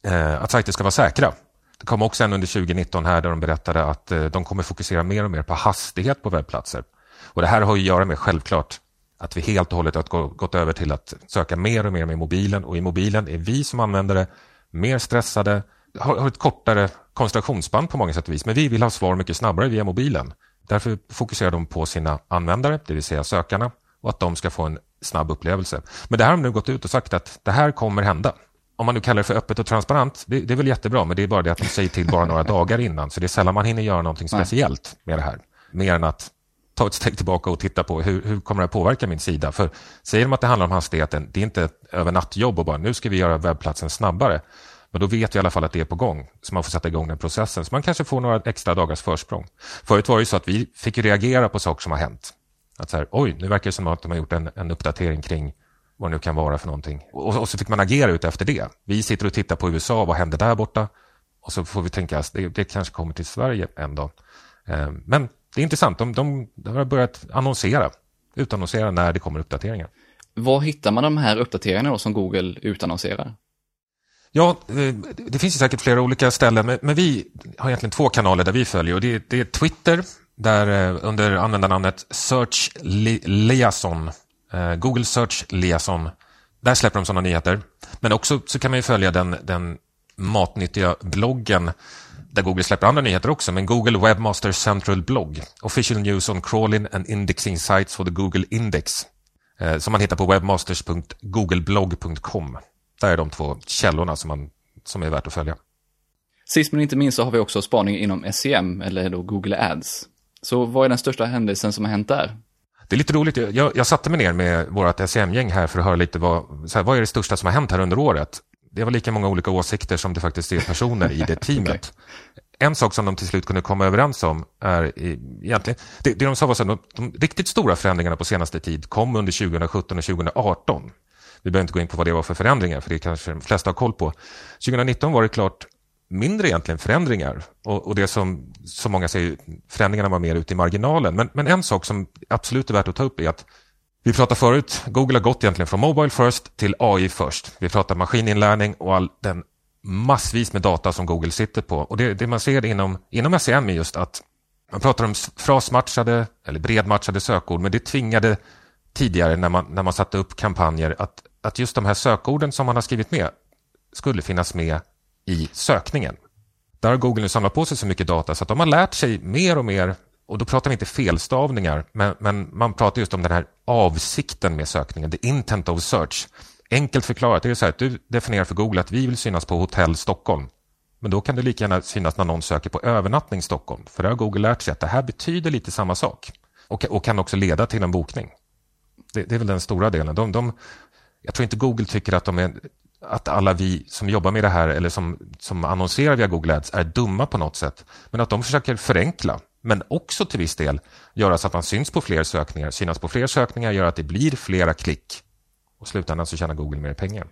Eh, 0.07 0.43
att 0.43 0.51
sajter 0.51 0.71
ska 0.71 0.83
vara 0.83 0.91
säkra. 0.91 1.33
Det 1.79 1.85
kom 1.85 2.01
också 2.01 2.23
en 2.23 2.33
under 2.33 2.47
2019 2.47 3.05
här 3.05 3.21
där 3.21 3.29
de 3.29 3.39
berättade 3.39 3.83
att 3.83 4.11
eh, 4.11 4.25
de 4.25 4.43
kommer 4.43 4.63
fokusera 4.63 5.03
mer 5.03 5.23
och 5.23 5.31
mer 5.31 5.43
på 5.43 5.53
hastighet 5.53 6.23
på 6.23 6.29
webbplatser. 6.29 6.83
Och 7.23 7.41
det 7.41 7.47
här 7.47 7.61
har 7.61 7.73
att 7.73 7.81
göra 7.81 8.05
med 8.05 8.19
självklart 8.19 8.79
att 9.19 9.37
vi 9.37 9.41
helt 9.41 9.71
och 9.71 9.77
hållet 9.77 9.95
har 9.95 10.27
gått 10.27 10.55
över 10.55 10.73
till 10.73 10.91
att 10.91 11.13
söka 11.27 11.55
mer 11.55 11.85
och 11.85 11.93
mer 11.93 12.05
med 12.05 12.17
mobilen 12.17 12.63
och 12.65 12.77
i 12.77 12.81
mobilen 12.81 13.27
är 13.27 13.37
vi 13.37 13.63
som 13.63 13.79
användare 13.79 14.27
mer 14.71 14.97
stressade, 14.97 15.63
har 15.99 16.27
ett 16.27 16.37
kortare 16.37 16.89
koncentrationsspann 17.13 17.87
på 17.87 17.97
många 17.97 18.13
sätt 18.13 18.27
och 18.27 18.33
vis, 18.33 18.45
men 18.45 18.55
vi 18.55 18.67
vill 18.67 18.83
ha 18.83 18.89
svar 18.89 19.15
mycket 19.15 19.37
snabbare 19.37 19.67
via 19.67 19.83
mobilen. 19.83 20.33
Därför 20.67 20.97
fokuserar 21.09 21.51
de 21.51 21.65
på 21.65 21.85
sina 21.85 22.19
användare, 22.27 22.79
det 22.87 22.93
vill 22.93 23.03
säga 23.03 23.23
sökarna, 23.23 23.71
och 24.01 24.09
att 24.09 24.19
de 24.19 24.35
ska 24.35 24.49
få 24.49 24.63
en 24.63 24.79
snabb 25.01 25.31
upplevelse. 25.31 25.81
Men 26.07 26.17
det 26.17 26.23
här 26.23 26.31
har 26.31 26.37
de 26.37 26.43
nu 26.43 26.51
gått 26.51 26.69
ut 26.69 26.85
och 26.85 26.91
sagt 26.91 27.13
att 27.13 27.39
det 27.43 27.51
här 27.51 27.71
kommer 27.71 28.01
hända. 28.01 28.33
Om 28.75 28.85
man 28.85 28.95
nu 28.95 29.01
kallar 29.01 29.19
det 29.19 29.23
för 29.23 29.35
öppet 29.35 29.59
och 29.59 29.65
transparent, 29.65 30.23
det, 30.27 30.39
det 30.39 30.53
är 30.53 30.55
väl 30.55 30.67
jättebra, 30.67 31.05
men 31.05 31.15
det 31.15 31.23
är 31.23 31.27
bara 31.27 31.41
det 31.41 31.51
att 31.51 31.57
de 31.57 31.65
säger 31.65 31.89
till 31.89 32.07
bara 32.07 32.25
några 32.25 32.43
dagar 32.53 32.79
innan, 32.79 33.09
så 33.09 33.19
det 33.19 33.25
är 33.25 33.27
sällan 33.27 33.53
man 33.53 33.65
hinner 33.65 33.81
göra 33.81 34.01
någonting 34.01 34.29
speciellt 34.29 34.95
med 35.03 35.17
det 35.17 35.21
här. 35.21 35.39
Mer 35.71 35.93
än 35.93 36.03
att 36.03 36.31
ta 36.73 36.87
ett 36.87 36.93
steg 36.93 37.17
tillbaka 37.17 37.49
och 37.49 37.59
titta 37.59 37.83
på 37.83 38.01
hur, 38.01 38.21
hur 38.23 38.41
kommer 38.41 38.61
det 38.61 38.65
att 38.65 38.71
påverka 38.71 39.07
min 39.07 39.19
sida? 39.19 39.51
För 39.51 39.69
säger 40.03 40.25
de 40.25 40.33
att 40.33 40.41
det 40.41 40.47
handlar 40.47 40.65
om 40.65 40.71
hastigheten, 40.71 41.29
det 41.31 41.39
är 41.39 41.43
inte 41.43 41.63
ett 41.63 41.83
övernattjobb 41.91 42.59
och 42.59 42.65
bara 42.65 42.77
nu 42.77 42.93
ska 42.93 43.09
vi 43.09 43.17
göra 43.17 43.37
webbplatsen 43.37 43.89
snabbare. 43.89 44.41
Men 44.93 44.99
då 44.99 45.07
vet 45.07 45.35
vi 45.35 45.37
i 45.37 45.39
alla 45.39 45.51
fall 45.51 45.63
att 45.63 45.71
det 45.71 45.79
är 45.79 45.85
på 45.85 45.95
gång, 45.95 46.29
så 46.41 46.53
man 46.53 46.63
får 46.63 46.71
sätta 46.71 46.87
igång 46.87 47.07
den 47.07 47.17
processen. 47.17 47.65
Så 47.65 47.75
man 47.75 47.81
kanske 47.81 48.03
får 48.03 48.21
några 48.21 48.41
extra 48.45 48.75
dagars 48.75 49.01
försprång. 49.01 49.45
Förut 49.83 50.09
var 50.09 50.19
det 50.19 50.25
så 50.25 50.35
att 50.35 50.47
vi 50.47 50.69
fick 50.75 50.97
reagera 50.97 51.49
på 51.49 51.59
saker 51.59 51.81
som 51.81 51.91
har 51.91 51.99
hänt. 51.99 52.33
Att 52.77 52.89
så 52.89 52.97
här, 52.97 53.07
oj, 53.11 53.35
nu 53.39 53.47
verkar 53.47 53.63
det 53.63 53.71
som 53.71 53.87
att 53.87 54.01
de 54.01 54.11
har 54.11 54.17
gjort 54.17 54.33
en, 54.33 54.49
en 54.55 54.71
uppdatering 54.71 55.21
kring 55.21 55.53
vad 55.97 56.11
det 56.11 56.15
nu 56.15 56.19
kan 56.19 56.35
vara 56.35 56.57
för 56.57 56.67
någonting. 56.67 57.01
Och, 57.13 57.37
och 57.37 57.49
så 57.49 57.57
fick 57.57 57.67
man 57.67 57.79
agera 57.79 58.11
ut 58.11 58.23
efter 58.23 58.45
det. 58.45 58.67
Vi 58.85 59.03
sitter 59.03 59.25
och 59.25 59.33
tittar 59.33 59.55
på 59.55 59.69
USA, 59.69 60.05
vad 60.05 60.17
händer 60.17 60.37
där 60.37 60.55
borta? 60.55 60.87
Och 61.41 61.53
så 61.53 61.65
får 61.65 61.81
vi 61.81 61.89
tänka 61.89 62.19
att 62.19 62.33
det, 62.33 62.47
det 62.47 62.63
kanske 62.63 62.93
kommer 62.93 63.13
till 63.13 63.25
Sverige 63.25 63.67
en 63.75 63.95
dag. 63.95 64.11
Eh, 64.67 64.91
men 65.05 65.29
det 65.55 65.61
är 65.61 65.63
intressant, 65.63 65.97
de, 65.97 66.13
de, 66.13 66.49
de 66.55 66.75
har 66.75 66.85
börjat 66.85 67.25
annonsera, 67.33 67.91
utannonsera 68.35 68.91
när 68.91 69.13
det 69.13 69.19
kommer 69.19 69.39
uppdateringar. 69.39 69.89
Var 70.33 70.61
hittar 70.61 70.91
man 70.91 71.03
de 71.03 71.17
här 71.17 71.37
uppdateringarna 71.37 71.97
som 71.97 72.13
Google 72.13 72.59
utannonserar? 72.61 73.35
Ja, 74.35 74.57
eh, 74.67 74.95
det 75.27 75.39
finns 75.39 75.59
säkert 75.59 75.81
flera 75.81 76.01
olika 76.01 76.31
ställen, 76.31 76.79
men 76.81 76.95
vi 76.95 77.25
har 77.57 77.69
egentligen 77.69 77.91
två 77.91 78.09
kanaler 78.09 78.43
där 78.43 78.51
vi 78.51 78.65
följer. 78.65 78.95
Och 78.95 79.01
det, 79.01 79.15
är, 79.15 79.21
det 79.27 79.39
är 79.39 79.45
Twitter, 79.45 80.03
där 80.35 80.67
eh, 80.67 80.97
under 81.01 81.35
användarnamnet 81.35 82.05
Search 82.09 82.71
Liaison, 83.25 84.11
eh, 84.53 84.75
Google 84.75 85.05
Search 85.05 85.45
Liaison, 85.49 86.09
där 86.61 86.75
släpper 86.75 86.99
de 86.99 87.05
sådana 87.05 87.21
nyheter. 87.21 87.61
Men 87.99 88.11
också 88.11 88.41
så 88.45 88.59
kan 88.59 88.71
man 88.71 88.77
ju 88.77 88.81
följa 88.81 89.11
den, 89.11 89.35
den 89.43 89.77
matnyttiga 90.15 90.95
bloggen 91.01 91.71
där 92.31 92.41
Google 92.41 92.63
släpper 92.63 92.87
andra 92.87 93.01
nyheter 93.01 93.29
också, 93.29 93.51
men 93.51 93.65
Google 93.65 93.99
Webmaster 93.99 94.51
Central 94.51 95.01
Blog, 95.01 95.41
Official 95.61 96.01
News 96.01 96.29
on 96.29 96.41
Crawling 96.41 96.87
and 96.91 97.09
Indexing 97.09 97.57
Sites 97.57 97.95
for 97.95 98.05
the 98.05 98.11
Google 98.11 98.43
Index, 98.49 98.93
som 99.79 99.91
man 99.91 100.01
hittar 100.01 100.15
på 100.15 100.25
webmasters.googleblog.com. 100.25 102.57
Där 103.03 103.11
är 103.11 103.17
de 103.17 103.29
två 103.29 103.57
källorna 103.65 104.15
som, 104.15 104.27
man, 104.27 104.49
som 104.83 105.03
är 105.03 105.09
värt 105.09 105.27
att 105.27 105.33
följa. 105.33 105.55
Sist 106.45 106.71
men 106.71 106.81
inte 106.81 106.95
minst 106.95 107.15
så 107.15 107.23
har 107.23 107.31
vi 107.31 107.39
också 107.39 107.61
spaning 107.61 107.97
inom 107.97 108.25
SEM, 108.31 108.81
eller 108.81 109.09
då 109.09 109.21
Google 109.21 109.71
Ads. 109.71 110.07
Så 110.41 110.65
vad 110.65 110.85
är 110.85 110.89
den 110.89 110.97
största 110.97 111.25
händelsen 111.25 111.73
som 111.73 111.85
har 111.85 111.91
hänt 111.91 112.07
där? 112.07 112.37
Det 112.89 112.95
är 112.95 112.97
lite 112.97 113.13
roligt. 113.13 113.37
Jag, 113.37 113.71
jag 113.75 113.87
satte 113.87 114.09
mig 114.09 114.17
ner 114.17 114.33
med 114.33 114.67
vårt 114.69 115.09
SEM-gäng 115.09 115.51
här 115.51 115.67
för 115.67 115.79
att 115.79 115.85
höra 115.85 115.95
lite 115.95 116.19
vad, 116.19 116.43
så 116.71 116.79
här, 116.79 116.83
vad 116.83 116.97
är 116.97 117.01
det 117.01 117.07
största 117.07 117.37
som 117.37 117.47
har 117.47 117.53
hänt 117.53 117.71
här 117.71 117.79
under 117.79 117.99
året. 117.99 118.39
Det 118.71 118.83
var 118.83 118.91
lika 118.91 119.11
många 119.11 119.27
olika 119.27 119.51
åsikter 119.51 119.97
som 119.97 120.13
det 120.13 120.19
faktiskt 120.19 120.51
är 120.51 120.59
personer 120.59 121.11
i 121.11 121.23
det 121.27 121.35
teamet. 121.41 121.69
okay. 121.69 121.79
En 122.59 122.75
sak 122.75 122.93
som 122.93 123.05
de 123.05 123.15
till 123.15 123.27
slut 123.27 123.45
kunde 123.45 123.61
komma 123.61 123.85
överens 123.85 124.23
om 124.23 124.45
är 124.59 124.99
egentligen, 124.99 125.79
det, 126.03 126.13
det 126.13 126.25
de 126.25 126.35
sa 126.35 126.45
var 126.45 126.61
att 126.61 126.67
de, 126.67 126.77
de 126.95 127.11
riktigt 127.11 127.47
stora 127.47 127.75
förändringarna 127.75 128.15
på 128.15 128.25
senaste 128.25 128.59
tid 128.59 128.89
kom 128.89 129.15
under 129.15 129.31
2017 129.31 129.97
och 129.97 130.03
2018. 130.03 130.91
Vi 131.43 131.51
behöver 131.51 131.63
inte 131.63 131.73
gå 131.73 131.79
in 131.79 131.87
på 131.87 131.97
vad 131.97 132.07
det 132.07 132.13
var 132.13 132.23
för 132.23 132.33
förändringar, 132.33 132.81
för 132.81 132.89
det 132.89 132.99
kanske 132.99 133.31
de 133.31 133.41
flesta 133.41 133.69
har 133.69 133.75
koll 133.75 133.93
på. 133.93 134.13
2019 134.65 135.11
var 135.11 135.21
det 135.21 135.29
klart 135.29 135.67
mindre 136.09 136.47
egentligen 136.47 136.77
förändringar 136.77 137.43
och, 137.65 137.87
och 137.87 137.95
det 137.95 138.07
som, 138.07 138.53
som 138.65 138.91
många 138.91 139.07
säger, 139.07 139.37
förändringarna 139.69 140.09
var 140.09 140.19
mer 140.19 140.35
ute 140.35 140.53
i 140.53 140.57
marginalen. 140.57 141.15
Men, 141.15 141.29
men 141.33 141.47
en 141.47 141.63
sak 141.63 141.85
som 141.85 142.07
absolut 142.29 142.69
är 142.69 142.73
värt 142.73 142.87
att 142.87 142.95
ta 142.95 143.03
upp 143.03 143.19
är 143.19 143.29
att 143.29 143.45
vi 144.03 144.13
pratade 144.13 144.39
förut, 144.39 144.83
Google 144.85 145.17
har 145.17 145.23
gått 145.23 145.43
egentligen 145.43 145.67
från 145.67 145.79
Mobile 145.79 146.09
first 146.09 146.57
till 146.57 146.75
AI 146.79 147.09
först. 147.09 147.51
Vi 147.59 147.69
pratar 147.69 147.95
maskininlärning 147.95 148.73
och 148.73 148.95
all 148.95 149.09
den 149.21 149.43
massvis 149.83 150.53
med 150.53 150.61
data 150.61 150.91
som 150.91 151.05
Google 151.05 151.31
sitter 151.31 151.61
på. 151.61 151.77
Och 151.77 151.97
det, 151.97 152.13
det 152.13 152.27
man 152.27 152.39
ser 152.39 152.65
inom, 152.65 152.97
inom 153.11 153.39
SEM 153.39 153.69
är 153.69 153.73
just 153.73 153.95
att 153.95 154.21
man 154.71 154.81
pratar 154.81 155.05
om 155.05 155.13
frasmatchade 155.35 156.27
eller 156.47 156.59
bredmatchade 156.59 157.19
sökord, 157.19 157.61
men 157.61 157.71
det 157.71 157.79
tvingade 157.79 158.37
tidigare 158.93 159.35
när 159.35 159.49
man, 159.49 159.65
när 159.69 159.83
man 159.83 159.93
satte 159.93 160.17
upp 160.17 160.35
kampanjer 160.35 160.95
att, 160.99 161.23
att 161.43 161.59
just 161.59 161.75
de 161.75 161.85
här 161.85 161.93
sökorden 161.93 162.51
som 162.51 162.65
man 162.65 162.75
har 162.75 162.81
skrivit 162.81 163.11
med 163.11 163.29
skulle 163.93 164.21
finnas 164.21 164.53
med 164.53 164.79
i 165.25 165.49
sökningen. 165.51 166.15
Där 166.79 166.89
har 166.89 166.97
Google 166.97 167.21
nu 167.21 167.29
samlat 167.29 167.53
på 167.53 167.65
sig 167.65 167.77
så 167.77 167.85
mycket 167.85 168.07
data 168.07 168.35
så 168.35 168.43
att 168.43 168.47
de 168.47 168.59
har 168.59 168.67
lärt 168.67 168.93
sig 168.93 169.19
mer 169.19 169.57
och 169.57 169.65
mer 169.65 169.95
och 170.25 170.37
då 170.37 170.45
pratar 170.45 170.69
vi 170.69 170.73
inte 170.73 170.85
felstavningar, 170.85 171.85
men, 171.91 172.15
men 172.19 172.49
man 172.53 172.73
pratar 172.73 172.99
just 172.99 173.13
om 173.13 173.21
den 173.21 173.31
här 173.31 173.45
avsikten 173.65 174.55
med 174.55 174.67
sökningen, 174.67 175.11
the 175.11 175.27
intent 175.27 175.69
of 175.69 175.83
search. 175.83 176.27
Enkelt 176.71 177.05
förklarat, 177.05 177.43
det 177.43 177.49
är 177.49 177.55
så 177.55 177.65
här 177.65 177.69
att 177.69 177.77
du 177.77 177.99
definierar 178.07 178.45
för 178.45 178.55
Google 178.55 178.81
att 178.81 178.91
vi 178.91 179.07
vill 179.07 179.17
synas 179.17 179.45
på 179.45 179.57
hotell 179.57 179.95
Stockholm. 179.95 180.47
Men 180.99 181.11
då 181.11 181.21
kan 181.21 181.35
du 181.35 181.41
lika 181.41 181.63
gärna 181.63 181.81
synas 181.81 182.17
när 182.17 182.25
någon 182.25 182.41
söker 182.41 182.69
på 182.69 182.81
övernattning 182.81 183.41
Stockholm. 183.41 183.83
För 183.85 184.03
där 184.03 184.09
har 184.09 184.17
Google 184.17 184.41
lärt 184.41 184.61
sig 184.61 184.71
att 184.71 184.79
det 184.79 184.87
här 184.87 185.03
betyder 185.03 185.51
lite 185.51 185.71
samma 185.71 185.95
sak 185.95 186.31
och, 186.67 186.85
och 186.85 187.03
kan 187.03 187.19
också 187.19 187.37
leda 187.37 187.65
till 187.65 187.83
en 187.83 187.91
bokning. 187.91 188.31
Det, 189.13 189.23
det 189.23 189.35
är 189.35 189.39
väl 189.39 189.47
den 189.47 189.61
stora 189.61 189.89
delen. 189.89 190.15
De, 190.15 190.31
de, 190.31 190.53
jag 191.23 191.33
tror 191.33 191.43
inte 191.43 191.55
Google 191.55 191.85
tycker 191.85 192.13
att, 192.13 192.25
de 192.25 192.39
är, 192.39 192.53
att 193.01 193.27
alla 193.27 193.53
vi 193.53 193.85
som 193.87 194.09
jobbar 194.09 194.31
med 194.31 194.43
det 194.43 194.49
här 194.49 194.67
eller 194.67 194.89
som, 194.89 195.19
som 195.39 195.65
annonserar 195.65 196.15
via 196.15 196.27
Google 196.27 196.55
Ads 196.55 196.73
är 196.73 196.83
dumma 196.83 197.25
på 197.25 197.37
något 197.37 197.55
sätt. 197.55 197.85
Men 198.11 198.21
att 198.21 198.29
de 198.29 198.43
försöker 198.43 198.75
förenkla, 198.75 199.39
men 199.61 199.83
också 199.87 200.25
till 200.25 200.39
viss 200.39 200.55
del 200.55 200.79
göra 201.13 201.37
så 201.37 201.47
att 201.47 201.53
man 201.53 201.63
syns 201.63 201.91
på 201.91 202.01
fler 202.01 202.23
sökningar. 202.23 202.71
Synas 202.71 202.99
på 202.99 203.07
fler 203.07 203.27
sökningar 203.27 203.71
gör 203.71 203.85
att 203.85 203.95
det 203.95 204.03
blir 204.03 204.31
flera 204.31 204.73
klick. 204.73 205.23
Och 205.79 205.87
slutändan 205.87 206.25
så 206.25 206.37
tjänar 206.37 206.53
Google 206.53 206.79
mer 206.79 206.93
pengar. 206.93 207.27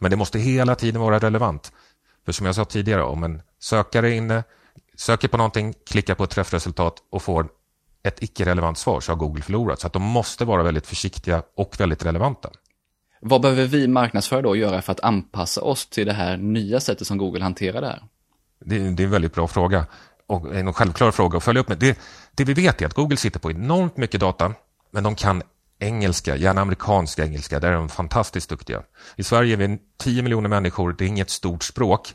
Men 0.00 0.10
det 0.10 0.16
måste 0.16 0.38
hela 0.38 0.74
tiden 0.74 1.00
vara 1.00 1.18
relevant. 1.18 1.72
För 2.24 2.32
som 2.32 2.46
jag 2.46 2.54
sa 2.54 2.64
tidigare, 2.64 3.02
om 3.02 3.24
en 3.24 3.42
sökare 3.60 4.08
är 4.08 4.12
inne, 4.12 4.44
söker 4.96 5.28
på 5.28 5.36
någonting, 5.36 5.74
klickar 5.86 6.14
på 6.14 6.24
ett 6.24 6.30
träffresultat 6.30 6.94
och 7.10 7.22
får 7.22 7.48
ett 8.02 8.22
icke-relevant 8.22 8.78
svar 8.78 9.00
så 9.00 9.12
har 9.12 9.16
Google 9.16 9.42
förlorat. 9.42 9.80
Så 9.80 9.86
att 9.86 9.92
de 9.92 10.02
måste 10.02 10.44
vara 10.44 10.62
väldigt 10.62 10.86
försiktiga 10.86 11.42
och 11.56 11.80
väldigt 11.80 12.04
relevanta. 12.04 12.50
Vad 13.24 13.42
behöver 13.42 13.64
vi 13.64 13.88
marknadsförare 13.88 14.42
då 14.42 14.56
göra 14.56 14.82
för 14.82 14.92
att 14.92 15.00
anpassa 15.00 15.60
oss 15.60 15.86
till 15.86 16.06
det 16.06 16.12
här 16.12 16.36
nya 16.36 16.80
sättet 16.80 17.06
som 17.06 17.18
Google 17.18 17.42
hanterar 17.42 17.80
det 17.80 17.86
här? 17.86 18.02
Det, 18.64 18.78
det 18.78 19.02
är 19.02 19.04
en 19.04 19.10
väldigt 19.10 19.34
bra 19.34 19.48
fråga 19.48 19.86
och 20.26 20.54
en 20.54 20.72
självklar 20.72 21.10
fråga 21.10 21.36
att 21.36 21.44
följa 21.44 21.60
upp 21.60 21.68
med. 21.68 21.78
Det, 21.78 21.98
det 22.34 22.44
vi 22.44 22.54
vet 22.54 22.82
är 22.82 22.86
att 22.86 22.94
Google 22.94 23.16
sitter 23.16 23.40
på 23.40 23.50
enormt 23.50 23.96
mycket 23.96 24.20
data, 24.20 24.54
men 24.90 25.02
de 25.02 25.14
kan 25.14 25.42
engelska, 25.78 26.36
gärna 26.36 26.60
amerikansk 26.60 27.18
engelska, 27.18 27.60
där 27.60 27.68
är 27.68 27.74
de 27.74 27.88
fantastiskt 27.88 28.48
duktiga. 28.48 28.82
I 29.16 29.22
Sverige 29.22 29.54
är 29.54 29.56
vi 29.56 29.78
10 29.98 30.22
miljoner 30.22 30.48
människor, 30.48 30.92
det 30.98 31.04
är 31.04 31.08
inget 31.08 31.30
stort 31.30 31.64
språk, 31.64 32.14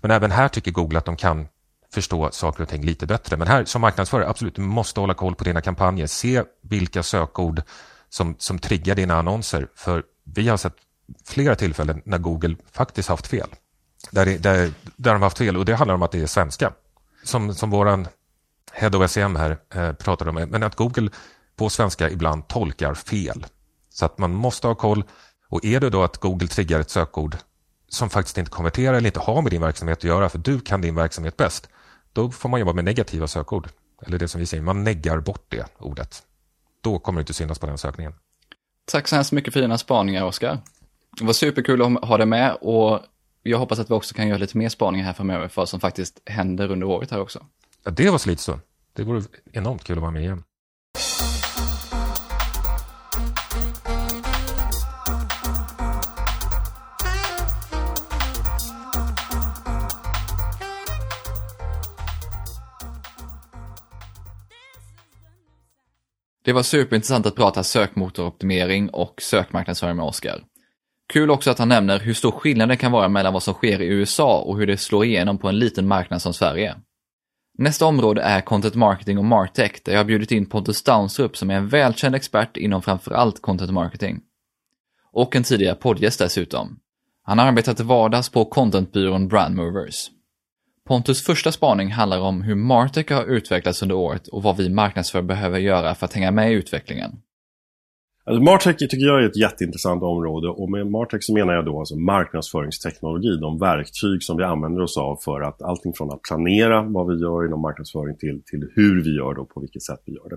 men 0.00 0.10
även 0.10 0.30
här 0.30 0.48
tycker 0.48 0.70
Google 0.70 0.98
att 0.98 1.04
de 1.04 1.16
kan 1.16 1.46
förstå 1.94 2.30
saker 2.32 2.62
och 2.62 2.68
ting 2.68 2.84
lite 2.84 3.06
bättre. 3.06 3.36
Men 3.36 3.48
här 3.48 3.64
som 3.64 3.80
marknadsförare, 3.80 4.28
absolut, 4.28 4.54
du 4.54 4.62
måste 4.62 5.00
hålla 5.00 5.14
koll 5.14 5.34
på 5.34 5.44
dina 5.44 5.60
kampanjer. 5.60 6.06
Se 6.06 6.42
vilka 6.62 7.02
sökord 7.02 7.62
som, 8.08 8.34
som 8.38 8.58
triggar 8.58 8.94
dina 8.94 9.18
annonser. 9.18 9.68
För 9.74 10.02
vi 10.34 10.48
har 10.48 10.56
sett 10.56 10.76
flera 11.26 11.54
tillfällen 11.54 12.02
när 12.04 12.18
Google 12.18 12.56
faktiskt 12.72 13.08
haft 13.08 13.26
fel. 13.26 13.48
Där, 14.10 14.24
det, 14.24 14.38
där, 14.38 14.72
där 14.96 15.12
de 15.12 15.22
haft 15.22 15.38
fel 15.38 15.56
och 15.56 15.64
det 15.64 15.74
handlar 15.74 15.94
om 15.94 16.02
att 16.02 16.12
det 16.12 16.20
är 16.20 16.26
svenska. 16.26 16.72
Som, 17.24 17.54
som 17.54 17.70
våran 17.70 18.08
Head 18.72 18.90
of 18.96 19.10
SEM 19.10 19.36
här 19.36 19.58
eh, 19.74 19.92
pratade 19.92 20.30
om, 20.30 20.36
men 20.50 20.62
att 20.62 20.76
Google 20.76 21.10
på 21.56 21.70
svenska 21.70 22.10
ibland 22.10 22.48
tolkar 22.48 22.94
fel. 22.94 23.46
Så 23.90 24.04
att 24.04 24.18
man 24.18 24.34
måste 24.34 24.66
ha 24.66 24.74
koll. 24.74 25.04
Och 25.48 25.64
är 25.64 25.80
det 25.80 25.90
då 25.90 26.02
att 26.02 26.16
Google 26.16 26.48
triggar 26.48 26.80
ett 26.80 26.90
sökord 26.90 27.36
som 27.88 28.10
faktiskt 28.10 28.38
inte 28.38 28.50
konverterar 28.50 28.94
eller 28.94 29.06
inte 29.06 29.20
har 29.20 29.42
med 29.42 29.52
din 29.52 29.60
verksamhet 29.60 29.98
att 29.98 30.04
göra, 30.04 30.28
för 30.28 30.38
du 30.38 30.60
kan 30.60 30.80
din 30.80 30.94
verksamhet 30.94 31.36
bäst, 31.36 31.68
då 32.12 32.30
får 32.30 32.48
man 32.48 32.60
jobba 32.60 32.72
med 32.72 32.84
negativa 32.84 33.26
sökord. 33.26 33.68
Eller 34.02 34.18
det 34.18 34.28
som 34.28 34.40
vi 34.40 34.46
säger, 34.46 34.62
man 34.62 34.84
neggar 34.84 35.20
bort 35.20 35.44
det 35.48 35.66
ordet. 35.78 36.22
Då 36.80 36.98
kommer 36.98 37.18
det 37.18 37.22
inte 37.22 37.34
synas 37.34 37.58
på 37.58 37.66
den 37.66 37.78
sökningen. 37.78 38.14
Tack 38.90 39.08
så 39.08 39.14
hemskt 39.14 39.32
mycket 39.32 39.52
för 39.52 39.60
dina 39.60 39.78
spaningar, 39.78 40.24
Oskar. 40.24 40.58
Det 41.18 41.24
var 41.24 41.32
superkul 41.32 41.82
att 41.82 42.04
ha 42.04 42.16
dig 42.16 42.26
med 42.26 42.54
och 42.60 43.00
jag 43.42 43.58
hoppas 43.58 43.78
att 43.78 43.90
vi 43.90 43.94
också 43.94 44.14
kan 44.14 44.28
göra 44.28 44.38
lite 44.38 44.58
mer 44.58 44.68
spaningar 44.68 45.06
här 45.06 45.12
framöver 45.12 45.48
för 45.48 45.62
vad 45.62 45.68
som 45.68 45.80
faktiskt 45.80 46.22
händer 46.24 46.70
under 46.72 46.86
året 46.86 47.10
här 47.10 47.20
också. 47.20 47.46
Ja, 47.84 47.90
det 47.90 48.10
var 48.10 48.18
så 48.18 48.28
lite 48.28 48.42
så. 48.42 48.60
Det 48.92 49.02
vore 49.02 49.22
enormt 49.52 49.84
kul 49.84 49.96
att 49.96 50.02
vara 50.02 50.10
med 50.10 50.22
igen. 50.22 50.44
Det 66.48 66.52
var 66.52 66.62
superintressant 66.62 67.26
att 67.26 67.34
prata 67.34 67.62
sökmotoroptimering 67.62 68.90
och 68.90 69.22
sökmarknadsföring 69.22 69.96
med 69.96 70.04
Oskar. 70.04 70.44
Kul 71.12 71.30
också 71.30 71.50
att 71.50 71.58
han 71.58 71.68
nämner 71.68 71.98
hur 71.98 72.14
stor 72.14 72.30
skillnad 72.30 72.68
det 72.68 72.76
kan 72.76 72.92
vara 72.92 73.08
mellan 73.08 73.32
vad 73.32 73.42
som 73.42 73.54
sker 73.54 73.82
i 73.82 73.86
USA 73.86 74.40
och 74.40 74.58
hur 74.58 74.66
det 74.66 74.76
slår 74.76 75.04
igenom 75.04 75.38
på 75.38 75.48
en 75.48 75.58
liten 75.58 75.88
marknad 75.88 76.22
som 76.22 76.34
Sverige. 76.34 76.76
Nästa 77.58 77.86
område 77.86 78.22
är 78.22 78.40
content 78.40 78.74
marketing 78.74 79.18
och 79.18 79.24
martech 79.24 79.72
där 79.84 79.92
jag 79.92 79.98
har 79.98 80.04
bjudit 80.04 80.32
in 80.32 80.46
Pontus 80.46 80.82
Downsrup 80.82 81.36
som 81.36 81.50
är 81.50 81.54
en 81.54 81.68
välkänd 81.68 82.14
expert 82.14 82.56
inom 82.56 82.82
framförallt 82.82 83.42
content 83.42 83.72
marketing. 83.72 84.20
Och 85.12 85.36
en 85.36 85.42
tidigare 85.42 85.74
poddgäst 85.74 86.18
dessutom. 86.18 86.78
Han 87.22 87.38
har 87.38 87.46
arbetat 87.46 87.76
till 87.76 87.86
vardags 87.86 88.28
på 88.28 88.44
contentbyrån 88.44 89.28
Brandmovers. 89.28 90.10
Pontus 90.88 91.24
första 91.24 91.52
spaning 91.52 91.92
handlar 91.92 92.20
om 92.20 92.42
hur 92.42 92.54
Martech 92.54 93.10
har 93.10 93.24
utvecklats 93.24 93.82
under 93.82 93.94
året 93.94 94.28
och 94.28 94.42
vad 94.42 94.56
vi 94.56 94.68
marknadsför 94.68 95.22
behöver 95.22 95.58
göra 95.58 95.94
för 95.94 96.06
att 96.06 96.12
hänga 96.12 96.30
med 96.30 96.52
i 96.52 96.54
utvecklingen. 96.54 97.10
Alltså 98.28 98.42
Martech 98.42 98.76
tycker 98.76 99.06
jag 99.06 99.22
är 99.22 99.26
ett 99.26 99.36
jätteintressant 99.36 100.02
område 100.02 100.48
och 100.48 100.70
med 100.70 100.86
Martech 100.86 101.18
så 101.22 101.34
menar 101.34 101.54
jag 101.54 101.64
då 101.64 101.78
alltså 101.78 101.96
marknadsföringsteknologi, 101.96 103.36
de 103.40 103.58
verktyg 103.58 104.22
som 104.22 104.36
vi 104.36 104.44
använder 104.44 104.82
oss 104.82 104.98
av 104.98 105.16
för 105.24 105.40
att 105.40 105.62
allting 105.62 105.92
från 105.96 106.12
att 106.12 106.22
planera 106.22 106.82
vad 106.82 107.06
vi 107.06 107.14
gör 107.22 107.46
inom 107.46 107.60
marknadsföring 107.60 108.16
till, 108.16 108.42
till 108.50 108.68
hur 108.74 109.04
vi 109.04 109.16
gör 109.16 109.34
det 109.34 109.40
och 109.40 109.48
på 109.48 109.60
vilket 109.60 109.82
sätt 109.82 110.02
vi 110.06 110.12
gör 110.12 110.28
det. 110.28 110.36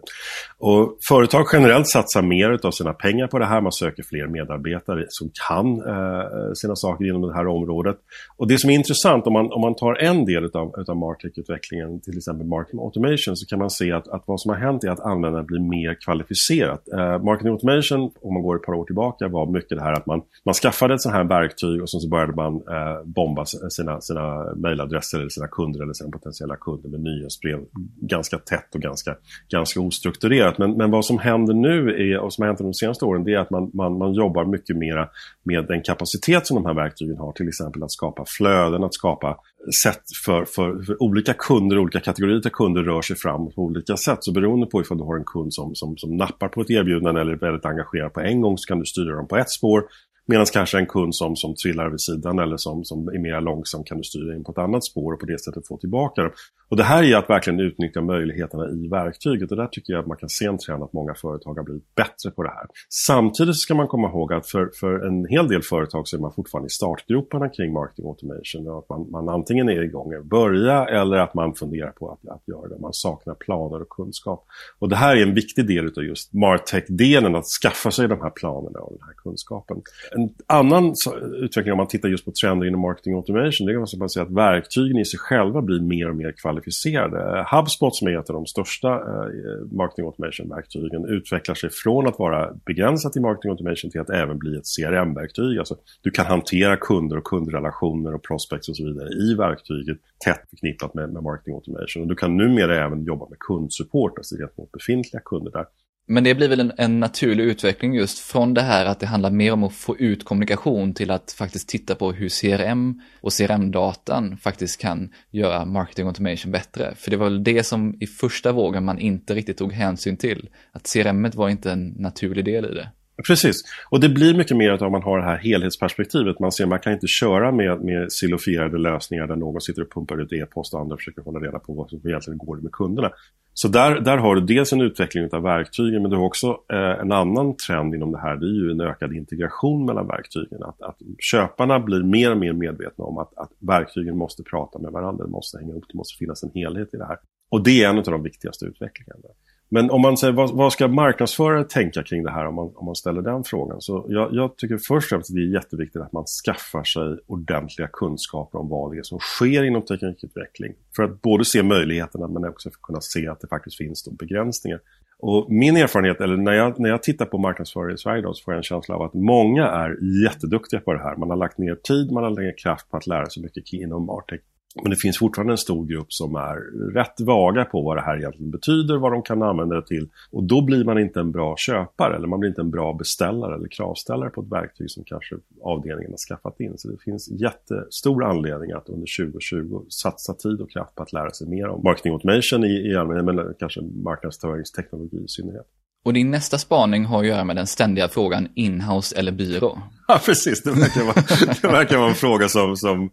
Och 0.57 0.97
företag 1.09 1.45
generellt 1.53 1.87
satsar 1.87 2.21
mer 2.21 2.65
av 2.65 2.71
sina 2.71 2.93
pengar 2.93 3.27
på 3.27 3.39
det 3.39 3.45
här, 3.45 3.61
man 3.61 3.71
söker 3.71 4.03
fler 4.03 4.27
medarbetare 4.27 5.05
som 5.07 5.31
kan 5.47 5.67
eh, 5.91 6.53
sina 6.53 6.75
saker 6.75 7.05
inom 7.05 7.21
det 7.21 7.33
här 7.33 7.47
området. 7.47 7.97
Och 8.37 8.47
det 8.47 8.57
som 8.57 8.69
är 8.69 8.73
intressant 8.73 9.27
om 9.27 9.33
man, 9.33 9.51
om 9.51 9.61
man 9.61 9.75
tar 9.75 9.93
en 9.95 10.25
del 10.25 10.45
av 10.45 10.75
utav 10.77 10.97
Martech-utvecklingen, 10.97 11.99
till 12.01 12.17
exempel 12.17 12.47
marketing 12.47 12.79
automation, 12.79 13.35
så 13.35 13.45
kan 13.49 13.59
man 13.59 13.69
se 13.69 13.91
att, 13.91 14.07
att 14.07 14.23
vad 14.27 14.41
som 14.41 14.49
har 14.49 14.57
hänt 14.57 14.83
är 14.83 14.89
att 14.89 14.99
användaren 14.99 15.45
blir 15.45 15.59
mer 15.59 15.97
kvalificerat. 16.05 16.81
Eh, 16.97 17.23
marketing 17.23 17.51
automation, 17.51 17.80
om 18.21 18.33
man 18.33 18.43
går 18.43 18.55
ett 18.55 18.63
par 18.63 18.73
år 18.73 18.85
tillbaka, 18.85 19.27
var 19.27 19.45
mycket 19.45 19.77
det 19.77 19.83
här 19.83 19.93
att 19.93 20.05
man, 20.05 20.21
man 20.45 20.53
skaffade 20.53 20.93
ett 20.93 21.01
sånt 21.01 21.15
här 21.15 21.23
verktyg 21.23 21.81
och 21.81 21.89
sen 21.89 21.99
så 21.99 22.09
började 22.09 22.33
man 22.33 22.55
eh, 22.55 23.03
bomba 23.05 23.45
sina, 23.45 24.01
sina 24.01 24.53
mejladresser 24.55 25.19
eller 25.19 25.29
sina 25.29 25.47
kunder 25.47 25.83
eller 25.83 25.93
sina 25.93 26.11
potentiella 26.11 26.55
kunder 26.55 26.89
med 26.89 26.99
nyhetsbrev 26.99 27.59
ganska 28.01 28.37
tätt 28.37 28.75
och 28.75 28.81
ganska, 28.81 29.15
ganska 29.51 29.81
ostrukturerat. 29.81 30.57
Men, 30.57 30.77
men 30.77 30.91
vad 30.91 31.05
som 31.05 31.19
händer 31.19 31.53
nu 31.53 31.89
är, 31.89 32.19
och 32.19 32.33
som 32.33 32.41
har 32.41 32.47
hänt 32.47 32.59
de 32.59 32.73
senaste 32.73 33.05
åren, 33.05 33.23
det 33.23 33.33
är 33.33 33.39
att 33.39 33.49
man, 33.49 33.71
man, 33.73 33.97
man 33.97 34.13
jobbar 34.13 34.45
mycket 34.45 34.77
mera 34.77 35.09
med 35.43 35.67
den 35.67 35.81
kapacitet 35.81 36.47
som 36.47 36.55
de 36.55 36.65
här 36.65 36.73
verktygen 36.73 37.17
har. 37.17 37.31
Till 37.31 37.47
exempel 37.47 37.83
att 37.83 37.91
skapa 37.91 38.23
flöden, 38.37 38.83
att 38.83 38.93
skapa 38.93 39.37
sätt 39.83 40.01
för, 40.25 40.45
för, 40.45 40.83
för, 40.83 41.03
olika 41.03 41.33
kunder, 41.33 41.77
olika 41.77 41.99
kategorier 41.99 42.37
av 42.37 42.49
kunder 42.49 42.83
rör 42.83 43.01
sig 43.01 43.15
fram 43.15 43.51
på 43.51 43.61
olika 43.61 43.97
sätt. 43.97 44.17
Så 44.21 44.31
beroende 44.31 44.65
på 44.65 44.81
ifall 44.81 44.97
du 44.97 45.03
har 45.03 45.17
en 45.17 45.23
kund 45.25 45.53
som, 45.53 45.75
som, 45.75 45.97
som 45.97 46.17
nappar 46.17 46.47
på 46.47 46.61
ett 46.61 46.69
erbjudande 46.69 47.21
eller 47.21 47.31
är 47.31 47.37
väldigt 47.37 47.65
engagerad 47.65 48.13
på 48.13 48.19
en 48.19 48.41
gång 48.41 48.57
så 48.57 48.67
kan 48.67 48.79
du 48.79 48.85
styra 48.85 49.15
dem 49.15 49.27
på 49.27 49.37
ett 49.37 49.49
spår. 49.49 49.83
Medan 50.31 50.45
kanske 50.53 50.77
en 50.77 50.85
kund 50.85 51.15
som, 51.15 51.35
som 51.35 51.55
trillar 51.55 51.89
vid 51.89 52.01
sidan 52.01 52.39
eller 52.39 52.57
som, 52.57 52.83
som 52.83 53.07
är 53.07 53.19
mer 53.19 53.41
långsam 53.41 53.83
kan 53.83 53.97
du 53.97 54.03
styra 54.03 54.35
in 54.35 54.43
på 54.43 54.51
ett 54.51 54.57
annat 54.57 54.83
spår 54.83 55.13
och 55.13 55.19
på 55.19 55.25
det 55.25 55.39
sättet 55.39 55.67
få 55.67 55.77
tillbaka 55.77 56.21
dem. 56.21 56.31
Och 56.69 56.77
det 56.77 56.83
här 56.83 57.03
är 57.03 57.15
att 57.17 57.29
verkligen 57.29 57.59
utnyttja 57.59 58.01
möjligheterna 58.01 58.69
i 58.69 58.87
verktyget 58.87 59.51
och 59.51 59.57
där 59.57 59.67
tycker 59.67 59.93
jag 59.93 59.99
att 59.99 60.07
man 60.07 60.17
kan 60.17 60.29
se 60.29 60.45
en 60.45 60.57
trend 60.57 60.83
att 60.83 60.93
många 60.93 61.13
företag 61.13 61.53
har 61.53 61.63
blivit 61.63 61.95
bättre 61.95 62.31
på 62.35 62.43
det 62.43 62.49
här. 62.49 62.65
Samtidigt 62.89 63.55
ska 63.55 63.75
man 63.75 63.87
komma 63.87 64.07
ihåg 64.07 64.33
att 64.33 64.47
för, 64.47 64.71
för 64.79 65.07
en 65.07 65.25
hel 65.25 65.47
del 65.47 65.61
företag 65.61 66.07
så 66.07 66.17
är 66.17 66.21
man 66.21 66.33
fortfarande 66.33 66.67
i 66.67 66.69
startgroparna 66.69 67.49
kring 67.49 67.73
marketing 67.73 68.05
automation. 68.05 68.77
Att 68.77 68.89
man, 68.89 69.11
man 69.11 69.29
antingen 69.29 69.69
är 69.69 69.83
igång 69.83 70.15
och 70.15 70.25
börja 70.25 70.85
eller 70.85 71.17
att 71.17 71.33
man 71.33 71.55
funderar 71.55 71.91
på 71.91 72.11
att, 72.11 72.31
att 72.31 72.47
göra 72.47 72.67
det. 72.67 72.79
Man 72.79 72.93
saknar 72.93 73.33
planer 73.33 73.81
och 73.81 73.89
kunskap. 73.89 74.45
Och 74.79 74.89
det 74.89 74.95
här 74.95 75.17
är 75.17 75.21
en 75.21 75.33
viktig 75.33 75.67
del 75.67 75.85
av 75.97 76.03
just 76.03 76.33
Martech-delen, 76.33 77.35
att 77.35 77.45
skaffa 77.45 77.91
sig 77.91 78.07
de 78.07 78.21
här 78.21 78.29
planerna 78.29 78.79
och 78.79 78.91
den 78.91 79.07
här 79.07 79.13
kunskapen. 79.13 79.81
En 80.21 80.29
annan 80.47 80.93
utveckling 81.35 81.71
om 81.71 81.77
man 81.77 81.87
tittar 81.87 82.09
just 82.09 82.25
på 82.25 82.31
trender 82.41 82.67
inom 82.67 82.81
marketing 82.81 83.13
automation, 83.15 83.67
det 83.67 83.73
är 83.73 83.79
alltså 83.79 84.03
att 84.03 84.11
säga 84.11 84.25
att 84.25 84.31
verktygen 84.31 84.97
i 84.97 85.05
sig 85.05 85.19
själva 85.19 85.61
blir 85.61 85.81
mer 85.81 86.09
och 86.09 86.15
mer 86.15 86.33
kvalificerade. 86.41 87.45
HubSpot 87.51 87.95
som 87.95 88.07
är 88.07 88.19
ett 88.19 88.29
av 88.29 88.33
de 88.33 88.45
största 88.45 88.87
eh, 88.87 89.65
marketing 89.71 90.05
automation-verktygen 90.05 91.05
utvecklar 91.05 91.55
sig 91.55 91.69
från 91.69 92.07
att 92.07 92.19
vara 92.19 92.53
begränsat 92.65 93.17
i 93.17 93.19
marketing 93.19 93.51
automation 93.51 93.91
till 93.91 94.01
att 94.01 94.09
även 94.09 94.37
bli 94.37 94.57
ett 94.57 94.65
CRM-verktyg. 94.77 95.59
Alltså, 95.59 95.75
du 96.01 96.11
kan 96.11 96.25
hantera 96.25 96.77
kunder 96.77 97.17
och 97.17 97.23
kundrelationer 97.23 98.13
och 98.15 98.23
prospects 98.23 98.69
och 98.69 98.77
så 98.77 98.83
vidare 98.85 99.09
i 99.09 99.35
verktyget 99.35 99.97
tätt 100.25 100.41
förknippat 100.49 100.93
med, 100.93 101.13
med 101.13 101.23
marketing 101.23 101.53
automation. 101.53 102.03
Och 102.03 102.09
du 102.09 102.15
kan 102.15 102.37
numera 102.37 102.85
även 102.85 103.03
jobba 103.03 103.29
med 103.29 103.39
kundsupport, 103.39 104.17
alltså 104.17 104.35
gentemot 104.35 104.71
befintliga 104.71 105.21
kunder 105.25 105.51
där. 105.51 105.65
Men 106.11 106.23
det 106.23 106.35
blir 106.35 106.47
väl 106.47 106.59
en, 106.59 106.71
en, 106.77 106.99
naturlig 106.99 107.43
utveckling 107.43 107.93
just 107.93 108.19
från 108.19 108.53
det 108.53 108.61
här 108.61 108.85
att 108.85 108.99
det 108.99 109.05
handlar 109.05 109.31
mer 109.31 109.53
om 109.53 109.63
att 109.63 109.73
få 109.73 109.97
ut 109.97 110.25
kommunikation 110.25 110.93
till 110.93 111.11
att 111.11 111.31
faktiskt 111.31 111.69
titta 111.69 111.95
på 111.95 112.11
hur 112.11 112.29
CRM 112.29 113.01
och 113.21 113.31
CRM-datan 113.33 114.37
faktiskt 114.37 114.81
kan 114.81 115.13
göra 115.29 115.65
marketing 115.65 116.07
automation 116.07 116.51
bättre. 116.51 116.93
För 116.95 117.11
det 117.11 117.17
var 117.17 117.25
väl 117.25 117.43
det 117.43 117.63
som 117.63 117.97
i 117.99 118.07
första 118.07 118.51
vågen 118.51 118.85
man 118.85 118.99
inte 118.99 119.33
riktigt 119.33 119.57
tog 119.57 119.73
hänsyn 119.73 120.17
till. 120.17 120.49
Att 120.71 120.93
CRM 120.93 121.29
var 121.33 121.49
inte 121.49 121.71
en 121.71 121.87
naturlig 121.87 122.45
del 122.45 122.65
i 122.65 122.73
det. 122.73 122.89
Precis, 123.27 123.61
och 123.89 123.99
det 123.99 124.09
blir 124.09 124.37
mycket 124.37 124.57
mer 124.57 124.71
att 124.71 124.81
om 124.81 124.91
man 124.91 125.03
har 125.03 125.17
det 125.17 125.23
här 125.23 125.37
helhetsperspektivet. 125.37 126.39
Man 126.39 126.51
ser 126.51 126.65
man 126.65 126.79
kan 126.79 126.93
inte 126.93 127.07
köra 127.07 127.51
med, 127.51 127.81
med 127.81 128.11
silofierade 128.11 128.77
lösningar 128.77 129.27
där 129.27 129.35
någon 129.35 129.61
sitter 129.61 129.81
och 129.81 129.91
pumpar 129.91 130.21
ut 130.21 130.33
e-post 130.33 130.73
och 130.73 130.79
andra 130.79 130.97
försöker 130.97 131.21
hålla 131.21 131.39
reda 131.39 131.59
på 131.59 131.73
vad 131.73 131.89
som 131.89 132.01
egentligen 132.05 132.37
går 132.37 132.57
med 132.57 132.71
kunderna. 132.71 133.11
Så 133.53 133.67
där, 133.67 133.99
där 133.99 134.17
har 134.17 134.35
du 134.35 134.41
dels 134.41 134.73
en 134.73 134.81
utveckling 134.81 135.29
av 135.31 135.41
verktygen 135.41 136.01
men 136.01 136.11
du 136.11 136.17
har 136.17 136.25
också 136.25 136.47
eh, 136.73 137.01
en 137.01 137.11
annan 137.11 137.55
trend 137.67 137.95
inom 137.95 138.11
det 138.11 138.19
här. 138.19 138.35
Det 138.35 138.45
är 138.45 138.65
ju 138.65 138.71
en 138.71 138.81
ökad 138.81 139.13
integration 139.13 139.85
mellan 139.85 140.07
verktygen. 140.07 140.63
Att, 140.63 140.81
att 140.81 140.97
köparna 141.19 141.79
blir 141.79 142.03
mer 142.03 142.31
och 142.31 142.37
mer 142.37 142.53
medvetna 142.53 143.05
om 143.05 143.17
att, 143.17 143.37
att 143.37 143.51
verktygen 143.59 144.17
måste 144.17 144.43
prata 144.43 144.79
med 144.79 144.91
varandra, 144.91 145.25
det 145.25 145.31
måste 145.31 145.57
hänga 145.57 145.71
ihop, 145.71 145.85
det 145.87 145.97
måste 145.97 146.17
finnas 146.17 146.43
en 146.43 146.51
helhet 146.53 146.93
i 146.93 146.97
det 146.97 147.05
här. 147.05 147.17
Och 147.51 147.63
det 147.63 147.83
är 147.83 147.89
en 147.89 147.97
av 147.97 148.03
de 148.03 148.23
viktigaste 148.23 148.65
utvecklingarna. 148.65 149.27
Men 149.73 149.89
om 149.91 150.01
man 150.01 150.17
säger 150.17 150.33
vad, 150.33 150.51
vad, 150.51 150.73
ska 150.73 150.87
marknadsförare 150.87 151.63
tänka 151.63 152.03
kring 152.03 152.23
det 152.23 152.31
här 152.31 152.45
om 152.45 152.55
man, 152.55 152.71
om 152.75 152.85
man 152.85 152.95
ställer 152.95 153.21
den 153.21 153.43
frågan? 153.43 153.81
Så 153.81 154.05
jag, 154.09 154.33
jag 154.33 154.57
tycker 154.57 154.77
först 154.87 155.05
och 155.05 155.09
främst 155.09 155.29
att 155.29 155.35
det 155.35 155.41
är 155.41 155.53
jätteviktigt 155.53 156.01
att 156.01 156.11
man 156.11 156.25
skaffar 156.45 156.83
sig 156.83 157.17
ordentliga 157.27 157.87
kunskaper 157.87 158.59
om 158.59 158.69
vad 158.69 158.91
det 158.91 158.97
är 158.97 159.03
som 159.03 159.19
sker 159.19 159.63
inom 159.63 159.81
teknikutveckling. 159.81 160.73
För 160.95 161.03
att 161.03 161.21
både 161.21 161.45
se 161.45 161.63
möjligheterna 161.63 162.27
men 162.27 162.45
också 162.45 162.69
för 162.69 162.77
att 162.77 162.81
kunna 162.81 163.01
se 163.01 163.27
att 163.27 163.39
det 163.39 163.47
faktiskt 163.47 163.77
finns 163.77 164.09
begränsningar. 164.11 164.79
Och 165.19 165.51
min 165.51 165.77
erfarenhet, 165.77 166.21
eller 166.21 166.37
när 166.37 166.53
jag, 166.53 166.79
när 166.79 166.89
jag 166.89 167.03
tittar 167.03 167.25
på 167.25 167.37
marknadsförare 167.37 167.93
i 167.93 167.97
Sverige 167.97 168.19
idag 168.19 168.35
så 168.35 168.43
får 168.43 168.53
jag 168.53 168.57
en 168.57 168.63
känsla 168.63 168.95
av 168.95 169.01
att 169.01 169.13
många 169.13 169.67
är 169.67 169.97
jätteduktiga 170.23 170.79
på 170.79 170.93
det 170.93 170.99
här. 170.99 171.15
Man 171.15 171.29
har 171.29 171.37
lagt 171.37 171.57
ner 171.57 171.75
tid, 171.75 172.11
man 172.11 172.23
har 172.23 172.29
lagt 172.29 172.41
ner 172.41 172.57
kraft 172.57 172.89
på 172.89 172.97
att 172.97 173.07
lära 173.07 173.29
sig 173.29 173.43
mycket 173.43 173.73
inom 173.73 174.05
Martech. 174.05 174.41
Men 174.75 174.89
det 174.89 174.95
finns 174.95 175.17
fortfarande 175.17 175.53
en 175.53 175.57
stor 175.57 175.85
grupp 175.85 176.13
som 176.13 176.35
är 176.35 176.55
rätt 176.93 177.21
vaga 177.21 177.65
på 177.65 177.81
vad 177.81 177.97
det 177.97 178.01
här 178.01 178.17
egentligen 178.17 178.51
betyder, 178.51 178.97
vad 178.97 179.11
de 179.11 179.21
kan 179.21 179.41
använda 179.41 179.75
det 179.75 179.87
till. 179.87 180.09
Och 180.31 180.43
då 180.43 180.61
blir 180.61 180.83
man 180.83 180.99
inte 180.99 181.19
en 181.19 181.31
bra 181.31 181.55
köpare 181.57 182.15
eller 182.15 182.27
man 182.27 182.39
blir 182.39 182.49
inte 182.49 182.61
en 182.61 182.71
bra 182.71 182.93
beställare 182.93 183.55
eller 183.55 183.67
kravställare 183.67 184.29
på 184.29 184.41
ett 184.41 184.51
verktyg 184.51 184.91
som 184.91 185.03
kanske 185.03 185.35
avdelningen 185.63 186.11
har 186.11 186.17
skaffat 186.17 186.59
in. 186.59 186.73
Så 186.77 186.87
det 186.87 186.97
finns 187.03 187.31
jättestor 187.31 188.23
anledning 188.23 188.71
att 188.71 188.89
under 188.89 189.25
2020 189.25 189.81
satsa 189.89 190.33
tid 190.33 190.61
och 190.61 190.71
kraft 190.71 190.95
på 190.95 191.03
att 191.03 191.13
lära 191.13 191.31
sig 191.31 191.47
mer 191.47 191.67
om 191.67 191.83
marketing 191.83 192.13
automation 192.13 192.63
i, 192.63 192.91
i 192.91 192.95
allmänhet, 192.95 193.25
men 193.25 193.53
kanske 193.59 193.81
marknadsföringsteknologi 193.81 195.17
i 195.17 195.27
synnerhet. 195.27 195.67
Och 196.03 196.13
din 196.13 196.31
nästa 196.31 196.57
spaning 196.57 197.05
har 197.05 197.19
att 197.19 197.27
göra 197.27 197.43
med 197.43 197.55
den 197.55 197.67
ständiga 197.67 198.07
frågan 198.07 198.47
inhouse 198.55 199.19
eller 199.19 199.31
byrå. 199.31 199.81
Ja, 200.07 200.21
precis. 200.25 200.63
Det 200.63 200.71
verkar 200.71 201.03
vara, 201.03 201.55
det 201.61 201.67
verkar 201.67 201.97
vara 201.97 202.09
en 202.09 202.15
fråga 202.15 202.47
som, 202.47 202.77
som 202.77 203.09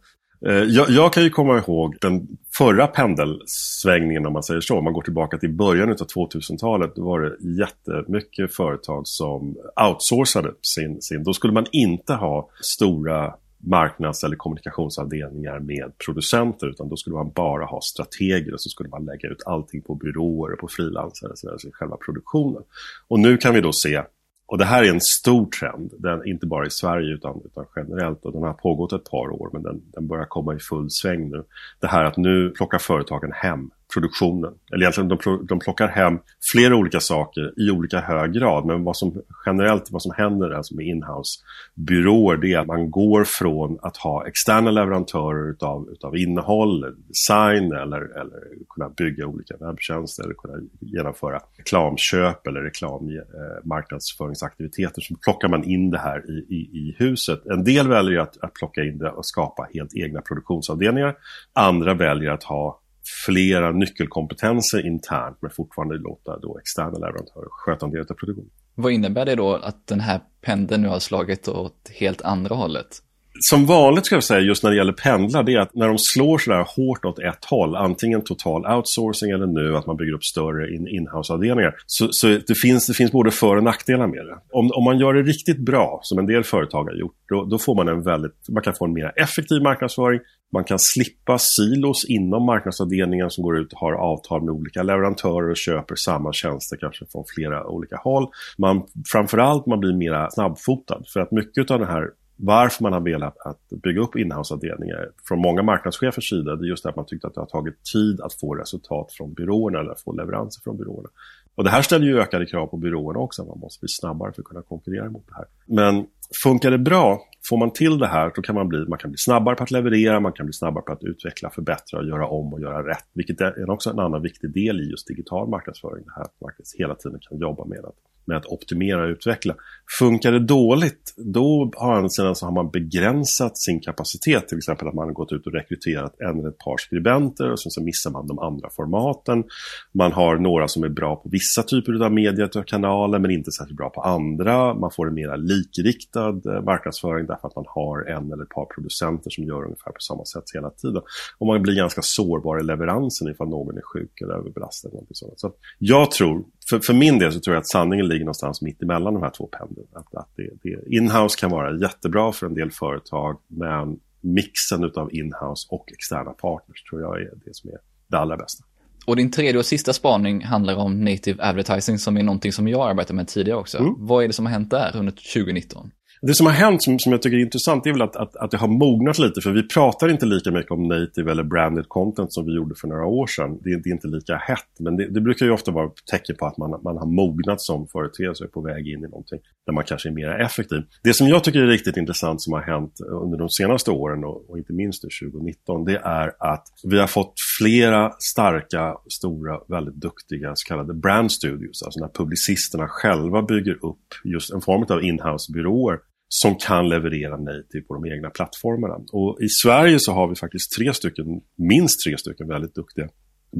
Eh, 0.46 0.52
jag, 0.52 0.90
jag, 0.90 1.12
kan 1.12 1.22
ju 1.22 1.30
komma 1.30 1.58
ihåg 1.58 1.96
den 2.00 2.28
förra 2.58 2.86
pendelsvängningen 2.86 4.26
om 4.26 4.32
man 4.32 4.42
säger 4.42 4.60
så. 4.60 4.78
Om 4.78 4.84
man 4.84 4.92
går 4.92 5.02
tillbaka 5.02 5.38
till 5.38 5.52
början 5.52 5.90
av 5.90 5.96
2000-talet. 5.96 6.92
Då 6.96 7.04
var 7.04 7.20
det 7.20 7.36
jättemycket 7.62 8.54
företag 8.54 9.02
som 9.04 9.56
outsourcade 9.88 10.54
sin, 10.62 11.02
sin. 11.02 11.24
Då 11.24 11.32
skulle 11.32 11.52
man 11.52 11.66
inte 11.72 12.14
ha 12.14 12.50
stora 12.60 13.34
marknads 13.60 14.24
eller 14.24 14.36
kommunikationsavdelningar 14.36 15.58
med 15.58 15.92
producenter 16.04 16.66
utan 16.66 16.88
då 16.88 16.96
skulle 16.96 17.16
man 17.16 17.30
bara 17.34 17.64
ha 17.64 17.80
strateger 17.80 18.54
och 18.54 18.60
så 18.60 18.68
skulle 18.68 18.88
man 18.88 19.04
lägga 19.04 19.28
ut 19.28 19.42
allting 19.46 19.82
på 19.82 19.94
byråer 19.94 20.52
och 20.52 20.58
på 20.58 20.68
frilansare, 20.68 21.30
alltså 21.30 21.68
själva 21.72 21.96
produktionen. 21.96 22.62
Och 23.08 23.20
nu 23.20 23.36
kan 23.36 23.54
vi 23.54 23.60
då 23.60 23.70
se 23.72 24.02
och 24.48 24.58
det 24.58 24.64
här 24.64 24.84
är 24.84 24.88
en 24.88 25.00
stor 25.00 25.46
trend, 25.46 25.92
den, 25.98 26.26
inte 26.26 26.46
bara 26.46 26.66
i 26.66 26.70
Sverige 26.70 27.14
utan, 27.14 27.40
utan 27.44 27.64
generellt. 27.76 28.24
Och 28.24 28.32
den 28.32 28.42
har 28.42 28.52
pågått 28.52 28.92
ett 28.92 29.10
par 29.10 29.30
år 29.30 29.50
men 29.52 29.62
den, 29.62 29.82
den 29.92 30.08
börjar 30.08 30.24
komma 30.24 30.54
i 30.54 30.58
full 30.58 30.90
sväng 30.90 31.30
nu. 31.30 31.44
Det 31.80 31.86
här 31.86 32.04
att 32.04 32.16
nu 32.16 32.50
plockar 32.50 32.78
företagen 32.78 33.32
hem 33.32 33.70
produktionen. 33.94 34.54
Eller 34.72 34.82
egentligen 34.82 35.08
de, 35.08 35.46
de 35.48 35.58
plockar 35.58 35.88
hem 35.88 36.18
flera 36.52 36.76
olika 36.76 37.00
saker 37.00 37.52
i 37.56 37.70
olika 37.70 38.00
hög 38.00 38.32
grad. 38.32 38.66
Men 38.66 38.84
vad 38.84 38.96
som 38.96 39.22
generellt 39.46 39.90
vad 39.90 40.02
som 40.02 40.12
händer 40.16 40.50
alltså 40.50 40.74
med 40.74 40.86
inhouse 40.86 41.40
byråer 41.74 42.36
det 42.36 42.52
är 42.52 42.58
att 42.58 42.66
man 42.66 42.90
går 42.90 43.24
från 43.24 43.78
att 43.82 43.96
ha 43.96 44.26
externa 44.26 44.70
leverantörer 44.70 45.50
utav, 45.50 45.88
utav 45.92 46.16
innehåll, 46.16 46.96
design 47.08 47.72
eller, 47.72 48.20
eller 48.20 48.40
kunna 48.68 48.88
bygga 48.88 49.26
olika 49.26 49.54
webbtjänster 49.60 50.24
eller 50.24 50.34
kunna 50.34 50.54
genomföra 50.80 51.40
reklamköp 51.58 52.46
eller 52.46 52.60
reklammarknadsföringsaktiviteter. 52.60 55.02
Eh, 55.02 55.06
så 55.08 55.14
plockar 55.24 55.48
man 55.48 55.64
in 55.64 55.90
det 55.90 55.98
här 55.98 56.30
i, 56.30 56.46
i, 56.48 56.78
i 56.78 56.94
huset. 56.98 57.46
En 57.46 57.64
del 57.64 57.88
väljer 57.88 58.20
att, 58.20 58.38
att 58.40 58.54
plocka 58.54 58.82
in 58.82 58.98
det 58.98 59.10
och 59.10 59.26
skapa 59.26 59.68
helt 59.74 59.94
egna 59.94 60.20
produktionsavdelningar. 60.20 61.16
Andra 61.52 61.94
väljer 61.94 62.30
att 62.30 62.42
ha 62.42 62.80
flera 63.26 63.72
nyckelkompetenser 63.72 64.86
internt 64.86 65.38
men 65.40 65.50
fortfarande 65.50 65.94
låta 65.94 66.38
då 66.38 66.58
externa 66.58 66.98
leverantörer 66.98 67.48
sköta 67.50 67.86
en 67.86 67.92
del 67.92 68.00
av 68.00 68.14
produktionen. 68.14 68.50
Vad 68.74 68.92
innebär 68.92 69.26
det 69.26 69.34
då 69.34 69.54
att 69.54 69.86
den 69.86 70.00
här 70.00 70.20
pendeln 70.40 70.82
nu 70.82 70.88
har 70.88 70.98
slagit 70.98 71.48
åt 71.48 71.90
helt 71.94 72.22
andra 72.22 72.54
hållet? 72.54 73.02
Som 73.40 73.66
vanligt 73.66 74.06
ska 74.06 74.16
jag 74.16 74.24
säga 74.24 74.40
just 74.40 74.62
när 74.62 74.70
det 74.70 74.76
gäller 74.76 74.92
pendlar, 74.92 75.42
det 75.42 75.54
är 75.54 75.58
att 75.58 75.74
när 75.74 75.88
de 75.88 75.98
slår 75.98 76.38
sådär 76.38 76.66
hårt 76.76 77.04
åt 77.04 77.18
ett 77.18 77.44
håll, 77.44 77.76
antingen 77.76 78.24
total 78.24 78.76
outsourcing 78.76 79.30
eller 79.30 79.46
nu 79.46 79.76
att 79.76 79.86
man 79.86 79.96
bygger 79.96 80.12
upp 80.12 80.24
större 80.24 80.70
in-house-avdelningar, 80.70 81.74
så, 81.86 82.08
så, 82.10 82.26
det, 82.26 82.54
finns, 82.62 82.86
det 82.86 82.94
finns 82.94 83.12
både 83.12 83.30
för 83.30 83.56
och 83.56 83.64
nackdelar 83.64 84.06
med 84.06 84.26
det. 84.26 84.38
Om, 84.52 84.70
om 84.74 84.84
man 84.84 84.98
gör 84.98 85.14
det 85.14 85.22
riktigt 85.22 85.58
bra, 85.58 86.00
som 86.02 86.18
en 86.18 86.26
del 86.26 86.44
företag 86.44 86.84
har 86.84 86.94
gjort, 86.94 87.16
då, 87.28 87.44
då 87.44 87.58
får 87.58 87.74
man 87.74 87.88
en 87.88 88.02
väldigt, 88.02 88.48
man 88.48 88.62
kan 88.62 88.74
få 88.74 88.84
en 88.84 88.92
mer 88.92 89.12
effektiv 89.16 89.62
marknadsföring, 89.62 90.20
man 90.52 90.64
kan 90.64 90.78
slippa 90.80 91.38
silos 91.38 92.04
inom 92.08 92.46
marknadsavdelningen 92.46 93.30
som 93.30 93.44
går 93.44 93.58
ut 93.58 93.72
och 93.72 93.78
har 93.78 93.92
avtal 93.92 94.44
med 94.44 94.54
olika 94.54 94.82
leverantörer 94.82 95.50
och 95.50 95.56
köper 95.56 95.94
samma 95.94 96.32
tjänster 96.32 96.76
kanske 96.76 97.04
från 97.12 97.24
flera 97.34 97.66
olika 97.66 97.96
håll. 97.96 98.26
Man, 98.58 98.82
framförallt 99.12 99.66
man 99.66 99.80
blir 99.80 99.96
mer 99.96 100.28
snabbfotad 100.30 101.02
för 101.12 101.20
att 101.20 101.32
mycket 101.32 101.70
av 101.70 101.78
den 101.78 101.88
här 101.88 102.04
varför 102.40 102.82
man 102.82 102.92
har 102.92 103.00
velat 103.00 103.38
att 103.38 103.68
bygga 103.82 104.00
upp 104.00 104.16
inhouseavdelningar 104.16 105.10
från 105.28 105.38
många 105.38 105.62
marknadschefers 105.62 106.28
sida, 106.28 106.56
det 106.56 106.64
är 106.66 106.68
just 106.68 106.86
att 106.86 106.96
man 106.96 107.06
tyckte 107.06 107.26
att 107.26 107.34
det 107.34 107.40
har 107.40 107.46
tagit 107.46 107.84
tid 107.92 108.20
att 108.20 108.32
få 108.32 108.54
resultat 108.54 109.12
från 109.12 109.32
byråerna 109.32 109.80
eller 109.80 109.90
att 109.90 110.00
få 110.00 110.12
leveranser 110.12 110.62
från 110.62 110.76
byråerna. 110.76 111.08
Och 111.54 111.64
det 111.64 111.70
här 111.70 111.82
ställer 111.82 112.06
ju 112.06 112.20
ökade 112.20 112.46
krav 112.46 112.66
på 112.66 112.76
byråerna 112.76 113.18
också, 113.18 113.44
man 113.44 113.58
måste 113.58 113.80
bli 113.80 113.88
snabbare 113.88 114.32
för 114.32 114.42
att 114.42 114.48
kunna 114.48 114.62
konkurrera 114.62 115.10
mot 115.10 115.26
det 115.28 115.34
här. 115.34 115.44
Men 115.66 116.06
funkar 116.42 116.70
det 116.70 116.78
bra, 116.78 117.20
får 117.48 117.56
man 117.56 117.72
till 117.72 117.98
det 117.98 118.06
här, 118.06 118.32
då 118.34 118.42
kan 118.42 118.54
man 118.54 118.68
bli, 118.68 118.78
man 118.88 118.98
kan 118.98 119.10
bli 119.10 119.18
snabbare 119.18 119.54
på 119.54 119.62
att 119.62 119.70
leverera, 119.70 120.20
man 120.20 120.32
kan 120.32 120.46
bli 120.46 120.52
snabbare 120.52 120.84
på 120.84 120.92
att 120.92 121.04
utveckla, 121.04 121.50
förbättra, 121.50 122.04
göra 122.04 122.26
om 122.26 122.52
och 122.52 122.60
göra 122.60 122.88
rätt. 122.88 123.04
Vilket 123.14 123.40
är 123.40 123.70
också 123.70 123.90
en 123.90 123.98
annan 123.98 124.22
viktig 124.22 124.52
del 124.54 124.80
i 124.80 124.90
just 124.90 125.08
digital 125.08 125.48
marknadsföring. 125.48 126.04
Det 126.04 126.12
här 126.16 126.22
att 126.22 126.40
man 126.40 126.50
hela 126.78 126.94
tiden 126.94 127.20
kan 127.28 127.38
jobba 127.38 127.64
med 127.64 127.84
att 127.84 127.96
med 128.28 128.36
att 128.36 128.46
optimera 128.46 129.02
och 129.04 129.08
utveckla. 129.08 129.54
Funkar 129.98 130.32
det 130.32 130.38
dåligt, 130.38 131.14
då 131.16 131.70
har, 131.76 132.08
sedan 132.08 132.34
så 132.34 132.46
har 132.46 132.52
man 132.52 132.70
begränsat 132.70 133.58
sin 133.58 133.80
kapacitet. 133.80 134.48
Till 134.48 134.58
exempel 134.58 134.88
att 134.88 134.94
man 134.94 135.08
har 135.08 135.12
gått 135.12 135.32
ut 135.32 135.46
och 135.46 135.52
rekryterat 135.52 136.20
en 136.20 136.38
eller 136.38 136.48
ett 136.48 136.58
par 136.58 136.76
skribenter 136.76 137.50
och 137.52 137.60
sen 137.60 137.70
så 137.70 137.82
missar 137.82 138.10
man 138.10 138.26
de 138.26 138.38
andra 138.38 138.68
formaten. 138.76 139.44
Man 139.92 140.12
har 140.12 140.36
några 140.36 140.68
som 140.68 140.84
är 140.84 140.88
bra 140.88 141.16
på 141.16 141.28
vissa 141.28 141.62
typer 141.62 142.04
av 142.04 142.12
mediekanaler 142.12 143.18
men 143.18 143.30
inte 143.30 143.50
särskilt 143.52 143.76
bra 143.76 143.90
på 143.90 144.00
andra. 144.00 144.74
Man 144.74 144.90
får 144.90 145.08
en 145.08 145.14
mer 145.14 145.36
likriktad 145.36 146.28
eh, 146.28 146.64
marknadsföring 146.64 147.26
marknadsföring 147.26 147.26
därför 147.38 147.48
att 147.48 147.56
man 147.56 147.64
har 147.68 148.04
en 148.04 148.32
eller 148.32 148.42
ett 148.42 148.48
par 148.48 148.64
producenter 148.64 149.30
som 149.30 149.44
gör 149.44 149.64
ungefär 149.64 149.92
på 149.92 150.00
samma 150.00 150.24
sätt 150.24 150.44
hela 150.54 150.70
tiden. 150.70 151.02
Och 151.38 151.46
man 151.46 151.62
blir 151.62 151.76
ganska 151.76 152.02
sårbar 152.02 152.60
i 152.60 152.62
leveransen 152.62 153.28
ifall 153.28 153.48
någon 153.48 153.76
är 153.76 153.82
sjuk 153.82 154.20
eller 154.20 154.34
överbelastad. 154.34 154.88
Eller 154.88 155.06
sånt. 155.12 155.40
Så 155.40 155.52
jag 155.78 156.10
tror, 156.10 156.44
för, 156.70 156.80
för 156.80 156.94
min 156.94 157.18
del 157.18 157.32
så 157.32 157.40
tror 157.40 157.54
jag 157.54 157.60
att 157.60 157.68
sanningen 157.68 158.08
ligger 158.08 158.24
någonstans 158.24 158.62
mitt 158.62 158.82
emellan 158.82 159.14
de 159.14 159.22
här 159.22 159.30
två 159.30 159.46
pendeln. 159.46 159.88
Att, 159.92 160.14
att 160.14 160.30
det, 160.36 160.50
det, 160.62 160.96
inhouse 160.96 161.38
kan 161.40 161.50
vara 161.50 161.76
jättebra 161.76 162.32
för 162.32 162.46
en 162.46 162.54
del 162.54 162.70
företag 162.70 163.38
men 163.46 164.00
mixen 164.20 164.84
av 164.84 165.14
inhouse 165.14 165.66
och 165.70 165.92
externa 165.92 166.30
partners 166.30 166.82
tror 166.82 167.00
jag 167.00 167.20
är 167.20 167.32
det 167.44 167.54
som 167.54 167.70
är 167.70 167.78
det 168.08 168.18
allra 168.18 168.36
bästa. 168.36 168.64
Och 169.08 169.16
din 169.16 169.30
tredje 169.30 169.58
och 169.58 169.66
sista 169.66 169.92
spaning 169.92 170.44
handlar 170.44 170.76
om 170.76 171.04
native 171.04 171.42
advertising 171.42 171.98
som 171.98 172.16
är 172.16 172.22
någonting 172.22 172.52
som 172.52 172.68
jag 172.68 172.90
arbetat 172.90 173.16
med 173.16 173.28
tidigare 173.28 173.58
också. 173.58 173.78
Mm. 173.78 173.94
Vad 173.98 174.24
är 174.24 174.28
det 174.28 174.34
som 174.34 174.46
har 174.46 174.52
hänt 174.52 174.70
där 174.70 174.96
under 174.96 175.12
2019? 175.12 175.90
Det 176.22 176.34
som 176.34 176.46
har 176.46 176.52
hänt 176.52 176.82
som, 176.82 176.98
som 176.98 177.12
jag 177.12 177.22
tycker 177.22 177.36
är 177.36 177.40
intressant 177.40 177.86
är 177.86 177.92
väl 177.92 178.02
att, 178.02 178.16
att, 178.16 178.36
att 178.36 178.50
det 178.50 178.56
har 178.56 178.68
mognat 178.68 179.18
lite. 179.18 179.40
För 179.40 179.52
vi 179.52 179.68
pratar 179.68 180.08
inte 180.08 180.26
lika 180.26 180.50
mycket 180.50 180.70
om 180.70 180.88
native 180.88 181.30
eller 181.30 181.42
branded 181.42 181.88
content 181.88 182.32
som 182.32 182.46
vi 182.46 182.54
gjorde 182.54 182.74
för 182.74 182.88
några 182.88 183.06
år 183.06 183.26
sedan. 183.26 183.58
Det, 183.64 183.82
det 183.82 183.90
är 183.90 183.92
inte 183.92 184.08
lika 184.08 184.36
hett. 184.36 184.80
Men 184.80 184.96
det, 184.96 185.08
det, 185.08 185.20
brukar 185.20 185.46
ju 185.46 185.52
ofta 185.52 185.70
vara 185.70 185.86
ett 185.86 186.06
tecken 186.10 186.36
på 186.36 186.46
att 186.46 186.56
man, 186.56 186.80
man 186.82 186.96
har 186.96 187.06
mognat 187.06 187.60
som 187.60 187.88
företeelse 187.88 188.44
och 188.44 188.48
är 188.48 188.52
på 188.52 188.60
väg 188.60 188.88
in 188.88 188.98
i 188.98 189.08
någonting 189.08 189.38
där 189.66 189.72
man 189.72 189.84
kanske 189.84 190.08
är 190.08 190.12
mer 190.12 190.28
effektiv. 190.28 190.82
Det 191.02 191.14
som 191.14 191.28
jag 191.28 191.44
tycker 191.44 191.60
är 191.60 191.66
riktigt 191.66 191.96
intressant 191.96 192.42
som 192.42 192.52
har 192.52 192.62
hänt 192.62 193.00
under 193.00 193.38
de 193.38 193.48
senaste 193.48 193.90
åren 193.90 194.24
och, 194.24 194.50
och 194.50 194.58
inte 194.58 194.72
minst 194.72 195.02
2019 195.02 195.84
det 195.84 195.96
är 195.96 196.32
att 196.38 196.64
vi 196.84 196.98
har 196.98 197.06
fått 197.06 197.34
flera 197.58 198.12
starka, 198.18 198.96
stora, 199.18 199.60
väldigt 199.68 199.94
duktiga 199.94 200.52
så 200.54 200.68
kallade 200.68 200.94
brand 200.94 201.32
studios. 201.32 201.82
Alltså 201.82 202.00
när 202.00 202.08
publicisterna 202.08 202.88
själva 202.88 203.42
bygger 203.42 203.84
upp 203.84 204.06
just 204.24 204.52
en 204.52 204.60
form 204.60 204.86
av 204.88 205.04
inhouse-byråer 205.04 205.98
som 206.28 206.56
kan 206.56 206.88
leverera 206.88 207.36
native 207.36 207.84
på 207.88 207.94
de 207.94 208.12
egna 208.12 208.30
plattformarna. 208.30 208.94
Och 209.12 209.38
i 209.40 209.48
Sverige 209.48 209.96
så 209.98 210.12
har 210.12 210.28
vi 210.28 210.34
faktiskt 210.34 210.76
tre 210.78 210.94
stycken, 210.94 211.40
minst 211.56 211.96
tre 212.06 212.18
stycken 212.18 212.48
väldigt 212.48 212.74
duktiga 212.74 213.08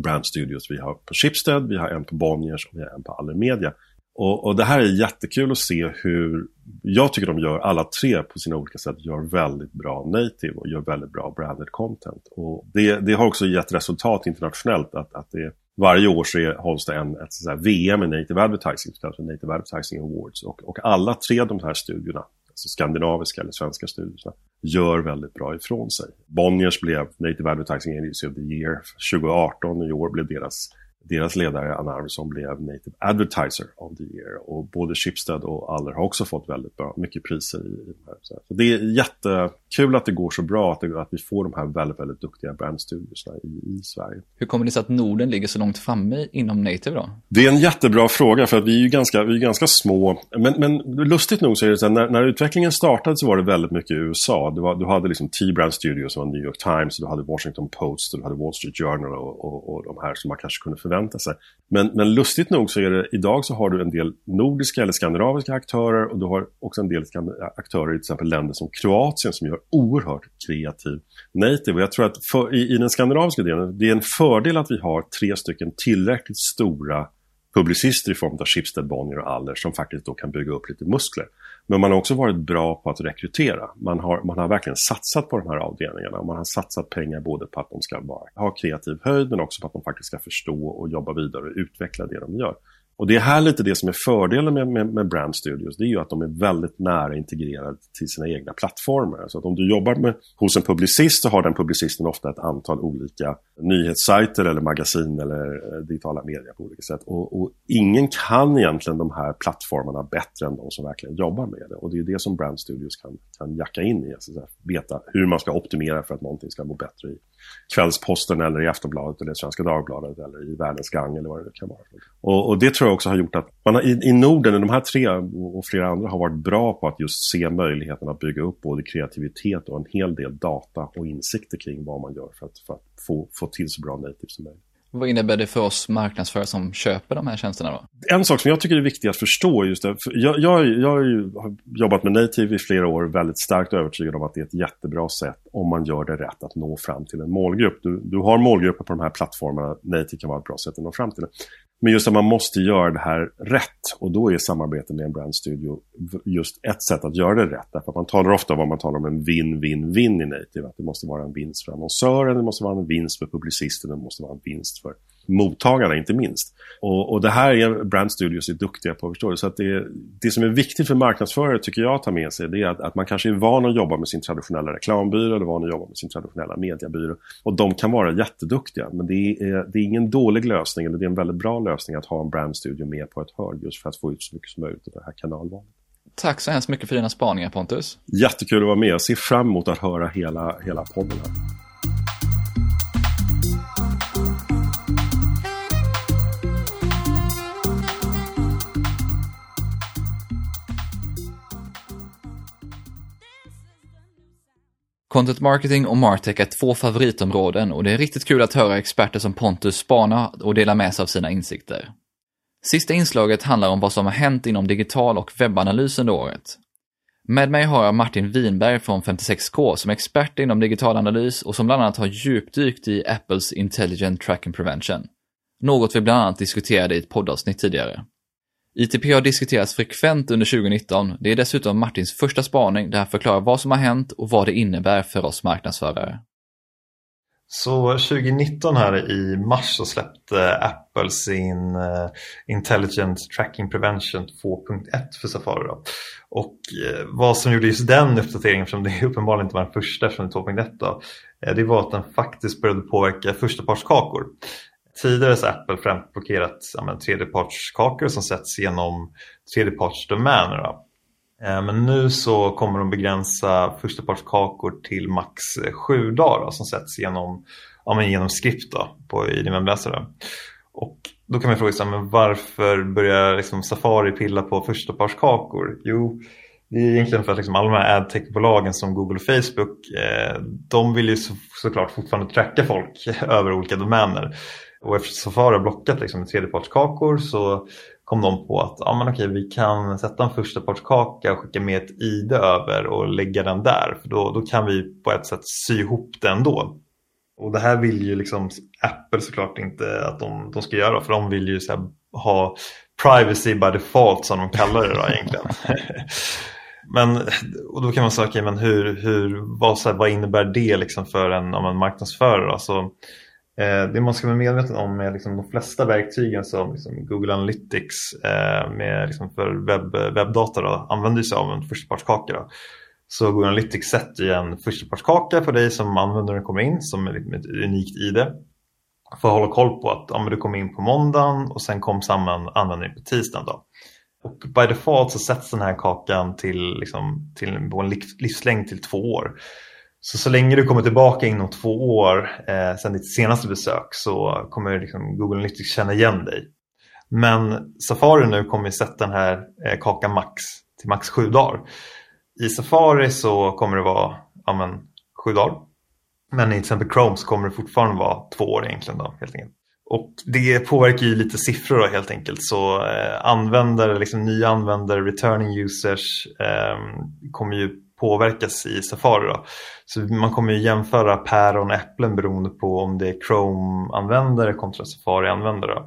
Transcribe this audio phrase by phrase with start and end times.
[0.03, 0.71] brand studios.
[0.71, 3.73] Vi har på Schibsted, vi har en på Bonniers och vi har en på Allermedia.
[4.15, 6.47] Och, och det här är jättekul att se hur,
[6.83, 10.69] jag tycker de gör alla tre på sina olika sätt, gör väldigt bra native och
[10.69, 12.23] gör väldigt bra branded content.
[12.31, 16.55] Och det, det har också gett resultat internationellt att, att det varje år så är,
[16.55, 20.43] hålls det en, ett VM i native advertising, så kallas Native Advertising Awards.
[20.43, 22.25] Och, och alla tre de här studierna
[22.59, 26.07] alltså skandinaviska eller svenska studierna, gör väldigt bra ifrån sig.
[26.27, 28.81] Bonniers blev Native Advertising Agency of the Year
[29.13, 30.69] 2018 och i år blev deras
[31.09, 35.93] deras ledare Anna Arvidsson blev Native Advertiser of the Year och både Schibsted och Aller
[35.93, 38.17] har också fått väldigt bra, mycket priser i, i här.
[38.23, 41.53] Så det är jättekul att det går så bra, att, det, att vi får de
[41.57, 44.23] här väldigt, väldigt duktiga brandstudiosna i, i Sverige.
[44.37, 47.11] Hur kommer det sig att Norden ligger så långt framme inom Native då?
[47.29, 50.23] Det är en jättebra fråga för att vi är ju ganska, vi är ganska små.
[50.39, 50.77] Men, men
[51.09, 53.71] lustigt nog så är det så här, när, när utvecklingen startade så var det väldigt
[53.71, 54.53] mycket i USA.
[54.55, 57.69] Du, var, du hade liksom T-Brand Studios som var New York Times, du hade Washington
[57.69, 60.79] Post, du hade Wall Street Journal och, och, och de här som man kanske kunde
[60.81, 61.31] förvänta förvänta sig.
[61.31, 61.45] Alltså.
[61.71, 64.93] Men, men lustigt nog så är det idag så har du en del nordiska eller
[64.93, 67.05] skandinaviska aktörer och du har också en del
[67.57, 71.01] aktörer i till exempel länder som Kroatien som gör oerhört kreativ
[71.35, 71.75] native.
[71.75, 74.71] Och jag tror att för, i, i den skandinaviska delen, det är en fördel att
[74.71, 77.07] vi har tre stycken tillräckligt stora
[77.55, 80.85] publicister i form av Schibsted, Bonnier och Aller som faktiskt då kan bygga upp lite
[80.85, 81.27] muskler.
[81.71, 83.71] Men man har också varit bra på att rekrytera.
[83.77, 86.23] Man har, man har verkligen satsat på de här avdelningarna.
[86.23, 89.61] Man har satsat pengar både på att de ska vara, ha kreativ höjd men också
[89.61, 92.55] på att de faktiskt ska förstå och jobba vidare och utveckla det de gör.
[92.99, 95.77] Och det är här lite det som är fördelen med, med, med Brand Studios.
[95.77, 99.29] Det är ju att de är väldigt nära integrerade till sina egna plattformar.
[99.29, 102.39] Så att om du jobbar med, hos en publicist så har den publicisten ofta ett
[102.39, 107.01] antal olika nyhetssajter eller magasin eller eh, digitala medier på olika sätt.
[107.07, 111.67] Och, och, ingen kan egentligen de här plattformarna bättre än de som verkligen jobbar med
[111.69, 111.75] det.
[111.75, 114.15] Och det är det som Brand Studios kan, kan jacka in i.
[114.15, 114.33] Alltså
[114.63, 117.19] veta hur man ska optimera för att någonting ska må bättre i
[117.75, 121.69] Kvällsposten eller i Aftonbladet eller Svenska Dagbladet eller i Världens Gang eller vad det kan
[121.69, 121.81] vara.
[122.21, 124.71] Och, och det tror jag också har gjort att man har, i, i Norden, de
[124.71, 125.09] här tre
[125.57, 128.83] och flera andra har varit bra på att just se möjligheten att bygga upp både
[128.83, 132.75] kreativitet och en hel del data och insikter kring vad man gör för att, för
[132.75, 134.65] att få, få till så bra native som möjligt.
[134.91, 137.87] Vad innebär det för oss marknadsförare som köper de här tjänsterna då?
[138.15, 139.89] En sak som jag tycker är viktig att förstå just det.
[139.89, 140.91] För jag, jag, jag
[141.43, 144.55] har jobbat med native i flera år, väldigt starkt övertygad om att det är ett
[144.55, 147.79] jättebra sätt om man gör det rätt att nå fram till en målgrupp.
[147.83, 150.85] Du, du har målgrupper på de här plattformarna, native kan vara ett bra sätt att
[150.85, 151.31] nå fram till det.
[151.81, 155.13] Men just att man måste göra det här rätt och då är samarbete med en
[155.13, 155.81] brandstudio
[156.25, 157.69] just ett sätt att göra det rätt.
[157.73, 160.69] Därför att man talar ofta om man talar om en vinn-vinn-vinn i native.
[160.69, 163.91] Att det måste vara en vinst för annonsören, det måste vara en vinst för publicisten,
[163.91, 164.95] det måste vara en vinst för
[165.29, 166.55] mottagarna inte minst.
[166.81, 169.37] Och, och det här är Brand Studios är duktiga på att förstå.
[169.37, 169.87] Så att det,
[170.23, 172.81] det som är viktigt för marknadsförare tycker jag att ta med sig det är att,
[172.81, 175.87] att man kanske är van att jobba med sin traditionella reklambyrå eller van att jobba
[175.87, 177.17] med sin traditionella mediebyrå.
[177.43, 181.05] Och de kan vara jätteduktiga men det är, det är ingen dålig lösning eller det
[181.05, 183.83] är en väldigt bra lösning att ha en Brand Studio med på ett hörn just
[183.83, 185.69] för att få ut så mycket som möjligt av det här kanalvalet.
[186.15, 187.99] Tack så hemskt mycket för dina spaningar Pontus.
[188.23, 188.89] Jättekul att vara med.
[188.89, 191.19] Jag ser fram emot att höra hela, hela podden.
[191.19, 191.68] Här.
[205.09, 209.19] Content marketing och martech är två favoritområden och det är riktigt kul att höra experter
[209.19, 211.93] som Pontus spana och dela med sig av sina insikter.
[212.67, 216.59] Sista inslaget handlar om vad som har hänt inom digital och webbanalys under året.
[217.29, 221.57] Med mig har jag Martin Winberg från 56K som är expert inom digital analys och
[221.57, 225.07] som bland annat har djupdykt i Apples Intelligent Tracking Prevention.
[225.61, 228.05] Något vi bland annat diskuterade i ett poddavsnitt tidigare.
[228.79, 231.17] ITP har diskuterats frekvent under 2019.
[231.21, 234.47] Det är dessutom Martins första spaning där han förklarar vad som har hänt och vad
[234.47, 236.19] det innebär för oss marknadsförare.
[237.51, 242.11] Så 2019 här i mars så släppte Apple sin eh,
[242.47, 245.67] Intelligent Tracking Prevention 2.1 för Safari.
[245.67, 245.83] Då.
[246.31, 250.07] Och eh, vad som gjorde just den uppdateringen, eftersom det uppenbarligen inte var den första
[250.07, 251.01] eftersom det är 2.1 då,
[251.47, 254.27] eh, det var att den faktiskt började påverka förstapartskakor.
[255.03, 259.13] Tidigare har Apple främst blockerat ja, tredjepartskakor som sätts genom
[259.55, 260.65] tredjepartsdomäner.
[261.43, 266.67] Eh, men nu så kommer de begränsa förstapartskakor till max eh, sju dagar då, som
[266.67, 267.45] sätts genom,
[267.85, 270.07] ja, men genom skript då, på, i din webbläsare.
[270.73, 275.79] Och då kan man fråga sig, men varför börjar liksom Safari pilla på förstapartskakor?
[275.85, 276.21] Jo,
[276.71, 280.41] det är egentligen för att liksom alla de här adtech-bolagen som Google och Facebook, eh,
[280.71, 284.37] de vill ju så, såklart fortfarande tracka folk över olika domäner.
[284.81, 287.69] Och eftersom Safari har blockat liksom tredjepartskakor så
[288.05, 291.83] kom de på att ja, men okej, vi kan sätta en förstapartskaka och skicka med
[291.83, 293.99] ett ID över och lägga den där.
[294.03, 296.81] För då, då kan vi på ett sätt sy ihop det ändå.
[297.37, 298.51] Och det här vill ju liksom
[298.83, 302.57] Apple såklart inte att de, de ska göra för de vill ju så ha
[303.03, 305.47] privacy by default som de kallar det då egentligen.
[306.95, 307.17] men,
[307.73, 310.77] och då kan man säga, okay, men hur, hur, vad, så här, vad innebär det
[310.77, 312.53] liksom för en, om en marknadsförare?
[312.53, 312.91] Alltså,
[313.59, 317.35] Eh, det man ska vara medveten om är liksom de flesta verktygen som liksom Google
[317.35, 322.33] Analytics eh, med liksom för webb, webbdata då, använder sig av en förstapartskaka.
[322.33, 322.49] Då.
[323.09, 327.13] Så Google Analytics sätter ju en förstapartskaka för dig som användaren kommer in som är
[327.13, 328.17] liksom ett unikt ID.
[329.21, 332.03] För att hålla koll på att ja, du kom in på måndagen och sen kom
[332.03, 333.47] samma användare på tisdagen.
[333.47, 333.65] Då.
[334.23, 337.89] Och by default så sätts den här kakan till, liksom, till en
[338.19, 339.41] livslängd till två år.
[340.01, 344.47] Så så länge du kommer tillbaka inom två år eh, sedan ditt senaste besök så
[344.51, 346.53] kommer liksom Google Analytics känna igen dig.
[347.11, 350.43] Men Safari nu kommer sätta den här eh, kakan max
[350.81, 351.61] till max sju dagar.
[352.45, 354.81] I Safari så kommer det vara ja, men,
[355.25, 355.57] sju dagar.
[356.33, 358.99] Men i till exempel Chrome så kommer det fortfarande vara två år egentligen.
[358.99, 359.55] Då, helt enkelt.
[359.91, 362.43] Och det påverkar ju lite siffror då, helt enkelt.
[362.43, 366.79] Så eh, användare, liksom nya användare, returning users eh,
[367.33, 367.71] kommer ju
[368.01, 369.29] påverkas i Safari.
[369.29, 369.45] Då.
[369.87, 374.85] Så man kommer ju jämföra päron och äpplen beroende på om det är Chrome-användare kontra
[374.85, 375.83] Safari-användare.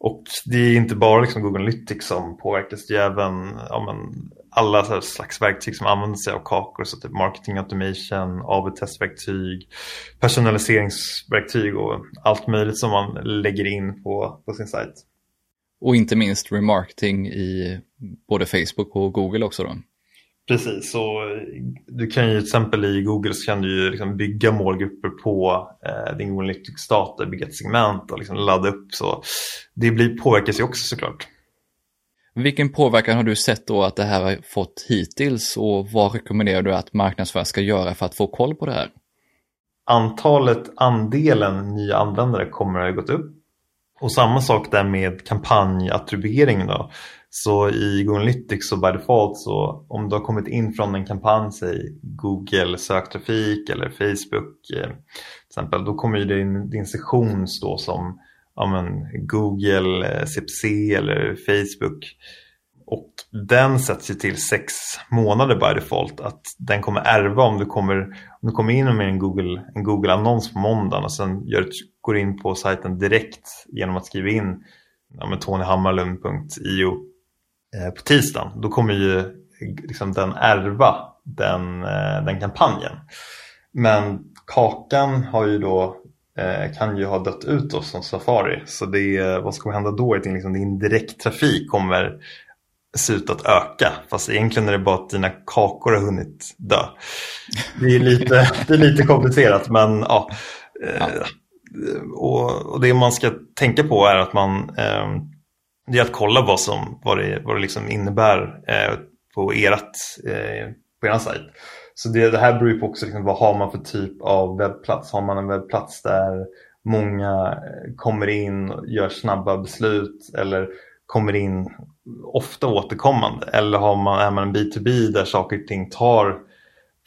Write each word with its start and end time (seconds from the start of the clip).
Och 0.00 0.22
det 0.44 0.56
är 0.56 0.76
inte 0.76 0.96
bara 0.96 1.20
liksom 1.20 1.42
Google 1.42 1.58
Analytics 1.58 2.06
som 2.06 2.36
påverkas, 2.36 2.86
det 2.86 2.96
är 2.96 3.10
även 3.10 3.58
ja, 3.68 3.84
men, 3.86 4.30
alla 4.50 5.00
slags 5.02 5.42
verktyg 5.42 5.76
som 5.76 5.86
använder 5.86 6.16
sig 6.16 6.32
av 6.32 6.40
kakor, 6.44 6.84
så 6.84 6.96
typ 6.96 7.10
marketing 7.10 7.58
automation, 7.58 8.42
AB-testverktyg, 8.44 9.68
personaliseringsverktyg 10.20 11.76
och 11.76 12.04
allt 12.22 12.46
möjligt 12.46 12.78
som 12.78 12.90
man 12.90 13.14
lägger 13.24 13.66
in 13.66 14.02
på, 14.02 14.42
på 14.46 14.52
sin 14.52 14.66
sajt. 14.66 14.94
Och 15.80 15.96
inte 15.96 16.16
minst 16.16 16.52
remarketing 16.52 17.26
i 17.26 17.80
både 18.28 18.46
Facebook 18.46 18.96
och 18.96 19.12
Google 19.12 19.44
också 19.44 19.62
då? 19.62 19.76
Precis, 20.48 20.92
så 20.92 21.24
du 21.86 22.06
kan 22.06 22.30
ju 22.30 22.38
till 22.38 22.44
exempel 22.44 22.84
i 22.84 23.02
Google 23.02 23.34
så 23.34 23.46
kan 23.46 23.62
du 23.62 23.90
liksom 23.90 24.16
bygga 24.16 24.52
målgrupper 24.52 25.08
på 25.08 25.68
eh, 25.86 26.16
din 26.16 26.28
Google 26.30 26.52
Analytics-data, 26.52 27.26
bygga 27.26 27.46
ett 27.46 27.56
segment 27.56 28.10
och 28.10 28.18
liksom 28.18 28.36
ladda 28.36 28.68
upp. 28.68 28.86
Så 28.90 29.22
det 29.74 29.90
blir, 29.90 30.16
påverkas 30.18 30.60
ju 30.60 30.64
också 30.64 30.86
såklart. 30.86 31.28
Vilken 32.34 32.72
påverkan 32.72 33.16
har 33.16 33.24
du 33.24 33.36
sett 33.36 33.66
då 33.66 33.82
att 33.82 33.96
det 33.96 34.04
här 34.04 34.22
har 34.22 34.38
fått 34.42 34.86
hittills 34.88 35.56
och 35.56 35.90
vad 35.90 36.14
rekommenderar 36.14 36.62
du 36.62 36.74
att 36.74 36.92
marknadsförare 36.92 37.44
ska 37.44 37.60
göra 37.60 37.94
för 37.94 38.06
att 38.06 38.14
få 38.14 38.26
koll 38.26 38.54
på 38.54 38.66
det 38.66 38.72
här? 38.72 38.90
Antalet, 39.86 40.70
andelen 40.76 41.74
nya 41.74 41.96
användare 41.96 42.48
kommer 42.48 42.80
att 42.80 42.86
ha 42.86 43.02
gått 43.02 43.10
upp. 43.10 43.34
Och 44.00 44.12
samma 44.12 44.40
sak 44.40 44.70
där 44.70 44.84
med 44.84 45.26
kampanjattribuering 45.26 46.66
då. 46.66 46.90
Så 47.44 47.70
i 47.70 48.04
Google 48.04 48.20
Analytics 48.20 48.68
så 48.68 48.76
by 48.76 48.92
default 48.92 49.38
så 49.38 49.86
om 49.88 50.08
du 50.08 50.16
har 50.16 50.24
kommit 50.24 50.48
in 50.48 50.72
från 50.72 50.94
en 50.94 51.06
kampanj, 51.06 51.52
säg 51.52 51.78
Google 52.02 52.78
söktrafik 52.78 53.68
eller 53.68 53.90
Facebook 53.90 54.70
eh, 54.76 54.88
till 54.88 55.50
exempel, 55.50 55.84
då 55.84 55.94
kommer 55.94 56.18
ju 56.18 56.24
din, 56.24 56.70
din 56.70 56.86
sektion 56.86 57.48
stå 57.48 57.78
som 57.78 58.18
ja, 58.54 58.66
men, 58.66 58.86
Google, 59.26 60.08
eh, 60.08 60.26
CPC 60.26 60.94
eller 60.94 61.36
Facebook. 61.46 62.04
Och 62.86 63.12
den 63.48 63.78
sätts 63.78 64.10
ju 64.10 64.14
till 64.14 64.42
sex 64.42 64.72
månader 65.10 65.54
by 65.54 65.80
default. 65.80 66.20
Att 66.20 66.42
den 66.58 66.82
kommer 66.82 67.00
ärva 67.00 67.42
om 67.42 67.58
du 67.58 67.66
kommer, 67.66 67.96
om 68.42 68.48
du 68.48 68.50
kommer 68.50 68.72
in 68.72 68.96
med 68.96 69.08
en 69.08 69.18
Google, 69.18 69.64
en 69.74 69.82
Google 69.82 70.12
annons 70.12 70.52
på 70.52 70.58
måndagen 70.58 71.04
och 71.04 71.12
sen 71.12 71.46
gör, 71.46 71.68
går 72.00 72.16
in 72.16 72.38
på 72.38 72.54
sajten 72.54 72.98
direkt 72.98 73.48
genom 73.68 73.96
att 73.96 74.06
skriva 74.06 74.28
in 74.28 74.62
ja, 75.18 75.38
tonyhammarlund.io 75.40 77.08
på 77.96 78.02
tisdagen. 78.02 78.60
Då 78.60 78.68
kommer 78.68 78.94
ju 78.94 79.24
liksom 79.88 80.12
den 80.12 80.32
ärva 80.32 81.08
den, 81.36 81.82
eh, 81.82 82.24
den 82.24 82.40
kampanjen. 82.40 82.92
Men 83.72 84.18
Kakan 84.46 85.22
har 85.22 85.46
ju 85.46 85.58
då 85.58 85.96
eh, 86.38 86.78
kan 86.78 86.96
ju 86.96 87.04
ha 87.04 87.18
dött 87.18 87.44
ut 87.44 87.70
då 87.70 87.82
som 87.82 88.02
Safari. 88.02 88.62
Så 88.66 88.86
det, 88.86 89.38
vad 89.38 89.58
kommer 89.58 89.74
hända 89.74 89.90
då 89.90 90.14
liksom, 90.14 90.52
din 90.52 90.78
direkttrafik 90.78 91.70
kommer 91.70 92.18
se 92.96 93.12
ut 93.12 93.30
att 93.30 93.46
öka. 93.46 93.92
Fast 94.10 94.30
egentligen 94.30 94.68
är 94.68 94.72
det 94.72 94.78
bara 94.78 94.94
att 94.94 95.10
dina 95.10 95.30
kakor 95.46 95.92
har 95.92 96.00
hunnit 96.00 96.54
dö. 96.56 96.82
Det 97.80 97.86
är 97.86 97.98
lite, 97.98 98.50
det 98.68 98.74
är 98.74 98.78
lite 98.78 99.02
komplicerat 99.02 99.68
men 99.68 100.00
ja. 100.00 100.28
ja. 100.98 101.08
Och, 102.14 102.66
och, 102.66 102.80
det 102.80 102.94
man 102.94 103.12
ska 103.12 103.30
tänka 103.54 103.84
på 103.84 104.06
är 104.06 104.16
att 104.16 104.32
man 104.32 104.70
eh, 104.78 105.22
det 105.90 105.98
är 105.98 106.02
att 106.02 106.12
kolla 106.12 106.42
vad, 106.42 106.60
som, 106.60 107.00
vad 107.04 107.18
det, 107.18 107.42
vad 107.44 107.56
det 107.56 107.60
liksom 107.60 107.90
innebär 107.90 108.62
eh, 108.68 108.98
på, 109.34 109.54
erat, 109.54 109.90
eh, 110.26 110.72
på 111.00 111.06
er 111.06 111.18
sajt. 111.18 111.42
Så 111.94 112.08
det, 112.08 112.30
det, 112.30 112.38
här 112.38 112.52
beror 112.52 112.70
ju 112.70 112.78
på 112.78 112.86
också 112.86 113.06
liksom, 113.06 113.24
vad 113.24 113.36
har 113.36 113.58
man 113.58 113.70
för 113.70 113.78
typ 113.78 114.22
av 114.22 114.58
webbplats. 114.58 115.12
Har 115.12 115.22
man 115.22 115.38
en 115.38 115.48
webbplats 115.48 116.02
där 116.02 116.46
många 116.84 117.46
eh, 117.46 117.94
kommer 117.96 118.26
in 118.26 118.70
och 118.70 118.88
gör 118.88 119.08
snabba 119.08 119.58
beslut 119.58 120.34
eller 120.38 120.68
kommer 121.06 121.36
in 121.36 121.68
ofta 122.24 122.66
återkommande 122.66 123.46
eller 123.46 123.78
har 123.78 123.96
man, 123.96 124.20
är 124.20 124.30
man 124.30 124.48
en 124.48 124.54
B2B 124.54 125.12
där 125.12 125.24
saker 125.24 125.60
och 125.60 125.66
ting 125.66 125.90
tar 125.90 126.38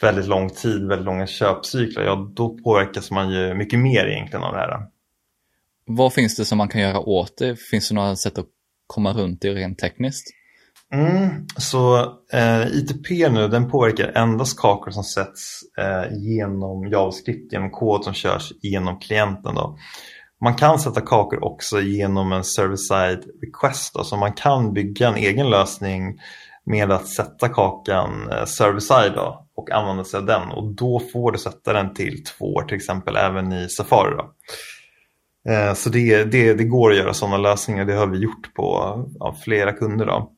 väldigt 0.02 0.28
lång 0.28 0.50
tid, 0.50 0.88
väldigt 0.88 1.06
långa 1.06 1.28
köpcykler, 1.28 2.04
ja 2.04 2.32
då 2.36 2.58
påverkas 2.58 3.12
man 3.12 3.32
ju 3.32 3.54
mycket 3.54 3.80
mer 3.80 4.06
egentligen 4.06 4.44
av 4.44 4.54
det 4.54 4.60
här. 4.60 4.88
Vad 5.86 6.14
finns 6.14 6.36
det 6.36 6.46
som 6.46 6.58
man 6.58 6.68
kan 6.68 6.82
göra 6.82 7.00
åt 7.00 7.38
det? 7.38 7.56
Finns 7.56 7.90
det 7.90 7.96
några 7.96 8.16
sätt 8.16 8.38
att 8.38 8.48
komma 8.92 9.14
runt 9.14 9.42
det 9.42 9.54
rent 9.54 9.80
tekniskt? 9.80 10.28
Mm, 10.94 11.48
så 11.58 12.00
eh, 12.34 12.68
ITP 12.68 13.10
nu 13.32 13.48
den 13.48 13.70
påverkar 13.70 14.12
endast 14.16 14.60
kakor 14.60 14.92
som 14.92 15.04
sätts 15.04 15.60
eh, 15.78 16.18
genom 16.18 16.88
JavaScript, 16.88 17.54
genom 17.54 17.72
kod 17.72 18.04
som 18.04 18.14
körs 18.14 18.52
genom 18.62 19.00
klienten. 19.00 19.56
Då. 19.56 19.78
Man 20.44 20.56
kan 20.56 20.80
sätta 20.80 21.02
kakor 21.02 21.44
också 21.44 21.82
genom 21.82 22.32
en 22.32 22.44
server-side 22.44 23.24
request. 23.42 23.94
Då, 23.94 24.04
så 24.04 24.18
man 24.18 24.34
kan 24.34 24.74
bygga 24.74 25.08
en 25.08 25.16
egen 25.16 25.50
lösning 25.50 26.20
med 26.66 26.92
att 26.92 27.08
sätta 27.08 27.50
kakan 27.50 28.32
eh, 28.32 28.46
server-side 28.46 29.18
och 29.56 29.72
använda 29.72 30.04
sig 30.04 30.18
av 30.18 30.26
den. 30.26 30.52
Och 30.52 30.76
då 30.76 31.02
får 31.14 31.32
du 31.32 31.38
sätta 31.38 31.74
den 31.74 31.94
till 31.94 32.24
två 32.24 32.46
år 32.46 32.64
till 32.64 32.78
exempel 32.78 33.16
även 33.16 33.54
i 33.54 33.70
Safari. 33.70 34.16
Då. 34.18 34.34
Eh, 35.50 35.74
så 35.74 35.90
det, 35.90 36.24
det, 36.24 36.54
det 36.54 36.64
går 36.64 36.92
att 36.92 36.98
göra 36.98 37.14
sådana 37.14 37.38
lösningar. 37.38 37.86
Det 37.86 37.94
har 37.94 38.08
vi 38.08 38.18
gjort 38.18 38.54
på 38.54 38.66
ja, 39.20 39.36
flera 39.44 39.74
kunder. 39.74 40.06
Då. 40.06 40.32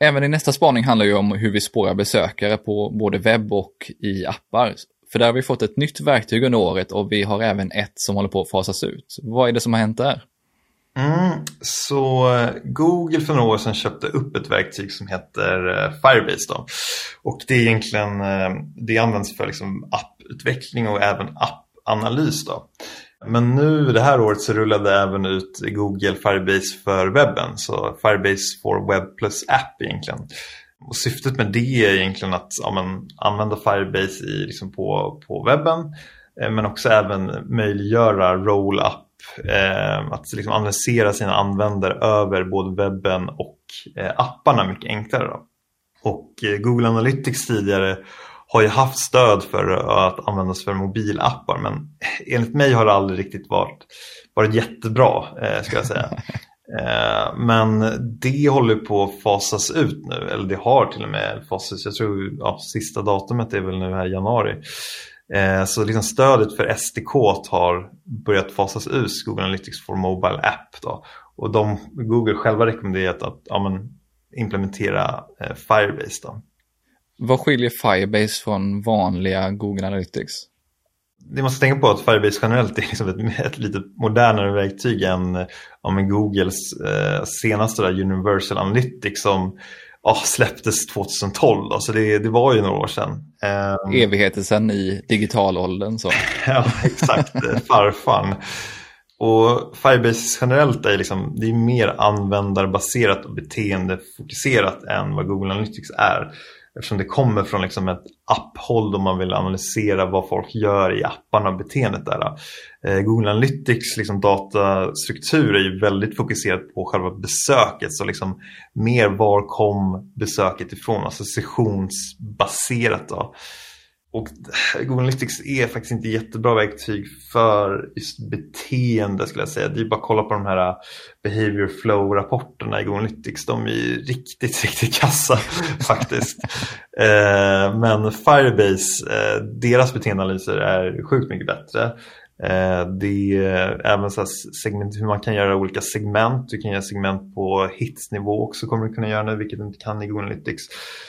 Även 0.00 0.24
i 0.24 0.28
nästa 0.28 0.52
spaning 0.52 0.84
handlar 0.84 1.06
ju 1.06 1.14
om 1.14 1.32
hur 1.32 1.50
vi 1.50 1.60
spårar 1.60 1.94
besökare 1.94 2.56
på 2.56 2.90
både 2.90 3.18
webb 3.18 3.52
och 3.52 3.92
i 3.98 4.26
appar. 4.26 4.74
För 5.12 5.18
där 5.18 5.26
har 5.26 5.32
vi 5.32 5.42
fått 5.42 5.62
ett 5.62 5.76
nytt 5.76 6.00
verktyg 6.00 6.44
under 6.44 6.58
året 6.58 6.92
och 6.92 7.12
vi 7.12 7.22
har 7.22 7.42
även 7.42 7.72
ett 7.72 7.92
som 7.94 8.16
håller 8.16 8.28
på 8.28 8.40
att 8.40 8.50
fasas 8.50 8.84
ut. 8.84 9.16
Vad 9.22 9.48
är 9.48 9.52
det 9.52 9.60
som 9.60 9.72
har 9.72 9.80
hänt 9.80 9.96
där? 9.96 10.22
Mm, 10.98 11.44
så 11.60 12.34
eh, 12.34 12.50
Google 12.64 13.20
för 13.20 13.34
några 13.34 13.48
år 13.48 13.58
sedan 13.58 13.74
köpte 13.74 14.06
upp 14.06 14.36
ett 14.36 14.50
verktyg 14.50 14.92
som 14.92 15.06
heter 15.06 15.68
eh, 15.68 15.92
Firebase. 15.92 16.46
Då. 16.48 16.66
Och 17.22 17.40
det 17.48 17.54
är 17.54 17.60
egentligen, 17.60 18.10
det 18.86 18.98
används 18.98 19.36
för 19.36 19.46
liksom 19.46 19.88
apputveckling 19.92 20.88
och 20.88 21.02
även 21.02 21.26
appanalys. 21.36 22.44
Då. 22.44 22.68
Men 23.24 23.54
nu 23.54 23.92
det 23.92 24.00
här 24.00 24.20
året 24.20 24.40
så 24.40 24.52
rullade 24.52 24.94
även 24.94 25.26
ut 25.26 25.60
Google 25.60 26.14
Firebase 26.14 26.78
för 26.84 27.06
webben. 27.06 27.56
Så 27.58 27.96
Firebase 28.02 28.60
for 28.62 28.92
Web 28.92 29.16
plus 29.16 29.44
App 29.48 29.82
egentligen. 29.82 30.20
Och 30.88 30.96
syftet 30.96 31.36
med 31.36 31.52
det 31.52 31.86
är 31.86 31.94
egentligen 31.94 32.34
att 32.34 32.48
ja, 32.62 32.70
men, 32.70 33.08
använda 33.16 33.56
Firebase 33.56 34.24
i, 34.24 34.46
liksom 34.46 34.72
på, 34.72 35.20
på 35.26 35.44
webben. 35.44 35.78
Eh, 36.40 36.50
men 36.50 36.66
också 36.66 36.88
även 36.88 37.30
möjliggöra 37.56 38.36
roll-up. 38.36 39.02
Eh, 39.44 40.12
att 40.12 40.32
liksom 40.32 40.52
analysera 40.52 41.12
sina 41.12 41.34
användare 41.34 41.94
över 41.94 42.44
både 42.44 42.82
webben 42.82 43.28
och 43.28 43.58
eh, 43.96 44.12
apparna 44.16 44.68
mycket 44.68 44.90
enklare. 44.90 45.28
Då. 45.28 45.46
Och 46.02 46.32
eh, 46.44 46.58
Google 46.58 46.88
Analytics 46.88 47.46
tidigare 47.46 47.96
har 48.48 48.62
ju 48.62 48.68
haft 48.68 48.98
stöd 48.98 49.42
för 49.42 49.70
att 50.06 50.28
användas 50.28 50.64
för 50.64 50.74
mobilappar 50.74 51.58
men 51.58 51.88
enligt 52.26 52.54
mig 52.54 52.72
har 52.72 52.84
det 52.84 52.92
aldrig 52.92 53.18
riktigt 53.18 53.48
varit, 53.48 53.78
varit 54.34 54.54
jättebra 54.54 55.24
eh, 55.42 55.62
ska 55.62 55.76
jag 55.76 55.86
säga. 55.86 56.10
Eh, 56.80 57.36
men 57.36 57.80
det 58.20 58.48
håller 58.48 58.76
på 58.76 59.04
att 59.04 59.22
fasas 59.22 59.70
ut 59.70 60.06
nu, 60.06 60.28
eller 60.28 60.48
det 60.48 60.56
har 60.56 60.86
till 60.86 61.02
och 61.02 61.08
med 61.08 61.44
fasats 61.48 61.84
Jag 61.84 61.94
tror 61.94 62.30
ja, 62.38 62.58
sista 62.72 63.02
datumet 63.02 63.54
är 63.54 63.60
väl 63.60 63.78
nu 63.78 63.90
här 63.90 64.06
i 64.06 64.12
januari. 64.12 64.62
Eh, 65.34 65.64
så 65.64 65.84
liksom 65.84 66.02
stödet 66.02 66.56
för 66.56 66.74
SDK 66.74 67.12
har 67.50 67.90
börjat 68.24 68.52
fasas 68.52 68.86
ut, 68.86 69.10
Google 69.26 69.42
Analytics 69.42 69.86
for 69.86 69.96
Mobile 69.96 70.38
App. 70.38 70.82
Då. 70.82 71.04
Och 71.36 71.52
de, 71.52 71.78
Google 71.92 72.34
själva 72.34 72.66
rekommenderat 72.66 73.22
att 73.22 73.40
ja, 73.44 73.62
men, 73.62 73.88
implementera 74.36 75.24
Firebase. 75.54 76.20
Då. 76.22 76.42
Vad 77.18 77.40
skiljer 77.40 77.70
Firebase 77.82 78.42
från 78.44 78.82
vanliga 78.82 79.50
Google 79.50 79.86
Analytics? 79.86 80.32
Det 81.18 81.50
ska 81.50 81.60
tänka 81.60 81.80
på 81.80 81.90
att 81.90 82.00
Firebase 82.00 82.38
generellt 82.42 82.78
är 82.78 82.82
liksom 82.82 83.08
ett, 83.08 83.40
ett 83.46 83.58
lite 83.58 83.82
modernare 83.96 84.52
verktyg 84.52 85.02
än 85.02 85.34
ja, 85.82 85.90
Googles 85.90 86.72
eh, 86.86 87.24
senaste 87.24 87.82
där, 87.82 88.00
Universal 88.00 88.58
Analytics 88.58 89.22
som 89.22 89.58
ja, 90.02 90.14
släpptes 90.24 90.86
2012. 90.86 91.68
Då, 91.70 91.80
så 91.80 91.92
det, 91.92 92.18
det 92.18 92.30
var 92.30 92.54
ju 92.54 92.62
några 92.62 92.78
år 92.78 92.86
sedan. 92.86 93.10
Eh, 93.42 94.02
Evigheter 94.02 94.42
sedan 94.42 94.70
i 94.70 95.02
digitalåldern. 95.08 95.98
Så. 95.98 96.10
ja, 96.46 96.64
exakt. 96.84 97.32
Farfan. 97.66 98.34
Och 99.18 99.76
Firebase 99.76 100.38
generellt 100.40 100.86
är, 100.86 100.98
liksom, 100.98 101.36
det 101.40 101.46
är 101.46 101.54
mer 101.54 101.94
användarbaserat 101.98 103.24
och 103.24 103.34
beteendefokuserat 103.34 104.84
än 104.84 105.14
vad 105.14 105.26
Google 105.26 105.52
Analytics 105.52 105.90
är. 105.98 106.32
Eftersom 106.78 106.98
det 106.98 107.04
kommer 107.04 107.42
från 107.42 107.62
liksom 107.62 107.88
ett 107.88 108.02
apphåll 108.24 108.92
då 108.92 108.98
man 108.98 109.18
vill 109.18 109.32
analysera 109.32 110.10
vad 110.10 110.28
folk 110.28 110.54
gör 110.54 110.98
i 111.00 111.04
apparna 111.04 111.50
och 111.50 111.56
beteendet 111.56 112.04
där. 112.04 112.38
Eh, 112.86 113.00
Google 113.00 113.30
Analytics 113.30 113.96
liksom 113.96 114.20
datastruktur 114.20 115.54
är 115.54 115.60
ju 115.60 115.80
väldigt 115.80 116.16
fokuserat 116.16 116.74
på 116.74 116.84
själva 116.84 117.10
besöket. 117.10 117.92
Så 117.92 118.04
liksom 118.04 118.40
mer 118.74 119.08
var 119.08 119.42
kom 119.42 120.12
besöket 120.16 120.72
ifrån, 120.72 121.04
alltså 121.04 121.24
sessionsbaserat. 121.24 123.08
Då. 123.08 123.34
Och 124.16 124.28
Google 124.74 125.02
Analytics 125.02 125.46
är 125.46 125.66
faktiskt 125.66 125.92
inte 125.92 126.08
jättebra 126.08 126.54
verktyg 126.54 127.06
för 127.32 127.88
just 127.96 128.30
beteende 128.30 129.26
skulle 129.26 129.42
jag 129.42 129.48
säga. 129.48 129.68
Det 129.68 129.80
är 129.80 129.84
bara 129.84 130.00
att 130.00 130.06
kolla 130.06 130.22
på 130.22 130.34
de 130.34 130.46
här 130.46 130.74
behavior 131.22 131.66
flow-rapporterna 131.82 132.80
i 132.80 132.84
Google 132.84 132.98
Analytics. 132.98 133.46
De 133.46 133.62
är 133.62 134.06
riktigt, 134.06 134.64
riktigt 134.64 135.00
kassa 135.00 135.36
faktiskt. 135.86 136.38
Eh, 136.98 137.78
men 137.78 138.12
Firebase, 138.12 139.06
eh, 139.10 139.42
deras 139.42 139.94
beteendeanalyser 139.94 140.56
är 140.56 141.02
sjukt 141.02 141.30
mycket 141.30 141.46
bättre. 141.46 141.84
Eh, 142.42 142.88
det 143.00 143.36
är 143.36 143.86
även 143.86 144.10
så 144.10 144.26
segment, 144.62 144.96
hur 144.96 145.06
man 145.06 145.20
kan 145.20 145.34
göra 145.34 145.56
olika 145.56 145.80
segment. 145.80 146.48
Du 146.48 146.58
kan 146.58 146.70
göra 146.70 146.82
segment 146.82 147.34
på 147.34 147.70
hitsnivå 147.76 148.44
också 148.48 148.66
kommer 148.66 148.86
du 148.86 148.94
kunna 148.94 149.08
göra 149.08 149.22
nu, 149.22 149.36
vilket 149.36 149.58
du 149.58 149.66
inte 149.66 149.78
kan 149.78 150.02
i 150.02 150.06
Google 150.06 150.26
Analytics. 150.26 150.62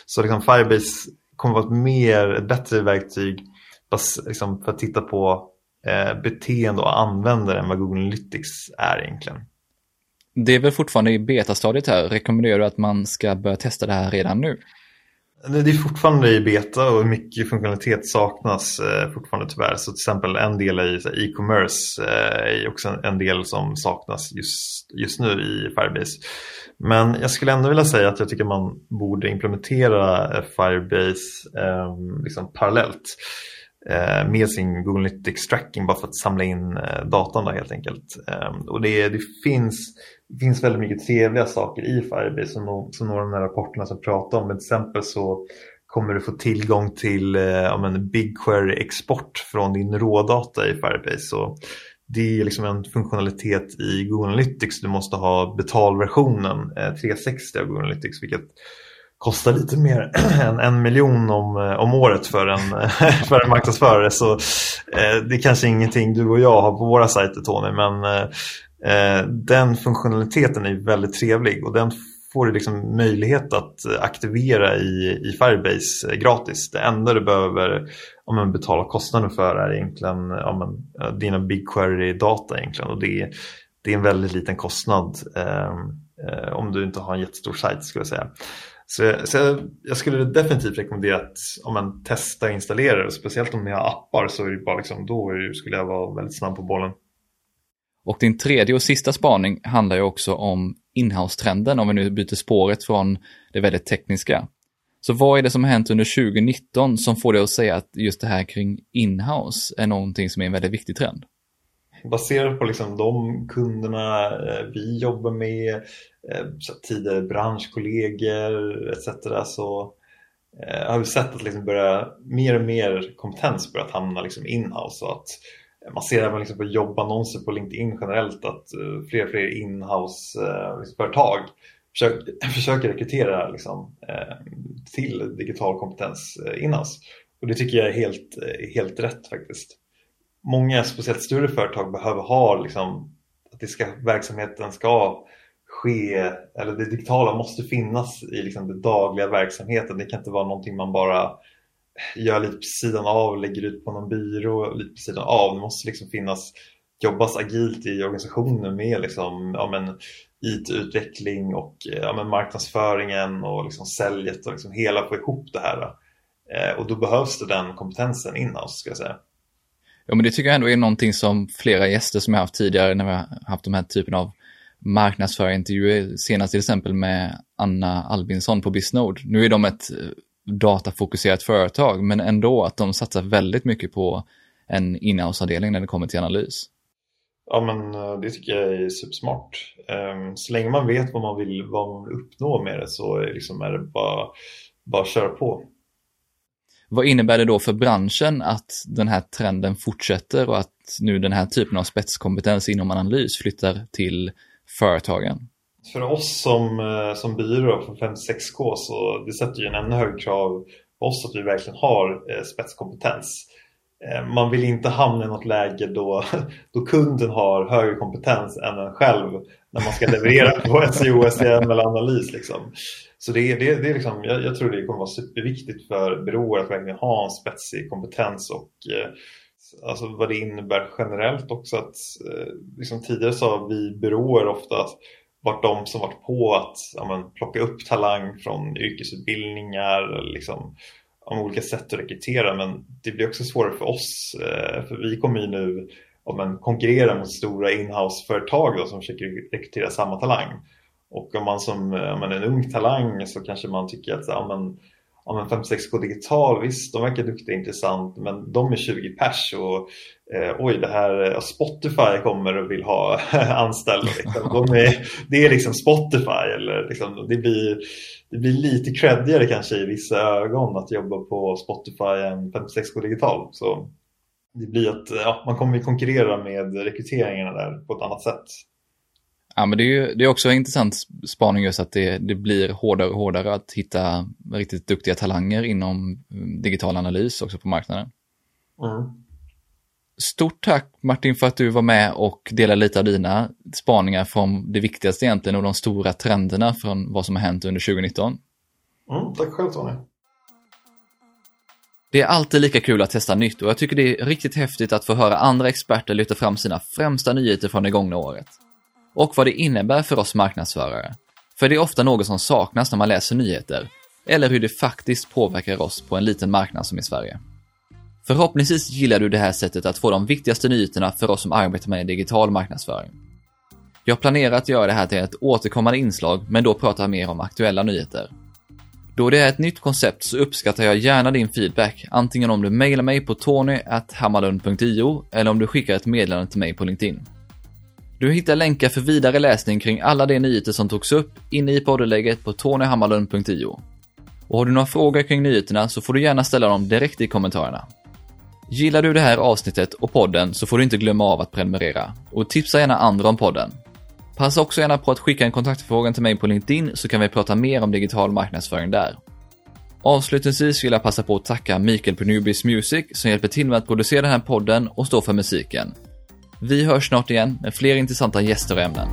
Så 0.06 0.22
liksom 0.22 0.42
Firebase 0.42 1.12
kommer 1.38 1.56
vara 1.56 1.66
ett 1.66 1.72
mer, 1.72 2.34
ett 2.34 2.48
bättre 2.48 2.82
verktyg 2.82 3.44
liksom, 4.28 4.64
för 4.64 4.72
att 4.72 4.80
titta 4.80 5.02
på 5.02 5.50
eh, 5.88 6.22
beteende 6.22 6.82
och 6.82 7.00
användare 7.00 7.60
än 7.60 7.70
vad 7.70 7.80
Google 7.80 8.02
Analytics 8.02 8.70
är 8.78 9.04
egentligen. 9.04 9.42
Det 10.46 10.56
är 10.56 10.60
väl 10.60 10.72
fortfarande 10.72 11.12
i 11.12 11.20
betastadiet 11.20 11.88
här. 11.88 12.10
Rekommenderar 12.10 12.60
du 12.60 12.66
att 12.66 12.78
man 12.78 13.06
ska 13.06 13.36
börja 13.36 13.56
testa 13.56 13.86
det 13.86 13.94
här 13.94 14.12
redan 14.12 14.42
nu? 14.42 14.60
Det 15.46 15.70
är 15.70 15.74
fortfarande 15.74 16.30
i 16.30 16.42
beta 16.42 16.90
och 16.92 17.08
mycket 17.08 17.50
funktionalitet 17.50 18.08
saknas 18.08 18.80
eh, 18.80 19.12
fortfarande 19.12 19.50
tyvärr. 19.54 19.76
Så 19.76 19.92
till 19.92 20.12
exempel 20.12 20.36
en 20.36 20.58
del 20.58 20.80
i 20.80 20.96
e-commerce 20.96 22.04
eh, 22.04 22.64
är 22.64 22.68
också 22.68 23.00
en 23.04 23.18
del 23.18 23.46
som 23.46 23.76
saknas 23.76 24.32
just, 24.36 25.00
just 25.02 25.20
nu 25.20 25.28
i 25.28 25.70
Firebase. 25.76 26.18
Men 26.80 27.22
jag 27.22 27.32
skulle 27.32 27.52
ändå 27.52 27.70
vilja 27.70 27.86
säga 27.86 28.10
att 28.10 28.20
jag 28.20 28.30
tycker 28.30 28.44
man 28.44 28.80
borde 29.00 29.30
implementera 29.30 30.38
eh, 30.38 30.44
Firebase 30.56 31.60
ehm, 31.60 32.24
liksom 32.24 32.52
parallellt 32.54 33.04
med 34.30 34.50
sin 34.50 34.84
Google 34.84 35.00
Analytics 35.00 35.48
tracking 35.48 35.88
bara 35.88 35.98
för 35.98 36.08
att 36.08 36.16
samla 36.16 36.44
in 36.44 36.74
datan 37.06 37.46
då, 37.46 37.52
helt 37.52 37.72
enkelt. 37.72 38.06
Ehm, 38.28 38.70
och 38.70 38.82
det, 38.82 39.10
det, 39.10 39.20
finns, 39.44 39.94
det 40.30 40.40
finns 40.40 40.64
väldigt 40.64 40.80
mycket 40.80 41.08
trevliga 41.08 41.46
saker 41.46 41.82
i 41.82 42.02
Firebase 42.02 42.52
som, 42.52 42.90
som 42.92 43.08
några 43.08 43.22
av 43.22 43.32
de 43.32 43.34
här 43.34 43.42
rapporterna 43.42 43.86
som 43.86 44.02
pratar 44.02 44.38
om. 44.38 44.48
Till 44.48 44.58
exempel 44.58 45.04
så 45.04 45.46
kommer 45.86 46.14
du 46.14 46.22
få 46.22 46.32
tillgång 46.32 46.96
till 46.96 47.36
eh, 47.36 47.98
BigQuery-export 48.14 49.38
från 49.52 49.74
din 49.74 50.00
rådata 50.00 50.68
i 50.68 50.74
Firebase. 50.74 51.20
Så 51.20 51.58
det 52.08 52.40
är 52.40 52.46
liksom 52.46 52.66
en 52.66 52.84
funktionalitet 52.84 53.80
i 53.80 54.06
Google 54.06 54.28
Analytics. 54.28 54.82
Du 54.82 54.88
måste 54.88 55.16
ha 55.16 55.56
betalversionen 55.58 56.78
eh, 56.78 56.94
360 56.94 57.60
av 57.60 57.66
Google 57.66 57.84
Analytics 57.84 58.24
vilket 58.24 58.42
kostar 59.18 59.54
lite 59.54 59.78
mer 59.78 60.12
än 60.42 60.60
en 60.60 60.82
miljon 60.82 61.30
om, 61.30 61.58
eh, 61.58 61.80
om 61.80 61.94
året 61.94 62.28
för 62.28 62.48
en, 62.48 62.90
för 63.28 63.44
en 63.44 63.50
marknadsförare. 63.50 64.12
Så 64.12 64.32
eh, 64.34 65.24
det 65.30 65.36
är 65.36 65.42
kanske 65.42 65.68
ingenting 65.68 66.14
du 66.14 66.30
och 66.30 66.40
jag 66.40 66.62
har 66.62 66.72
på 66.72 66.86
våra 66.86 67.08
sajter 67.08 67.42
Tony, 67.42 67.72
men 67.72 68.04
eh, 68.04 68.30
Eh, 68.86 69.28
den 69.28 69.76
funktionaliteten 69.76 70.66
är 70.66 70.86
väldigt 70.86 71.14
trevlig 71.14 71.66
och 71.66 71.74
den 71.74 71.92
får 72.34 72.46
du 72.46 72.52
liksom 72.52 72.98
möjlighet 72.98 73.54
att 73.54 73.76
aktivera 74.00 74.76
i, 74.78 75.22
i 75.24 75.38
Firebase 75.40 76.12
eh, 76.12 76.20
gratis. 76.20 76.72
Det 76.72 76.80
enda 76.80 77.14
du 77.14 77.22
behöver 77.22 77.90
om 78.26 78.36
man 78.36 78.52
betala 78.52 78.86
kostnaden 78.86 79.30
för 79.30 79.56
är 79.56 79.74
egentligen 79.74 80.32
om 80.32 80.60
man, 80.60 80.92
eh, 81.02 81.18
dina 81.18 81.40
BigQuery-data 81.40 82.58
egentligen 82.58 82.92
och 82.92 83.00
det, 83.00 83.30
det 83.82 83.92
är 83.92 83.98
en 83.98 84.04
väldigt 84.04 84.34
liten 84.34 84.56
kostnad 84.56 85.18
ehm, 85.36 86.08
eh, 86.28 86.54
om 86.54 86.72
du 86.72 86.84
inte 86.84 87.00
har 87.00 87.14
en 87.14 87.20
jättestor 87.20 87.54
sajt 87.54 87.84
skulle 87.84 88.00
jag 88.00 88.08
säga. 88.08 88.28
Så, 88.86 89.14
så 89.24 89.38
jag, 89.38 89.60
jag, 89.84 89.98
skulle 89.98 90.26
definitivt 90.26 90.78
rekommendera 90.78 91.16
att 91.16 91.38
om 91.66 91.74
man 91.74 92.04
testar 92.06 92.48
och 92.48 92.54
installerar 92.54 93.04
det, 93.04 93.12
speciellt 93.12 93.54
om 93.54 93.64
ni 93.64 93.72
har 93.72 93.88
appar 93.88 94.28
så 94.28 94.46
är 94.46 94.52
det 94.52 94.66
bara 94.66 94.78
liksom, 94.78 95.06
då 95.06 95.32
skulle 95.54 95.76
jag 95.76 95.86
vara 95.86 96.16
väldigt 96.16 96.38
snabb 96.38 96.56
på 96.56 96.64
bollen. 96.64 96.92
Och 98.08 98.18
din 98.20 98.38
tredje 98.38 98.76
och 98.76 98.82
sista 98.82 99.14
spaning 99.14 99.60
handlar 99.64 99.96
ju 99.96 100.02
också 100.02 100.34
om 100.34 100.76
inhouse-trenden, 100.94 101.80
om 101.80 101.88
vi 101.88 101.94
nu 101.94 102.10
byter 102.10 102.36
spåret 102.36 102.84
från 102.84 103.18
det 103.54 103.60
väldigt 103.60 103.86
tekniska. 103.86 104.48
Så 105.02 105.14
vad 105.14 105.40
är 105.40 105.44
det 105.44 105.50
som 105.50 105.64
har 105.64 105.72
hänt 105.72 105.90
under 105.90 106.16
2019 106.16 106.98
som 106.98 107.16
får 107.16 107.34
dig 107.34 107.42
att 107.42 107.50
säga 107.50 107.76
att 107.76 107.90
just 107.94 108.22
det 108.22 108.28
här 108.28 108.44
kring 108.44 108.80
inhouse 108.94 109.74
är 109.78 109.88
någonting 109.88 110.30
som 110.30 110.42
är 110.42 110.46
en 110.46 110.52
väldigt 110.52 110.72
viktig 110.72 110.96
trend? 110.96 111.26
Baserat 112.04 112.60
på 112.60 112.66
liksom 112.66 112.98
de 112.98 113.48
kunderna 113.48 114.26
eh, 114.26 114.66
vi 114.74 115.00
jobbar 115.00 115.32
med, 115.32 115.76
eh, 116.32 116.46
tidigare 116.88 117.22
branschkollegor 117.22 118.90
etc. 118.92 119.06
så 119.46 119.94
eh, 120.68 120.92
har 120.92 121.00
vi 121.00 121.06
sett 121.06 121.36
att 121.36 121.44
liksom 121.44 121.66
börja, 121.66 122.08
mer 122.26 122.60
och 122.60 122.66
mer 122.66 123.14
kompetens 123.18 123.74
börjat 123.74 123.92
hamna 123.92 124.22
liksom 124.22 124.46
inhouse. 124.46 125.06
Och 125.06 125.12
att 125.12 125.28
man 125.94 126.04
ser 126.04 126.24
även 126.24 126.40
liksom 126.40 126.58
på 126.58 126.64
jobbannonser 126.64 127.40
på 127.40 127.52
LinkedIn 127.52 127.98
generellt 128.02 128.46
att 128.46 128.74
eh, 128.74 129.08
fler 129.10 129.24
och 129.24 129.30
fler 129.30 129.62
inhouse-företag 129.62 131.40
eh, 131.40 131.46
försöker, 131.92 132.48
försöker 132.54 132.88
rekrytera 132.88 133.50
liksom, 133.50 133.96
eh, 134.08 134.36
till 134.94 135.36
digital 135.38 135.80
kompetens 135.80 136.38
inhouse. 136.58 137.00
Och 137.42 137.48
det 137.48 137.54
tycker 137.54 137.78
jag 137.78 137.88
är 137.88 137.94
helt, 137.94 138.38
helt 138.76 139.00
rätt 139.00 139.28
faktiskt 139.28 139.78
många, 140.44 140.84
speciellt 140.84 141.24
större 141.24 141.48
företag, 141.48 141.92
behöver 141.92 142.22
ha 142.22 142.62
liksom, 142.64 143.16
att 143.54 143.60
det 143.60 143.68
ska, 143.68 143.86
verksamheten 144.06 144.72
ska 144.72 145.24
ske, 145.68 146.14
eller 146.60 146.76
det 146.78 146.90
digitala 146.90 147.38
måste 147.38 147.64
finnas 147.64 148.24
i 148.24 148.42
liksom, 148.42 148.68
den 148.68 148.82
dagliga 148.82 149.28
verksamheten. 149.28 149.98
Det 149.98 150.06
kan 150.06 150.20
inte 150.20 150.32
vara 150.32 150.48
någonting 150.48 150.76
man 150.76 150.92
bara 150.92 151.32
gör 152.16 152.40
lite 152.40 152.54
på 152.54 152.62
sidan 152.62 153.06
av, 153.06 153.38
lägger 153.38 153.66
ut 153.66 153.86
på 153.86 153.92
någon 153.92 154.10
byrå 154.10 154.74
lite 154.74 154.90
på 154.90 154.98
sidan 154.98 155.24
av. 155.24 155.56
Det 155.56 155.62
måste 155.62 155.88
liksom 155.88 156.10
finnas, 156.10 156.54
jobbas 157.04 157.38
agilt 157.38 157.86
i 157.86 158.04
organisationen 158.04 158.76
med 158.76 159.02
liksom, 159.02 159.54
ja, 159.54 159.70
men, 159.72 159.98
IT-utveckling 160.46 161.56
och 161.56 161.78
ja, 161.80 162.14
men, 162.14 162.28
marknadsföringen 162.28 163.44
och 163.44 163.64
liksom, 163.64 163.86
säljet 163.86 164.46
och 164.46 164.52
liksom, 164.52 164.72
hela 164.72 165.08
få 165.08 165.16
ihop 165.16 165.54
det 165.54 165.60
här. 165.60 165.82
Eh, 166.56 166.80
och 166.80 166.88
då 166.88 166.96
behövs 166.96 167.40
det 167.40 167.48
den 167.48 167.76
kompetensen 167.76 168.36
inhouse 168.36 168.80
ska 168.80 168.90
jag 168.90 168.98
säga. 168.98 169.16
Ja, 170.06 170.16
men 170.16 170.24
det 170.24 170.32
tycker 170.32 170.48
jag 170.48 170.56
ändå 170.56 170.70
är 170.70 170.78
någonting 170.78 171.14
som 171.14 171.48
flera 171.48 171.88
gäster 171.88 172.20
som 172.20 172.34
jag 172.34 172.42
haft 172.42 172.54
tidigare 172.54 172.96
när 172.96 173.06
vi 173.06 173.12
har 173.12 173.28
haft 173.48 173.64
de 173.64 173.74
här 173.74 173.84
typen 173.84 174.14
av 174.14 174.32
marknadsförintervjuer, 174.80 176.18
senast 176.18 176.52
till 176.52 176.60
exempel 176.60 176.94
med 176.94 177.42
Anna 177.58 178.04
Albinsson 178.04 178.62
på 178.62 178.70
Bisnode. 178.70 179.22
Nu 179.26 179.46
är 179.46 179.50
de 179.50 179.66
ett 179.66 179.90
datafokuserat 180.48 181.44
företag, 181.44 182.04
men 182.04 182.20
ändå 182.20 182.64
att 182.64 182.78
de 182.78 182.94
satsar 182.94 183.22
väldigt 183.22 183.66
mycket 183.66 183.94
på 183.94 184.24
en 184.68 184.98
inhouse-avdelning 184.98 185.72
när 185.72 185.82
det 185.82 185.88
kommer 185.88 186.08
till 186.08 186.20
analys. 186.20 186.66
Ja, 187.46 187.62
men 187.62 187.96
eh, 187.96 188.20
det 188.20 188.30
tycker 188.30 188.52
jag 188.52 188.74
är 188.74 188.90
supersmart. 188.90 189.76
Ehm, 189.88 190.38
så 190.38 190.54
länge 190.54 190.70
man 190.70 190.88
vet 190.88 191.14
vad 191.14 191.22
man 191.22 191.38
vill, 191.38 191.64
vad 191.64 191.90
man 191.90 192.10
vill 192.10 192.20
uppnå 192.20 192.64
med 192.64 192.80
det 192.80 192.88
så 192.88 193.18
är, 193.18 193.34
liksom, 193.34 193.62
är 193.62 193.72
det 193.72 193.80
bara, 193.80 194.28
bara 194.84 195.02
att 195.02 195.08
köra 195.08 195.30
på. 195.30 195.64
Vad 196.90 197.06
innebär 197.06 197.38
det 197.38 197.46
då 197.46 197.60
för 197.60 197.74
branschen 197.74 198.42
att 198.42 198.72
den 198.88 199.08
här 199.08 199.22
trenden 199.22 199.76
fortsätter 199.76 200.50
och 200.50 200.58
att 200.58 200.98
nu 201.02 201.20
den 201.20 201.32
här 201.32 201.46
typen 201.46 201.78
av 201.78 201.84
spetskompetens 201.84 202.70
inom 202.70 202.92
analys 202.92 203.38
flyttar 203.38 203.88
till 203.92 204.32
företagen? 204.80 205.50
För 205.94 206.02
oss 206.02 206.42
som, 206.42 206.80
eh, 206.80 207.14
som 207.14 207.36
byrå 207.36 207.86
på 207.86 207.96
56K 207.96 208.76
så 208.76 209.24
det 209.26 209.34
sätter 209.34 209.62
ju 209.62 209.68
en 209.68 209.76
ännu 209.76 209.96
högre 209.96 210.20
krav 210.20 210.66
på 211.00 211.06
oss 211.06 211.26
att 211.26 211.36
vi 211.36 211.42
verkligen 211.42 211.80
har 211.80 212.32
eh, 212.32 212.44
spetskompetens. 212.44 213.46
Eh, 214.06 214.28
man 214.28 214.52
vill 214.52 214.64
inte 214.64 214.90
hamna 214.90 215.26
i 215.26 215.28
något 215.28 215.46
läge 215.46 215.88
då, 215.88 216.24
då 216.74 216.82
kunden 216.82 217.30
har 217.30 217.70
högre 217.70 217.96
kompetens 217.96 218.58
än 218.58 218.78
en 218.78 218.94
själv 218.94 219.32
när 219.72 219.84
man 219.84 219.94
ska 219.94 220.08
leverera 220.12 220.60
på 220.60 220.94
SEO, 220.94 221.30
SEM 221.30 221.72
eller 221.72 221.88
analys. 221.88 222.34
Liksom. 222.34 222.72
Så 223.18 223.32
det, 223.32 223.56
det, 223.56 223.76
det 223.76 223.90
är 223.90 223.94
liksom, 223.94 224.24
jag, 224.24 224.44
jag, 224.44 224.56
tror 224.56 224.72
det 224.72 224.86
kommer 224.86 225.00
vara 225.00 225.08
superviktigt 225.08 225.88
för 225.88 226.24
byråer 226.24 226.64
att 226.64 226.72
verkligen 226.72 226.98
ha 226.98 227.26
en 227.26 227.32
spetsig 227.32 227.90
kompetens 227.90 228.50
och 228.50 228.70
alltså 229.84 230.08
vad 230.08 230.30
det 230.30 230.38
innebär 230.38 230.90
generellt 230.98 231.52
också. 231.52 231.76
att 231.78 231.96
liksom 232.78 233.04
Tidigare 233.04 233.34
har 233.42 233.70
vi 233.70 233.98
byråer 233.98 234.48
ofta 234.48 234.76
varit 235.48 235.64
de 235.64 235.86
som 235.86 236.02
varit 236.02 236.24
på 236.24 236.56
att 236.56 236.76
ja, 236.96 237.06
men, 237.08 237.32
plocka 237.32 237.60
upp 237.60 237.86
talang 237.86 238.40
från 238.40 238.78
yrkesutbildningar 238.78 240.22
liksom, 240.34 240.76
om 241.26 241.40
olika 241.40 241.62
sätt 241.62 241.94
att 241.94 242.00
rekrytera 242.00 242.56
men 242.56 242.86
det 243.04 243.12
blir 243.12 243.28
också 243.28 243.44
svårare 243.44 243.78
för 243.78 243.86
oss 243.86 244.36
eh, 244.42 244.84
för 244.84 245.10
vi 245.10 245.18
kommer 245.18 245.40
ju 245.40 245.48
nu 245.48 245.88
ja, 246.26 246.36
men, 246.36 246.58
konkurrera 246.58 247.16
mot 247.16 247.32
stora 247.32 247.72
inhouse-företag 247.72 248.88
som 248.88 249.00
försöker 249.02 249.52
rekrytera 249.52 249.90
samma 249.90 250.20
talang. 250.20 250.52
Och 251.10 251.36
om 251.36 251.46
man 251.46 251.60
som 251.60 251.94
ja, 251.94 252.18
men, 252.20 252.32
är 252.32 252.36
en 252.36 252.44
ung 252.44 252.72
talang 252.72 253.28
så 253.28 253.40
kanske 253.40 253.68
man 253.68 253.88
tycker 253.88 254.14
att 254.14 254.28
ja, 254.28 254.48
men, 254.48 254.80
ja, 255.28 255.48
men 255.50 255.60
56K 255.60 256.02
Digital, 256.02 256.62
visst 256.62 256.94
de 256.94 257.02
verkar 257.02 257.24
duktiga 257.24 257.56
och 257.56 257.60
intressant 257.60 258.18
men 258.18 258.52
de 258.52 258.72
är 258.72 258.76
20 258.76 259.10
pers 259.10 259.54
och 259.58 259.90
eh, 260.36 260.56
oj 260.60 260.78
det 260.78 260.88
här 260.88 261.32
eh, 261.32 261.40
Spotify 261.40 262.24
kommer 262.24 262.58
och 262.58 262.72
vill 262.72 262.84
ha 262.84 263.20
anställda. 263.50 264.12
Liksom. 264.18 264.68
De 264.68 264.76
är, 264.76 265.08
det 265.30 265.46
är 265.46 265.50
liksom 265.50 265.74
Spotify 265.74 266.46
eller 266.56 266.90
liksom, 266.90 267.28
det, 267.30 267.38
blir, 267.38 267.78
det 268.32 268.38
blir 268.38 268.52
lite 268.52 268.92
creddigare 268.92 269.48
kanske 269.48 269.76
i 269.76 269.86
vissa 269.86 270.20
ögon 270.20 270.78
att 270.78 270.92
jobba 270.92 271.18
på 271.18 271.56
Spotify 271.56 272.28
än 272.28 272.52
56K 272.52 273.02
Digital. 273.02 273.50
Så 273.52 273.90
det 274.54 274.68
blir 274.68 274.90
att 274.90 275.10
ja, 275.24 275.44
man 275.46 275.56
kommer 275.56 275.80
konkurrera 275.80 276.44
med 276.44 276.84
rekryteringarna 276.84 277.54
där 277.54 277.86
på 277.88 277.94
ett 277.94 278.02
annat 278.02 278.22
sätt. 278.22 278.46
Ja, 279.60 279.66
men 279.66 279.78
det 279.78 279.84
är 279.84 279.86
ju 279.86 280.16
det 280.16 280.24
är 280.24 280.28
också 280.28 280.50
en 280.50 280.56
intressant 280.56 280.96
spaning 281.28 281.64
just 281.64 281.80
att 281.80 281.92
det, 281.92 282.18
det 282.18 282.36
blir 282.36 282.70
hårdare 282.70 283.10
och 283.10 283.16
hårdare 283.16 283.54
att 283.54 283.74
hitta 283.76 284.30
riktigt 284.54 284.88
duktiga 284.88 285.16
talanger 285.16 285.64
inom 285.64 286.24
mm, 286.32 286.62
digital 286.62 286.98
analys 286.98 287.42
också 287.42 287.58
på 287.58 287.68
marknaden. 287.68 288.12
Mm. 288.84 289.26
Stort 290.22 290.64
tack 290.66 290.94
Martin 291.04 291.36
för 291.36 291.48
att 291.48 291.56
du 291.56 291.70
var 291.70 291.82
med 291.82 292.14
och 292.14 292.50
delade 292.52 292.80
lite 292.80 293.00
av 293.00 293.06
dina 293.06 293.50
spaningar 293.76 294.26
från 294.26 294.72
det 294.72 294.80
viktigaste 294.80 295.26
egentligen 295.26 295.56
och 295.56 295.64
de 295.64 295.74
stora 295.74 296.14
trenderna 296.14 296.74
från 296.74 297.14
vad 297.14 297.26
som 297.26 297.36
har 297.36 297.44
hänt 297.44 297.66
under 297.66 297.82
2019. 297.82 298.38
Mm, 299.12 299.34
tack 299.34 299.50
själv 299.50 299.70
Tony. 299.72 299.94
Det 302.12 302.22
är 302.22 302.26
alltid 302.26 302.62
lika 302.62 302.80
kul 302.80 303.02
att 303.02 303.10
testa 303.10 303.36
nytt 303.36 303.62
och 303.62 303.70
jag 303.70 303.78
tycker 303.78 303.96
det 303.96 304.22
är 304.22 304.26
riktigt 304.26 304.56
häftigt 304.56 304.94
att 304.94 305.06
få 305.06 305.14
höra 305.14 305.38
andra 305.38 305.70
experter 305.70 306.14
lyfta 306.14 306.36
fram 306.36 306.58
sina 306.58 306.80
främsta 306.80 307.34
nyheter 307.34 307.68
från 307.68 307.84
det 307.84 307.92
gångna 307.92 308.18
året 308.18 308.48
och 309.18 309.38
vad 309.38 309.48
det 309.48 309.52
innebär 309.52 310.04
för 310.04 310.20
oss 310.20 310.36
marknadsförare. 310.36 311.16
För 311.60 311.70
det 311.70 311.76
är 311.76 311.80
ofta 311.80 312.04
något 312.04 312.26
som 312.26 312.40
saknas 312.40 312.92
när 312.92 312.98
man 312.98 313.10
läser 313.10 313.36
nyheter, 313.36 313.88
eller 314.26 314.50
hur 314.50 314.60
det 314.60 314.70
faktiskt 314.70 315.30
påverkar 315.30 315.82
oss 315.82 316.02
på 316.02 316.18
en 316.18 316.26
liten 316.26 316.52
marknad 316.52 316.86
som 316.86 317.00
i 317.00 317.04
Sverige. 317.04 317.40
Förhoppningsvis 318.28 318.90
gillar 318.90 319.20
du 319.20 319.30
det 319.30 319.38
här 319.38 319.52
sättet 319.52 319.86
att 319.86 319.98
få 319.98 320.12
de 320.12 320.26
viktigaste 320.26 320.70
nyheterna 320.70 321.12
för 321.12 321.30
oss 321.30 321.42
som 321.42 321.52
arbetar 321.52 321.90
med 321.90 322.08
digital 322.08 322.52
marknadsföring. 322.52 323.12
Jag 324.06 324.22
planerar 324.22 324.56
att 324.56 324.70
göra 324.70 324.88
det 324.88 324.94
här 324.94 325.08
till 325.08 325.18
ett 325.18 325.36
återkommande 325.42 326.00
inslag, 326.00 326.46
men 326.50 326.64
då 326.64 326.74
prata 326.74 327.08
mer 327.08 327.30
om 327.30 327.40
aktuella 327.40 327.84
nyheter. 327.84 328.32
Då 329.16 329.30
det 329.30 329.40
är 329.40 329.50
ett 329.50 329.60
nytt 329.60 329.80
koncept 329.80 330.24
så 330.24 330.38
uppskattar 330.38 330.84
jag 330.84 330.98
gärna 330.98 331.32
din 331.32 331.50
feedback, 331.50 332.06
antingen 332.12 332.50
om 332.50 332.62
du 332.62 332.70
mejlar 332.70 333.04
mig 333.04 333.22
på 333.22 333.36
tony.hammarlund.io 333.36 335.26
eller 335.32 335.52
om 335.52 335.60
du 335.60 335.68
skickar 335.68 335.96
ett 335.96 336.06
meddelande 336.06 336.52
till 336.52 336.60
mig 336.60 336.74
på 336.74 336.86
LinkedIn. 336.86 337.28
Du 338.20 338.32
hittar 338.32 338.56
länkar 338.56 338.90
för 338.90 339.02
vidare 339.02 339.40
läsning 339.40 339.80
kring 339.80 340.02
alla 340.02 340.26
de 340.26 340.40
nyheter 340.40 340.72
som 340.72 340.90
togs 340.90 341.12
upp 341.12 341.32
inne 341.50 341.72
i 341.72 341.82
poddeläget 341.82 342.44
på 342.44 342.54
tonyhammarlund.io. 342.54 343.80
Och 344.48 344.58
har 344.58 344.66
du 344.66 344.72
några 344.72 344.86
frågor 344.86 345.22
kring 345.22 345.44
nyheterna 345.44 345.90
så 345.90 346.02
får 346.02 346.14
du 346.14 346.22
gärna 346.22 346.44
ställa 346.44 346.68
dem 346.68 346.90
direkt 346.90 347.22
i 347.22 347.28
kommentarerna. 347.28 347.88
Gillar 348.70 349.02
du 349.02 349.14
det 349.14 349.20
här 349.20 349.38
avsnittet 349.38 349.94
och 349.94 350.14
podden 350.14 350.54
så 350.54 350.66
får 350.66 350.78
du 350.78 350.84
inte 350.84 350.98
glömma 350.98 351.24
av 351.24 351.42
att 351.42 351.52
prenumerera 351.52 352.14
och 352.32 352.50
tipsa 352.50 352.80
gärna 352.80 352.98
andra 352.98 353.30
om 353.30 353.38
podden. 353.38 353.72
Passa 354.36 354.62
också 354.62 354.82
gärna 354.82 354.98
på 354.98 355.12
att 355.12 355.20
skicka 355.20 355.46
en 355.46 355.52
kontaktförfrågan 355.52 356.14
till 356.14 356.24
mig 356.24 356.36
på 356.36 356.48
LinkedIn 356.48 356.92
så 356.94 357.08
kan 357.08 357.22
vi 357.22 357.30
prata 357.30 357.56
mer 357.56 357.84
om 357.84 357.92
digital 357.92 358.32
marknadsföring 358.32 358.92
där. 358.92 359.18
Avslutningsvis 360.02 360.84
vill 360.84 360.92
jag 360.92 361.04
passa 361.04 361.24
på 361.24 361.36
att 361.36 361.46
tacka 361.46 361.80
Mikael 361.80 362.16
på 362.16 362.24
Newbies 362.24 362.64
Music 362.64 363.06
som 363.12 363.32
hjälper 363.32 363.48
till 363.48 363.68
med 363.68 363.78
att 363.78 363.88
producera 363.88 364.22
den 364.22 364.32
här 364.32 364.40
podden 364.40 364.88
och 364.88 365.08
stå 365.08 365.22
för 365.22 365.34
musiken. 365.34 365.94
Vi 366.62 366.84
hörs 366.84 367.08
snart 367.08 367.30
igen 367.30 367.60
med 367.62 367.76
fler 367.76 367.96
intressanta 367.96 368.42
gäster 368.42 368.76
och 368.76 368.82
ämnen. 368.82 369.08